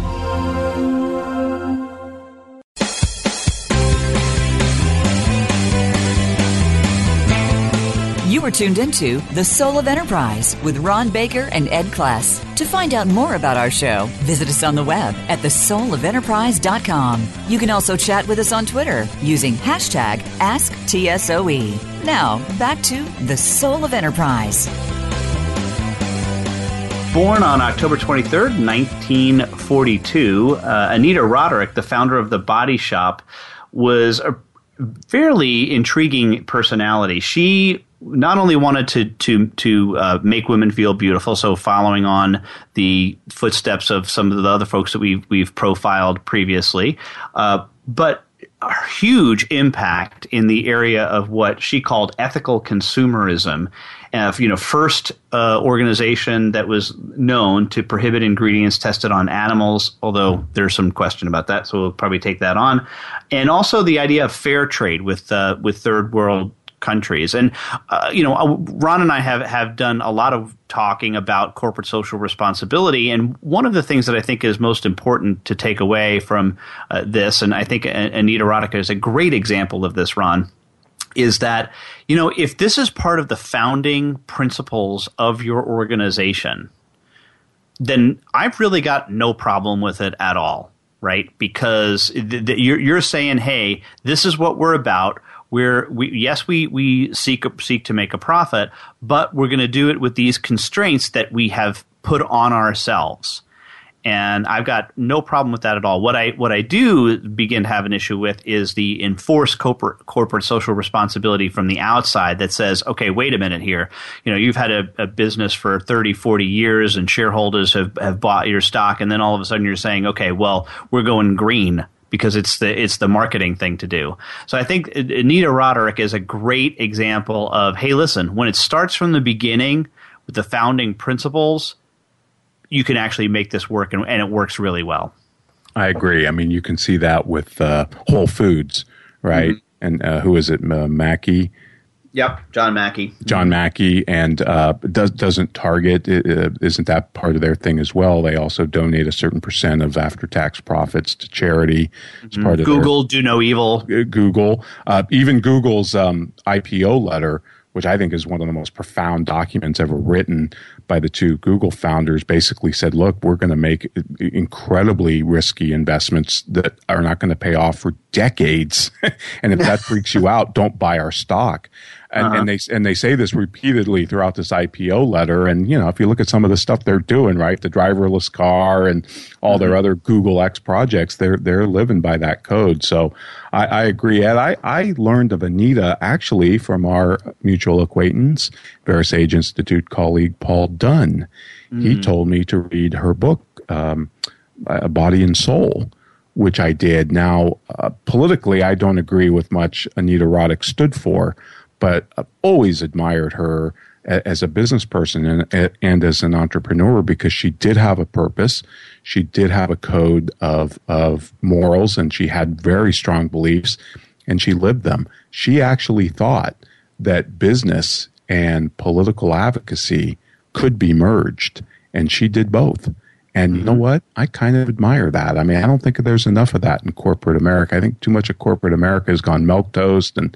You 8.41 8.47
are 8.47 8.49
tuned 8.49 8.79
into 8.79 9.19
The 9.35 9.45
Soul 9.45 9.77
of 9.77 9.87
Enterprise 9.87 10.57
with 10.63 10.79
Ron 10.79 11.09
Baker 11.09 11.47
and 11.51 11.67
Ed 11.67 11.85
Kless. 11.91 12.43
To 12.55 12.65
find 12.65 12.95
out 12.95 13.05
more 13.05 13.35
about 13.35 13.55
our 13.55 13.69
show, 13.69 14.07
visit 14.23 14.49
us 14.49 14.63
on 14.63 14.73
the 14.73 14.83
web 14.83 15.13
at 15.27 15.37
thesoulofenterprise.com. 15.41 17.27
You 17.47 17.59
can 17.59 17.69
also 17.69 17.95
chat 17.95 18.27
with 18.27 18.39
us 18.39 18.51
on 18.51 18.65
Twitter 18.65 19.07
using 19.21 19.53
hashtag 19.53 20.21
AskTSOE. 20.39 22.03
Now, 22.03 22.39
back 22.57 22.81
to 22.81 23.03
The 23.27 23.37
Soul 23.37 23.85
of 23.85 23.93
Enterprise. 23.93 24.65
Born 27.13 27.43
on 27.43 27.61
October 27.61 27.95
23rd, 27.95 28.65
1942, 28.65 30.55
uh, 30.55 30.87
Anita 30.89 31.19
Roddick, 31.19 31.75
the 31.75 31.83
founder 31.83 32.17
of 32.17 32.31
The 32.31 32.39
Body 32.39 32.77
Shop, 32.77 33.21
was 33.71 34.19
a 34.19 34.35
fairly 35.07 35.71
intriguing 35.71 36.43
personality. 36.45 37.19
She 37.19 37.85
not 38.01 38.37
only 38.37 38.55
wanted 38.55 38.87
to 38.89 39.05
to 39.05 39.47
to 39.47 39.97
uh, 39.97 40.19
make 40.23 40.49
women 40.49 40.71
feel 40.71 40.93
beautiful, 40.93 41.35
so 41.35 41.55
following 41.55 42.05
on 42.05 42.43
the 42.73 43.17
footsteps 43.29 43.89
of 43.89 44.09
some 44.09 44.31
of 44.31 44.41
the 44.41 44.49
other 44.49 44.65
folks 44.65 44.93
that 44.93 44.99
we've 44.99 45.23
we've 45.29 45.53
profiled 45.55 46.23
previously, 46.25 46.97
uh, 47.35 47.65
but 47.87 48.23
a 48.61 48.85
huge 48.85 49.47
impact 49.49 50.25
in 50.27 50.47
the 50.47 50.67
area 50.67 51.05
of 51.05 51.29
what 51.29 51.61
she 51.61 51.81
called 51.81 52.15
ethical 52.19 52.61
consumerism. 52.61 53.67
Uh, 54.13 54.31
you 54.37 54.47
know, 54.47 54.57
first 54.57 55.13
uh, 55.31 55.59
organization 55.61 56.51
that 56.51 56.67
was 56.67 56.93
known 57.15 57.69
to 57.69 57.81
prohibit 57.81 58.21
ingredients 58.21 58.77
tested 58.77 59.09
on 59.09 59.29
animals, 59.29 59.95
although 60.03 60.45
there's 60.53 60.75
some 60.75 60.91
question 60.91 61.27
about 61.27 61.47
that, 61.47 61.65
so 61.65 61.79
we'll 61.79 61.91
probably 61.91 62.19
take 62.19 62.39
that 62.39 62.57
on. 62.57 62.85
And 63.31 63.49
also 63.49 63.81
the 63.81 63.99
idea 63.99 64.25
of 64.25 64.31
fair 64.31 64.65
trade 64.65 65.03
with 65.03 65.31
uh, 65.31 65.57
with 65.61 65.77
third 65.77 66.13
world 66.13 66.51
countries. 66.81 67.33
And 67.33 67.51
uh, 67.87 68.09
you 68.11 68.23
know, 68.23 68.35
uh, 68.35 68.57
Ron 68.57 69.01
and 69.01 69.11
I 69.11 69.21
have 69.21 69.41
have 69.41 69.77
done 69.77 70.01
a 70.01 70.11
lot 70.11 70.33
of 70.33 70.55
talking 70.67 71.15
about 71.15 71.55
corporate 71.55 71.87
social 71.87 72.19
responsibility. 72.19 73.09
And 73.09 73.37
one 73.41 73.65
of 73.65 73.73
the 73.73 73.83
things 73.83 74.05
that 74.05 74.15
I 74.15 74.21
think 74.21 74.43
is 74.43 74.59
most 74.59 74.85
important 74.85 75.45
to 75.45 75.55
take 75.55 75.79
away 75.79 76.19
from 76.19 76.57
uh, 76.89 77.03
this, 77.05 77.41
and 77.41 77.53
I 77.53 77.63
think 77.63 77.85
Anita 77.85 78.43
Roddick 78.43 78.75
is 78.75 78.89
a 78.89 78.95
great 78.95 79.33
example 79.33 79.85
of 79.85 79.93
this, 79.93 80.17
Ron. 80.17 80.49
Is 81.13 81.39
that, 81.39 81.73
you 82.07 82.15
know, 82.15 82.31
if 82.37 82.57
this 82.57 82.77
is 82.77 82.89
part 82.89 83.19
of 83.19 83.27
the 83.27 83.35
founding 83.35 84.15
principles 84.27 85.09
of 85.17 85.43
your 85.43 85.61
organization, 85.61 86.69
then 87.81 88.21
I've 88.33 88.61
really 88.61 88.79
got 88.79 89.11
no 89.11 89.33
problem 89.33 89.81
with 89.81 89.99
it 89.99 90.13
at 90.21 90.37
all, 90.37 90.71
right? 91.01 91.27
Because 91.37 92.11
th- 92.11 92.45
th- 92.45 92.59
you're, 92.59 92.79
you're 92.79 93.01
saying, 93.01 93.39
hey, 93.39 93.83
this 94.03 94.23
is 94.23 94.37
what 94.37 94.57
we're 94.57 94.73
about 94.73 95.21
we're 95.51 95.87
we 95.91 96.11
yes 96.13 96.47
we 96.47 96.65
we 96.67 97.13
seek 97.13 97.43
seek 97.59 97.85
to 97.85 97.93
make 97.93 98.13
a 98.13 98.17
profit, 98.17 98.71
but 99.01 99.35
we're 99.35 99.49
going 99.49 99.59
to 99.59 99.67
do 99.67 99.89
it 99.89 99.99
with 99.99 100.15
these 100.15 100.37
constraints 100.37 101.09
that 101.09 101.31
we 101.31 101.49
have 101.49 101.85
put 102.01 102.21
on 102.23 102.53
ourselves. 102.53 103.43
And 104.03 104.47
I've 104.47 104.65
got 104.65 104.97
no 104.97 105.21
problem 105.21 105.51
with 105.51 105.61
that 105.61 105.77
at 105.77 105.85
all. 105.85 106.01
What 106.01 106.15
I 106.15 106.29
what 106.31 106.51
I 106.51 106.61
do 106.61 107.19
begin 107.19 107.63
to 107.63 107.69
have 107.69 107.85
an 107.85 107.93
issue 107.93 108.17
with 108.17 108.41
is 108.47 108.73
the 108.73 109.03
enforced 109.03 109.59
corporate 109.59 110.05
corporate 110.07 110.43
social 110.43 110.73
responsibility 110.73 111.49
from 111.49 111.67
the 111.67 111.79
outside 111.79 112.39
that 112.39 112.51
says, 112.51 112.81
okay, 112.87 113.11
wait 113.11 113.35
a 113.35 113.37
minute 113.37 113.61
here. 113.61 113.91
You 114.23 114.31
know, 114.31 114.39
you've 114.39 114.55
had 114.55 114.71
a, 114.71 114.89
a 114.97 115.05
business 115.05 115.53
for 115.53 115.79
30, 115.79 116.13
40 116.13 116.45
years 116.45 116.95
and 116.95 117.07
shareholders 117.07 117.73
have, 117.73 117.95
have 118.01 118.19
bought 118.19 118.47
your 118.47 118.61
stock 118.61 119.01
and 119.01 119.11
then 119.11 119.21
all 119.21 119.35
of 119.35 119.41
a 119.41 119.45
sudden 119.45 119.65
you're 119.65 119.75
saying, 119.75 120.07
okay, 120.07 120.31
well, 120.31 120.67
we're 120.89 121.03
going 121.03 121.35
green 121.35 121.85
because 122.11 122.35
it's 122.35 122.59
the 122.59 122.79
it's 122.79 122.97
the 122.97 123.07
marketing 123.07 123.55
thing 123.55 123.77
to 123.77 123.87
do. 123.87 124.15
So 124.45 124.59
I 124.59 124.63
think 124.63 124.95
Anita 124.95 125.47
Roddick 125.47 125.97
is 125.97 126.13
a 126.13 126.19
great 126.19 126.75
example 126.77 127.51
of 127.51 127.75
hey, 127.77 127.95
listen, 127.95 128.35
when 128.35 128.47
it 128.47 128.55
starts 128.55 128.93
from 128.93 129.13
the 129.13 129.21
beginning 129.21 129.87
with 130.27 130.35
the 130.35 130.43
founding 130.43 130.93
principles, 130.93 131.75
you 132.69 132.83
can 132.83 132.97
actually 132.97 133.29
make 133.29 133.49
this 133.49 133.67
work, 133.67 133.93
and, 133.93 134.07
and 134.07 134.21
it 134.21 134.29
works 134.29 134.59
really 134.59 134.83
well. 134.83 135.15
I 135.75 135.87
agree. 135.87 136.27
I 136.27 136.31
mean, 136.31 136.51
you 136.51 136.61
can 136.61 136.77
see 136.77 136.97
that 136.97 137.25
with 137.25 137.59
uh, 137.61 137.87
Whole 138.09 138.27
Foods, 138.27 138.85
right? 139.21 139.51
Mm-hmm. 139.51 139.65
And 139.83 140.03
uh, 140.03 140.19
who 140.19 140.35
is 140.35 140.49
it, 140.49 140.61
uh, 140.69 140.87
Mackey? 140.87 141.51
Yep, 142.13 142.51
John 142.51 142.73
Mackey. 142.73 143.13
John 143.23 143.47
Mackey, 143.47 144.05
and 144.07 144.41
uh, 144.41 144.73
does 144.91 145.11
doesn't 145.11 145.53
Target 145.53 146.09
uh, 146.09 146.49
isn't 146.61 146.87
that 146.87 147.13
part 147.13 147.35
of 147.35 147.41
their 147.41 147.55
thing 147.55 147.79
as 147.79 147.95
well? 147.95 148.21
They 148.21 148.35
also 148.35 148.65
donate 148.65 149.07
a 149.07 149.13
certain 149.13 149.39
percent 149.39 149.81
of 149.81 149.95
after 149.95 150.27
tax 150.27 150.59
profits 150.59 151.15
to 151.15 151.29
charity. 151.29 151.89
It's 152.23 152.35
mm-hmm. 152.35 152.43
part 152.43 152.59
of 152.59 152.65
Google 152.65 153.03
their, 153.03 153.21
do 153.21 153.21
no 153.21 153.41
evil. 153.41 153.81
Google, 153.83 154.65
uh, 154.87 155.03
even 155.09 155.39
Google's 155.39 155.95
um, 155.95 156.33
IPO 156.45 157.01
letter, 157.01 157.41
which 157.71 157.85
I 157.85 157.97
think 157.97 158.11
is 158.11 158.27
one 158.27 158.41
of 158.41 158.47
the 158.47 158.53
most 158.53 158.73
profound 158.73 159.25
documents 159.25 159.79
ever 159.79 159.95
written 159.95 160.51
by 160.87 160.99
the 160.99 161.07
two 161.07 161.37
Google 161.37 161.71
founders, 161.71 162.25
basically 162.25 162.73
said, 162.73 162.93
"Look, 162.93 163.23
we're 163.23 163.37
going 163.37 163.51
to 163.51 163.55
make 163.55 163.89
incredibly 164.19 165.23
risky 165.23 165.71
investments 165.71 166.41
that 166.49 166.77
are 166.89 167.01
not 167.01 167.19
going 167.19 167.29
to 167.29 167.37
pay 167.37 167.55
off 167.55 167.79
for 167.79 167.91
decades, 168.11 168.91
and 169.41 169.53
if 169.53 169.59
that 169.59 169.79
freaks 169.79 170.13
you 170.13 170.27
out, 170.27 170.53
don't 170.53 170.77
buy 170.77 170.99
our 170.99 171.13
stock." 171.13 171.69
And, 172.13 172.27
uh-huh. 172.27 172.35
and, 172.37 172.49
they 172.49 172.59
and 172.69 172.85
they 172.85 172.93
say 172.93 173.15
this 173.15 173.33
repeatedly 173.33 174.05
throughout 174.05 174.35
this 174.35 174.49
IPO 174.49 175.07
letter. 175.07 175.47
And 175.47 175.69
you 175.69 175.79
know, 175.79 175.87
if 175.87 175.99
you 175.99 176.07
look 176.07 176.19
at 176.19 176.27
some 176.27 176.43
of 176.43 176.49
the 176.49 176.57
stuff 176.57 176.83
they're 176.83 176.99
doing, 176.99 177.37
right, 177.37 177.59
the 177.59 177.69
driverless 177.69 178.29
car 178.29 178.85
and 178.85 179.07
all 179.39 179.53
mm-hmm. 179.53 179.61
their 179.61 179.75
other 179.77 179.95
Google 179.95 180.41
X 180.41 180.59
projects, 180.59 181.15
they're 181.15 181.37
they're 181.37 181.67
living 181.67 182.01
by 182.01 182.17
that 182.17 182.43
code. 182.43 182.83
So 182.83 183.13
I, 183.53 183.65
I 183.65 183.83
agree. 183.83 184.23
Ed, 184.25 184.35
I 184.35 184.57
I 184.63 184.93
learned 184.97 185.31
of 185.31 185.41
Anita 185.41 185.97
actually 186.01 186.57
from 186.57 186.85
our 186.85 187.17
mutual 187.43 187.81
acquaintance, 187.81 188.51
VeraSage 188.85 189.33
Institute 189.33 189.89
colleague 189.89 190.37
Paul 190.39 190.67
Dunn. 190.67 191.27
Mm-hmm. 191.71 191.81
He 191.81 192.01
told 192.01 192.27
me 192.27 192.43
to 192.45 192.59
read 192.59 192.93
her 192.93 193.13
book, 193.13 193.41
um, 193.69 194.11
Body 194.89 195.23
and 195.23 195.37
Soul 195.37 195.89
which 196.33 196.59
I 196.59 196.71
did. 196.71 197.11
Now, 197.11 197.59
uh, 197.79 197.89
politically, 198.05 198.63
I 198.63 198.75
don't 198.75 198.97
agree 198.97 199.29
with 199.29 199.51
much 199.51 199.87
Anita 199.97 200.25
Roddick 200.25 200.63
stood 200.63 200.95
for, 200.95 201.35
but 201.81 202.07
I've 202.15 202.27
always 202.43 202.81
admired 202.81 203.33
her 203.33 203.73
as 204.05 204.41
a 204.41 204.47
business 204.47 204.85
person 204.85 205.25
and, 205.51 205.71
and 205.81 206.03
as 206.03 206.23
an 206.23 206.33
entrepreneur 206.33 207.01
because 207.01 207.33
she 207.33 207.49
did 207.49 207.75
have 207.75 207.99
a 207.99 208.05
purpose. 208.05 208.63
She 209.03 209.23
did 209.23 209.51
have 209.51 209.69
a 209.69 209.75
code 209.75 210.31
of, 210.39 210.79
of 210.87 211.33
morals 211.41 211.97
and 211.97 212.13
she 212.13 212.27
had 212.27 212.61
very 212.61 212.93
strong 212.93 213.27
beliefs 213.27 213.77
and 214.25 214.41
she 214.41 214.53
lived 214.53 214.83
them. 214.83 215.09
She 215.29 215.61
actually 215.61 216.07
thought 216.07 216.55
that 216.99 217.37
business 217.37 218.07
and 218.29 218.75
political 218.77 219.33
advocacy 219.33 220.17
could 220.53 220.79
be 220.79 220.93
merged 220.93 221.63
and 221.93 222.11
she 222.11 222.27
did 222.27 222.51
both. 222.51 222.89
And 223.33 223.55
you 223.55 223.63
know 223.63 223.71
mm-hmm. 223.71 223.81
what? 223.81 224.03
I 224.17 224.25
kind 224.25 224.57
of 224.57 224.67
admire 224.67 225.09
that. 225.09 225.37
I 225.37 225.43
mean, 225.43 225.57
I 225.57 225.65
don't 225.65 225.81
think 225.81 225.97
there's 225.97 226.25
enough 226.25 226.53
of 226.53 226.61
that 226.61 226.83
in 226.83 226.91
corporate 226.91 227.37
America. 227.37 227.77
I 227.77 227.79
think 227.79 227.99
too 228.01 228.11
much 228.11 228.29
of 228.29 228.39
corporate 228.39 228.73
America 228.73 229.11
has 229.11 229.21
gone 229.21 229.45
milk 229.45 229.71
toast 229.71 230.17
and 230.17 230.35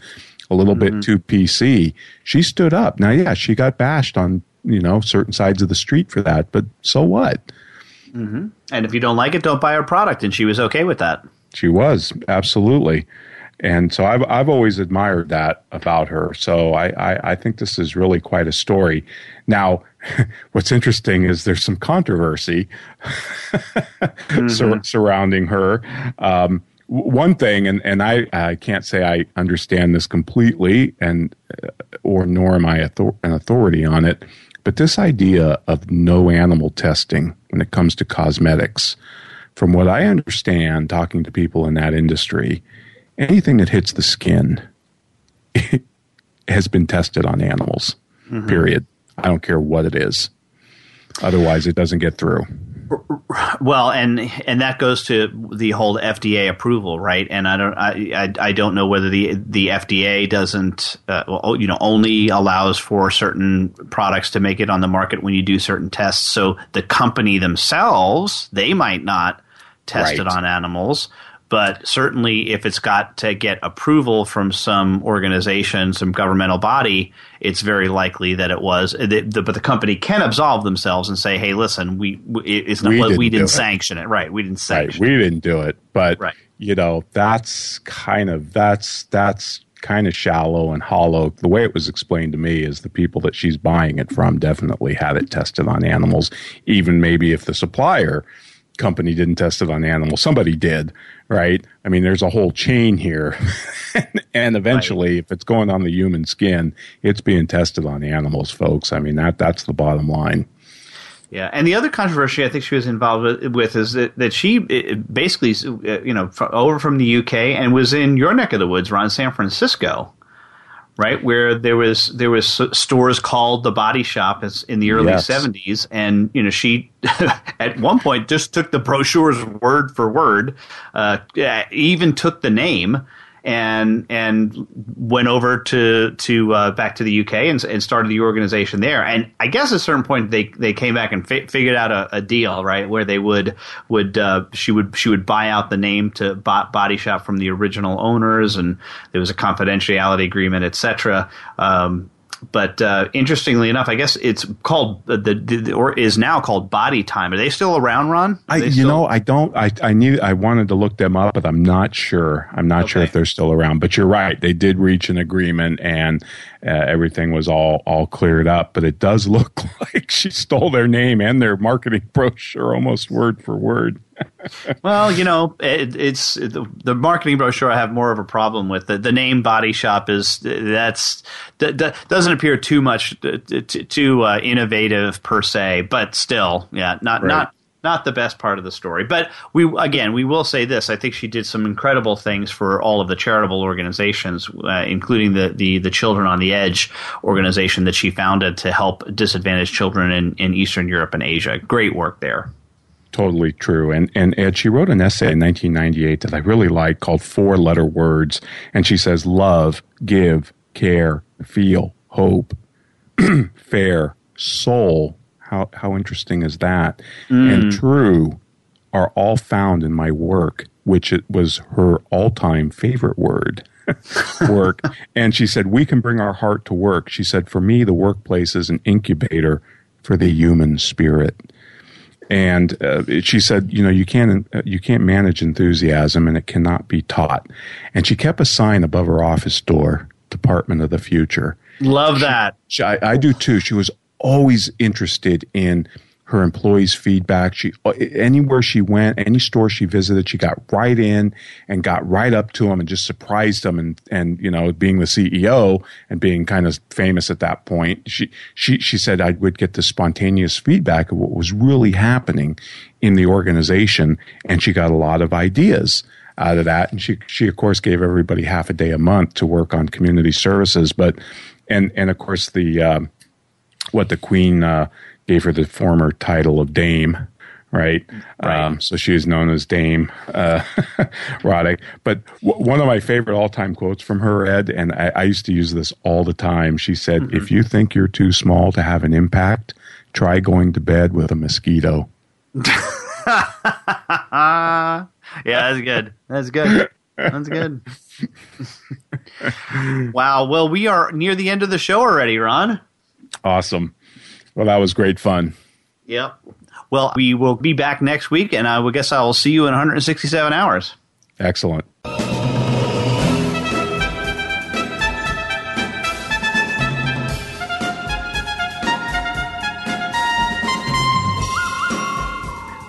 a 0.49 0.55
little 0.55 0.75
mm-hmm. 0.75 0.99
bit 0.99 1.03
too 1.03 1.19
PC. 1.19 1.93
She 2.23 2.41
stood 2.41 2.73
up. 2.73 2.99
Now, 2.99 3.11
yeah, 3.11 3.33
she 3.33 3.55
got 3.55 3.77
bashed 3.77 4.17
on 4.17 4.41
you 4.63 4.79
know 4.79 4.99
certain 4.99 5.33
sides 5.33 5.61
of 5.61 5.69
the 5.69 5.75
street 5.75 6.11
for 6.11 6.21
that, 6.21 6.51
but 6.51 6.65
so 6.81 7.03
what? 7.03 7.41
Mm-hmm. 8.11 8.47
And 8.71 8.85
if 8.85 8.93
you 8.93 8.99
don't 8.99 9.17
like 9.17 9.35
it, 9.35 9.43
don't 9.43 9.61
buy 9.61 9.73
her 9.73 9.83
product. 9.83 10.23
And 10.23 10.33
she 10.33 10.45
was 10.45 10.59
okay 10.59 10.83
with 10.83 10.97
that. 10.99 11.25
She 11.53 11.67
was 11.67 12.13
absolutely. 12.27 13.05
And 13.61 13.93
so 13.93 14.05
I've 14.05 14.23
I've 14.23 14.49
always 14.49 14.79
admired 14.79 15.29
that 15.29 15.63
about 15.71 16.07
her. 16.09 16.33
So 16.33 16.73
I, 16.73 16.89
I, 16.89 17.31
I 17.31 17.35
think 17.35 17.57
this 17.57 17.79
is 17.79 17.95
really 17.95 18.19
quite 18.19 18.47
a 18.47 18.51
story. 18.51 19.05
Now, 19.47 19.83
what's 20.51 20.71
interesting 20.71 21.23
is 21.23 21.43
there's 21.43 21.63
some 21.63 21.77
controversy 21.77 22.67
mm-hmm. 23.03 24.47
sur- 24.49 24.83
surrounding 24.83 25.47
her. 25.47 25.81
Um, 26.19 26.63
one 26.87 27.35
thing, 27.35 27.67
and, 27.67 27.81
and 27.83 28.03
I, 28.03 28.27
I 28.31 28.55
can't 28.55 28.85
say 28.85 29.03
I 29.03 29.25
understand 29.35 29.95
this 29.95 30.07
completely, 30.07 30.93
and 30.99 31.35
uh, 31.63 31.69
or 32.03 32.25
nor 32.25 32.55
am 32.55 32.65
I 32.65 32.83
author- 32.83 33.15
an 33.23 33.33
authority 33.33 33.83
on 33.85 34.05
it, 34.05 34.23
but 34.63 34.75
this 34.75 34.99
idea 34.99 35.59
of 35.67 35.89
no 35.89 36.29
animal 36.29 36.69
testing 36.69 37.35
when 37.49 37.61
it 37.61 37.71
comes 37.71 37.95
to 37.95 38.05
cosmetics, 38.05 38.95
from 39.55 39.73
what 39.73 39.87
I 39.87 40.05
understand, 40.05 40.89
talking 40.89 41.23
to 41.23 41.31
people 41.31 41.65
in 41.67 41.75
that 41.75 41.93
industry, 41.93 42.63
anything 43.17 43.57
that 43.57 43.69
hits 43.69 43.93
the 43.93 44.01
skin 44.01 44.61
has 46.47 46.67
been 46.67 46.87
tested 46.87 47.25
on 47.25 47.41
animals. 47.41 47.95
Mm-hmm. 48.29 48.47
Period. 48.47 48.85
I 49.17 49.27
don't 49.27 49.41
care 49.41 49.59
what 49.59 49.85
it 49.85 49.95
is. 49.95 50.29
Otherwise, 51.21 51.67
it 51.67 51.75
doesn't 51.75 51.99
get 51.99 52.17
through. 52.17 52.45
Well, 53.59 53.91
and 53.91 54.19
and 54.45 54.61
that 54.61 54.79
goes 54.79 55.03
to 55.05 55.27
the 55.55 55.71
whole 55.71 55.97
FDA 55.97 56.49
approval, 56.49 56.99
right? 56.99 57.27
And 57.29 57.47
I 57.47 57.57
don't, 57.57 57.73
I, 57.73 58.11
I, 58.15 58.47
I 58.47 58.51
don't 58.51 58.75
know 58.75 58.87
whether 58.87 59.09
the 59.09 59.33
the 59.33 59.67
FDA 59.69 60.29
doesn't, 60.29 60.97
uh, 61.07 61.23
well, 61.27 61.55
you 61.55 61.67
know, 61.67 61.77
only 61.81 62.29
allows 62.29 62.77
for 62.77 63.09
certain 63.11 63.69
products 63.89 64.31
to 64.31 64.39
make 64.39 64.59
it 64.59 64.69
on 64.69 64.81
the 64.81 64.87
market 64.87 65.23
when 65.23 65.33
you 65.33 65.41
do 65.41 65.59
certain 65.59 65.89
tests. 65.89 66.25
So 66.25 66.57
the 66.73 66.83
company 66.83 67.39
themselves, 67.39 68.49
they 68.53 68.73
might 68.73 69.03
not 69.03 69.41
test 69.85 70.11
right. 70.11 70.19
it 70.19 70.27
on 70.27 70.45
animals, 70.45 71.09
but 71.49 71.87
certainly 71.87 72.51
if 72.51 72.65
it's 72.65 72.79
got 72.79 73.17
to 73.17 73.35
get 73.35 73.59
approval 73.61 74.25
from 74.25 74.51
some 74.51 75.03
organization, 75.03 75.93
some 75.93 76.11
governmental 76.11 76.57
body, 76.57 77.13
it's 77.39 77.61
very 77.61 77.87
likely 77.87 78.35
that 78.35 78.49
it 78.49 78.61
was. 78.61 78.95
Uh, 78.95 79.07
but 79.31 79.53
the 79.53 79.61
company 79.61 79.95
can 79.95 80.21
absolve 80.21 80.63
themselves 80.63 81.07
and 81.07 81.17
say, 81.17 81.37
"Hey, 81.37 81.53
listen, 81.53 81.97
we 81.97 82.19
it's 82.43 82.81
not 82.81 82.89
we 82.91 83.01
didn't, 83.01 83.17
we 83.17 83.29
didn't 83.29 83.49
sanction 83.49 83.97
it. 83.97 84.03
it. 84.03 84.07
right? 84.07 84.31
We 84.33 84.43
didn't 84.43 84.59
sanction. 84.59 85.01
Right. 85.01 85.11
We 85.11 85.17
didn't 85.17 85.39
do 85.39 85.61
it, 85.61 85.77
but 85.93 86.19
right. 86.19 86.35
you 86.57 86.73
know 86.73 87.03
that's 87.11 87.79
kind 87.79 88.29
of 88.29 88.51
that's 88.51 89.03
that's 89.03 89.61
kind 89.81 90.07
of 90.07 90.15
shallow 90.15 90.73
and 90.73 90.81
hollow. 90.81 91.29
The 91.29 91.47
way 91.47 91.63
it 91.63 91.75
was 91.75 91.87
explained 91.87 92.31
to 92.31 92.39
me 92.39 92.63
is 92.63 92.81
the 92.81 92.89
people 92.89 93.21
that 93.21 93.35
she's 93.35 93.55
buying 93.55 93.99
it 93.99 94.11
from 94.11 94.39
definitely 94.39 94.95
had 94.95 95.15
it 95.15 95.29
tested 95.29 95.67
on 95.67 95.85
animals, 95.85 96.31
even 96.65 96.99
maybe 96.99 97.33
if 97.33 97.45
the 97.45 97.53
supplier 97.53 98.25
company 98.77 99.13
didn't 99.13 99.35
test 99.35 99.61
it 99.61 99.69
on 99.69 99.83
animals. 99.83 100.21
Somebody 100.21 100.55
did, 100.55 100.93
right? 101.27 101.65
I 101.83 101.89
mean, 101.89 102.03
there's 102.03 102.21
a 102.21 102.29
whole 102.29 102.51
chain 102.51 102.97
here. 102.97 103.37
and 104.33 104.55
eventually, 104.55 105.15
right. 105.15 105.19
if 105.19 105.31
it's 105.31 105.43
going 105.43 105.69
on 105.69 105.83
the 105.83 105.91
human 105.91 106.25
skin, 106.25 106.73
it's 107.01 107.21
being 107.21 107.47
tested 107.47 107.85
on 107.85 108.03
animals, 108.03 108.51
folks. 108.51 108.91
I 108.91 108.99
mean, 108.99 109.15
that 109.15 109.37
that's 109.37 109.63
the 109.63 109.73
bottom 109.73 110.07
line. 110.07 110.47
Yeah, 111.31 111.49
and 111.51 111.67
the 111.67 111.75
other 111.75 111.89
controversy 111.89 112.45
I 112.45 112.49
think 112.49 112.63
she 112.63 112.75
was 112.75 112.87
involved 112.87 113.55
with, 113.55 113.75
is 113.75 113.93
that, 113.93 114.15
that 114.17 114.31
she 114.31 114.59
basically, 114.59 115.53
uh, 115.85 116.01
you 116.01 116.13
know, 116.13 116.31
over 116.51 116.79
from 116.79 116.97
the 116.97 117.17
UK 117.17 117.33
and 117.33 117.73
was 117.73 117.93
in 117.93 118.15
your 118.15 118.33
neck 118.33 118.53
of 118.53 118.59
the 118.59 118.67
woods, 118.67 118.91
around 118.91 119.09
San 119.09 119.33
Francisco, 119.33 120.13
right, 120.97 121.23
where 121.23 121.57
there 121.57 121.77
was 121.77 122.07
there 122.15 122.29
was 122.29 122.61
stores 122.71 123.19
called 123.19 123.63
the 123.63 123.71
Body 123.71 124.03
Shop 124.03 124.43
in 124.67 124.79
the 124.79 124.91
early 124.91 125.11
yes. 125.11 125.27
'70s, 125.27 125.87
and 125.91 126.29
you 126.33 126.41
know 126.41 126.49
she 126.49 126.91
at 127.59 127.79
one 127.79 127.99
point 127.99 128.27
just 128.27 128.53
took 128.53 128.71
the 128.71 128.79
brochure's 128.79 129.43
word 129.45 129.95
for 129.95 130.09
word, 130.09 130.55
uh, 130.93 131.17
even 131.71 132.13
took 132.13 132.41
the 132.41 132.49
name 132.49 133.05
and 133.45 134.07
and 134.09 134.67
went 134.97 135.27
over 135.27 135.59
to 135.59 136.15
to 136.15 136.53
uh, 136.53 136.71
back 136.71 136.95
to 136.95 137.03
the 137.03 137.21
UK 137.21 137.33
and, 137.33 137.63
and 137.63 137.81
started 137.81 138.09
the 138.09 138.19
organization 138.19 138.81
there. 138.81 139.05
And 139.05 139.31
I 139.39 139.47
guess 139.47 139.71
at 139.71 139.75
a 139.75 139.79
certain 139.79 140.03
point 140.03 140.31
they 140.31 140.45
they 140.57 140.73
came 140.73 140.95
back 140.95 141.11
and 141.11 141.25
fi- 141.25 141.45
figured 141.45 141.75
out 141.75 141.91
a, 141.91 142.17
a, 142.17 142.21
deal 142.21 142.63
right 142.63 142.89
where 142.89 143.05
they 143.05 143.19
would 143.19 143.55
would 143.87 144.17
uh, 144.17 144.45
she 144.53 144.71
would 144.71 144.97
she 144.97 145.09
would 145.09 145.27
buy 145.27 145.49
out 145.49 145.69
the 145.69 145.77
name 145.77 146.09
to 146.11 146.33
Body 146.35 146.97
Shop 146.97 147.23
from 147.23 147.37
the 147.37 147.51
original 147.51 148.01
owners, 148.01 148.55
and 148.55 148.79
there 149.11 149.21
was 149.21 149.29
a 149.29 149.35
confidentiality 149.35 150.25
agreement, 150.25 150.65
etc. 150.65 151.29
Um, 151.59 152.09
but 152.51 152.81
uh, 152.81 153.09
interestingly 153.13 153.69
enough, 153.69 153.87
I 153.87 153.95
guess 153.95 154.15
it's 154.17 154.45
called 154.63 155.05
the, 155.05 155.17
the, 155.17 155.73
or 155.73 155.93
is 155.93 156.17
now 156.17 156.41
called 156.41 156.69
Body 156.69 157.03
Time. 157.03 157.33
Are 157.33 157.37
they 157.37 157.49
still 157.49 157.77
around, 157.77 158.09
Ron? 158.09 158.39
I, 158.49 158.57
you 158.57 158.71
still... 158.71 158.87
know, 158.87 159.05
I 159.05 159.19
don't. 159.19 159.55
I 159.55 159.71
I 159.81 159.93
need. 159.93 160.19
I 160.19 160.33
wanted 160.33 160.67
to 160.69 160.75
look 160.75 160.97
them 160.97 161.15
up, 161.15 161.33
but 161.33 161.45
I'm 161.45 161.63
not 161.63 161.95
sure. 161.95 162.49
I'm 162.53 162.67
not 162.67 162.83
okay. 162.83 162.91
sure 162.91 163.01
if 163.03 163.11
they're 163.11 163.25
still 163.25 163.51
around. 163.51 163.79
But 163.79 163.97
you're 163.97 164.07
right. 164.07 164.39
They 164.39 164.53
did 164.53 164.77
reach 164.77 165.09
an 165.09 165.17
agreement, 165.17 165.79
and 165.81 166.23
uh, 166.65 166.85
everything 166.87 167.31
was 167.31 167.47
all 167.47 167.83
all 167.85 168.07
cleared 168.07 168.47
up. 168.47 168.73
But 168.73 168.83
it 168.83 168.99
does 168.99 169.27
look 169.27 169.61
like 169.93 170.09
she 170.09 170.29
stole 170.29 170.69
their 170.69 170.87
name 170.87 171.21
and 171.21 171.41
their 171.41 171.57
marketing 171.57 172.09
brochure 172.13 172.73
almost 172.73 173.11
word 173.11 173.43
for 173.43 173.55
word. 173.55 174.01
well, 174.83 175.11
you 175.11 175.23
know, 175.23 175.55
it, 175.59 175.95
it's 175.95 176.37
it, 176.37 176.53
the, 176.53 176.95
marketing 176.95 177.37
brochure. 177.37 177.71
I 177.71 177.77
have 177.77 177.91
more 177.91 178.11
of 178.11 178.19
a 178.19 178.23
problem 178.23 178.69
with 178.69 178.87
the, 178.87 178.97
the 178.97 179.11
name 179.11 179.41
Body 179.41 179.73
Shop 179.73 180.09
is 180.09 180.39
that's 180.39 181.23
that, 181.57 181.77
that 181.77 181.95
doesn't 182.07 182.31
appear 182.31 182.57
too 182.57 182.81
much 182.81 183.19
too, 183.21 183.39
too 183.39 184.23
uh, 184.23 184.39
innovative 184.41 185.21
per 185.23 185.41
se, 185.41 185.83
but 185.83 186.15
still, 186.15 186.69
yeah, 186.71 186.97
not 187.01 187.21
right. 187.23 187.27
not 187.27 187.54
not 187.85 188.03
the 188.03 188.11
best 188.11 188.37
part 188.39 188.57
of 188.57 188.65
the 188.65 188.71
story. 188.71 189.05
But 189.05 189.31
we 189.53 189.71
again, 189.79 190.11
we 190.11 190.25
will 190.25 190.43
say 190.43 190.65
this: 190.65 190.89
I 190.89 190.97
think 190.97 191.13
she 191.13 191.27
did 191.27 191.45
some 191.45 191.65
incredible 191.65 192.17
things 192.17 192.51
for 192.51 192.81
all 192.81 192.99
of 192.99 193.07
the 193.07 193.15
charitable 193.15 193.61
organizations, 193.61 194.49
uh, 194.49 194.83
including 194.85 195.33
the, 195.33 195.53
the 195.55 195.77
the 195.77 195.89
Children 195.89 196.27
on 196.27 196.39
the 196.39 196.53
Edge 196.53 196.91
organization 197.23 197.85
that 197.85 197.95
she 197.95 198.11
founded 198.11 198.57
to 198.57 198.73
help 198.73 199.03
disadvantaged 199.15 199.73
children 199.73 200.11
in, 200.11 200.33
in 200.33 200.53
Eastern 200.53 200.89
Europe 200.89 201.13
and 201.13 201.23
Asia. 201.23 201.57
Great 201.59 201.95
work 201.95 202.19
there 202.19 202.49
totally 203.11 203.53
true. 203.53 203.91
And 203.91 204.11
and 204.13 204.37
Ed, 204.37 204.57
she 204.57 204.67
wrote 204.67 204.89
an 204.89 204.99
essay 204.99 205.31
in 205.31 205.39
1998 205.39 206.19
that 206.21 206.33
I 206.33 206.39
really 206.39 206.67
liked 206.67 206.99
called 206.99 207.21
Four 207.21 207.57
Letter 207.57 207.85
Words, 207.85 208.41
and 208.73 208.85
she 208.85 208.97
says 208.97 209.25
love, 209.25 209.81
give, 210.03 210.51
care, 210.73 211.23
feel, 211.41 211.95
hope, 212.09 212.57
fair, 213.55 214.17
soul. 214.35 215.17
How 215.49 215.69
how 215.73 215.95
interesting 215.95 216.43
is 216.43 216.57
that? 216.59 217.01
Mm. 217.29 217.53
And 217.53 217.71
true 217.71 218.39
are 218.93 219.11
all 219.15 219.37
found 219.37 219.83
in 219.83 219.93
my 219.93 220.11
work, 220.11 220.65
which 220.83 221.11
it 221.11 221.23
was 221.29 221.57
her 221.71 221.97
all 222.09 222.31
time 222.31 222.69
favorite 222.69 223.17
word. 223.17 223.67
work. 224.49 224.81
And 225.15 225.35
she 225.35 225.45
said, 225.45 225.67
We 225.67 225.85
can 225.85 226.01
bring 226.01 226.19
our 226.19 226.33
heart 226.33 226.65
to 226.65 226.73
work. 226.73 227.09
She 227.09 227.23
said, 227.23 227.49
For 227.49 227.61
me, 227.61 227.83
the 227.83 227.93
workplace 227.93 228.55
is 228.55 228.69
an 228.69 228.79
incubator 228.83 229.61
for 230.01 230.17
the 230.17 230.29
human 230.29 230.79
spirit 230.79 231.35
and 232.29 232.81
uh, 232.81 233.03
she 233.21 233.39
said, 233.39 233.71
you 233.71 233.83
know, 233.83 233.89
you 233.89 234.05
can't 234.05 234.47
uh, 234.53 234.61
you 234.65 234.79
can't 234.79 235.03
manage 235.03 235.41
enthusiasm, 235.41 236.27
and 236.27 236.37
it 236.37 236.47
cannot 236.47 236.87
be 236.87 237.01
taught. 237.03 237.47
And 237.93 238.07
she 238.07 238.15
kept 238.15 238.39
a 238.39 238.45
sign 238.45 238.83
above 238.83 239.07
her 239.07 239.23
office 239.23 239.61
door, 239.61 240.07
"Department 240.29 240.81
of 240.81 240.89
the 240.89 240.97
Future." 240.97 241.57
Love 241.81 242.21
that. 242.21 242.55
She, 242.67 242.83
I, 242.83 242.97
I 243.11 243.17
do 243.17 243.33
too. 243.33 243.59
She 243.59 243.73
was 243.73 243.91
always 244.19 244.71
interested 244.79 245.47
in 245.53 245.87
her 246.25 246.41
employees' 246.41 246.95
feedback. 246.95 247.53
She 247.53 247.71
uh, 247.85 247.91
anywhere 247.99 248.61
she 248.61 248.81
went, 248.81 249.19
any 249.19 249.37
store 249.37 249.69
she 249.69 249.85
visited, 249.85 250.27
she 250.27 250.37
got 250.37 250.59
right 250.71 250.97
in 250.97 251.33
and 251.67 251.83
got 251.83 252.07
right 252.07 252.33
up 252.33 252.51
to 252.53 252.67
them 252.67 252.79
and 252.79 252.89
just 252.89 253.05
surprised 253.05 253.63
them. 253.63 253.77
And 253.77 254.01
and 254.11 254.39
you 254.39 254.49
know, 254.49 254.71
being 254.71 254.99
the 254.99 255.05
CEO 255.05 255.83
and 256.09 256.19
being 256.19 256.45
kind 256.45 256.65
of 256.65 256.79
famous 256.89 257.29
at 257.29 257.39
that 257.41 257.65
point, 257.65 258.09
she 258.09 258.31
she 258.55 258.79
she 258.79 258.97
said 258.97 259.21
I 259.21 259.31
would 259.31 259.57
get 259.57 259.73
the 259.73 259.83
spontaneous 259.83 260.57
feedback 260.57 261.11
of 261.11 261.19
what 261.19 261.31
was 261.31 261.53
really 261.53 261.91
happening 261.91 262.57
in 263.01 263.13
the 263.13 263.27
organization, 263.27 264.17
and 264.45 264.63
she 264.63 264.73
got 264.73 264.89
a 264.89 264.95
lot 264.95 265.21
of 265.21 265.31
ideas 265.31 266.03
out 266.39 266.57
of 266.57 266.65
that. 266.65 266.91
And 266.91 266.99
she 266.99 267.19
she 267.27 267.47
of 267.47 267.55
course 267.55 267.79
gave 267.79 268.01
everybody 268.01 268.43
half 268.43 268.71
a 268.71 268.73
day 268.73 268.89
a 268.89 268.97
month 268.97 269.35
to 269.35 269.45
work 269.45 269.75
on 269.75 269.89
community 269.89 270.31
services, 270.31 270.91
but 270.91 271.19
and 271.67 271.91
and 271.95 272.09
of 272.09 272.17
course 272.17 272.49
the 272.49 272.81
uh, 272.81 272.99
what 273.91 274.09
the 274.09 274.17
Queen. 274.17 274.63
Uh, 274.63 274.89
gave 275.27 275.43
her 275.43 275.51
the 275.51 275.65
former 275.65 276.11
title 276.13 276.59
of 276.59 276.73
Dame, 276.73 277.17
right? 277.71 278.05
right. 278.43 278.65
Um, 278.65 278.79
so 278.79 278.95
she 278.95 279.15
is 279.15 279.25
known 279.25 279.49
as 279.49 279.65
Dame 279.65 280.11
uh, 280.33 280.59
Roddick. 281.41 281.79
But 282.03 282.25
w- 282.41 282.63
one 282.63 282.79
of 282.79 282.87
my 282.87 282.99
favorite 282.99 283.35
all 283.35 283.49
time 283.49 283.75
quotes 283.75 284.03
from 284.03 284.19
her, 284.19 284.45
Ed, 284.45 284.69
and 284.69 284.91
I, 284.93 285.11
I, 285.15 285.23
used 285.23 285.45
to 285.47 285.53
use 285.53 285.73
this 285.73 285.93
all 286.03 286.23
the 286.23 286.33
time. 286.33 286.77
She 286.77 286.95
said, 286.95 287.23
mm-hmm. 287.23 287.35
If 287.35 287.51
you 287.51 287.63
think 287.63 287.95
you're 287.95 288.07
too 288.07 288.31
small 288.31 288.71
to 288.73 288.83
have 288.83 289.03
an 289.03 289.13
impact, 289.13 289.73
try 290.13 290.39
going 290.39 290.73
to 290.73 290.79
bed 290.79 291.13
with 291.13 291.31
a 291.31 291.35
mosquito. 291.35 292.09
yeah, 292.55 292.65
that's 295.43 295.81
good. 295.81 296.13
That's 296.27 296.49
good. 296.51 296.89
That's 297.17 297.49
good. 297.49 297.81
wow. 300.13 300.45
Well, 300.45 300.69
we 300.69 300.87
are 300.87 301.11
near 301.11 301.33
the 301.33 301.49
end 301.49 301.63
of 301.63 301.69
the 301.69 301.77
show 301.77 302.01
already, 302.01 302.37
Ron. 302.37 302.79
Awesome. 303.45 303.95
Well, 304.55 304.65
that 304.65 304.77
was 304.77 304.93
great 304.93 305.19
fun. 305.19 305.53
Yep. 306.07 306.39
Well, 306.89 307.13
we 307.15 307.33
will 307.33 307.55
be 307.55 307.73
back 307.73 308.01
next 308.01 308.31
week, 308.31 308.53
and 308.53 308.67
I 308.67 308.89
guess 308.89 309.11
I 309.11 309.21
will 309.21 309.33
see 309.33 309.51
you 309.51 309.67
in 309.67 309.71
167 309.71 310.51
hours. 310.51 310.95
Excellent. 311.39 311.85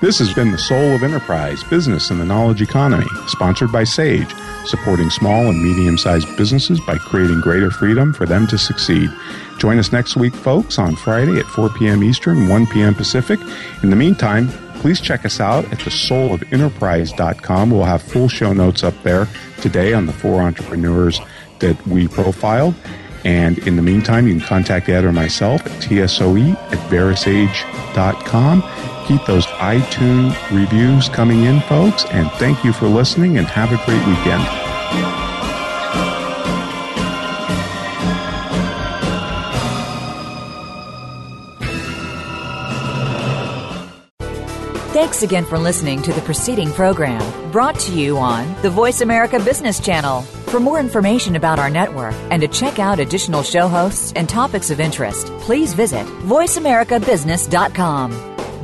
This 0.00 0.18
has 0.18 0.32
been 0.32 0.52
The 0.52 0.58
Soul 0.58 0.94
of 0.94 1.02
Enterprise 1.02 1.64
Business 1.64 2.10
and 2.10 2.20
the 2.20 2.24
Knowledge 2.24 2.62
Economy, 2.62 3.06
sponsored 3.26 3.72
by 3.72 3.84
SAGE, 3.84 4.32
supporting 4.66 5.10
small 5.10 5.48
and 5.48 5.62
medium 5.62 5.96
sized 5.96 6.34
businesses 6.36 6.80
by 6.80 6.98
creating 6.98 7.40
greater 7.40 7.70
freedom 7.70 8.12
for 8.12 8.26
them 8.26 8.46
to 8.48 8.58
succeed. 8.58 9.10
Join 9.58 9.78
us 9.78 9.92
next 9.92 10.16
week, 10.16 10.34
folks, 10.34 10.78
on 10.78 10.96
Friday 10.96 11.38
at 11.38 11.46
4 11.46 11.70
p.m. 11.70 12.02
Eastern, 12.02 12.48
1 12.48 12.66
p.m. 12.66 12.94
Pacific. 12.94 13.40
In 13.82 13.90
the 13.90 13.96
meantime, 13.96 14.48
please 14.80 15.00
check 15.00 15.24
us 15.24 15.40
out 15.40 15.64
at 15.66 15.78
thesoulofenterprise.com. 15.78 17.70
We'll 17.70 17.84
have 17.84 18.02
full 18.02 18.28
show 18.28 18.52
notes 18.52 18.84
up 18.84 18.94
there 19.02 19.26
today 19.60 19.94
on 19.94 20.06
the 20.06 20.12
four 20.12 20.40
entrepreneurs 20.40 21.20
that 21.60 21.86
we 21.86 22.08
profiled. 22.08 22.74
And 23.24 23.58
in 23.66 23.76
the 23.76 23.82
meantime, 23.82 24.28
you 24.28 24.34
can 24.34 24.46
contact 24.46 24.88
Ed 24.88 25.04
or 25.04 25.12
myself 25.12 25.66
at 25.66 25.72
tsoe 25.82 26.52
at 26.52 26.90
verasage.com. 26.90 28.62
Keep 29.06 29.24
those 29.24 29.46
iTunes 29.46 30.34
reviews 30.50 31.08
coming 31.08 31.44
in, 31.44 31.60
folks. 31.60 32.04
And 32.06 32.28
thank 32.32 32.64
you 32.64 32.72
for 32.72 32.88
listening 32.88 33.38
and 33.38 33.46
have 33.46 33.70
a 33.72 33.76
great 33.84 34.04
weekend. 34.06 34.42
Thanks 44.92 45.22
again 45.22 45.44
for 45.44 45.58
listening 45.58 46.02
to 46.02 46.12
the 46.12 46.20
preceding 46.22 46.72
program 46.72 47.22
brought 47.52 47.78
to 47.80 47.92
you 47.92 48.18
on 48.18 48.60
the 48.62 48.68
Voice 48.68 49.00
America 49.02 49.38
Business 49.38 49.78
Channel. 49.78 50.22
For 50.22 50.60
more 50.60 50.80
information 50.80 51.36
about 51.36 51.58
our 51.58 51.70
network 51.70 52.14
and 52.30 52.42
to 52.42 52.48
check 52.48 52.78
out 52.78 52.98
additional 52.98 53.42
show 53.42 53.68
hosts 53.68 54.12
and 54.16 54.26
topics 54.28 54.70
of 54.70 54.80
interest, 54.80 55.26
please 55.40 55.72
visit 55.74 56.06
voiceamericabusiness.com. 56.06 58.35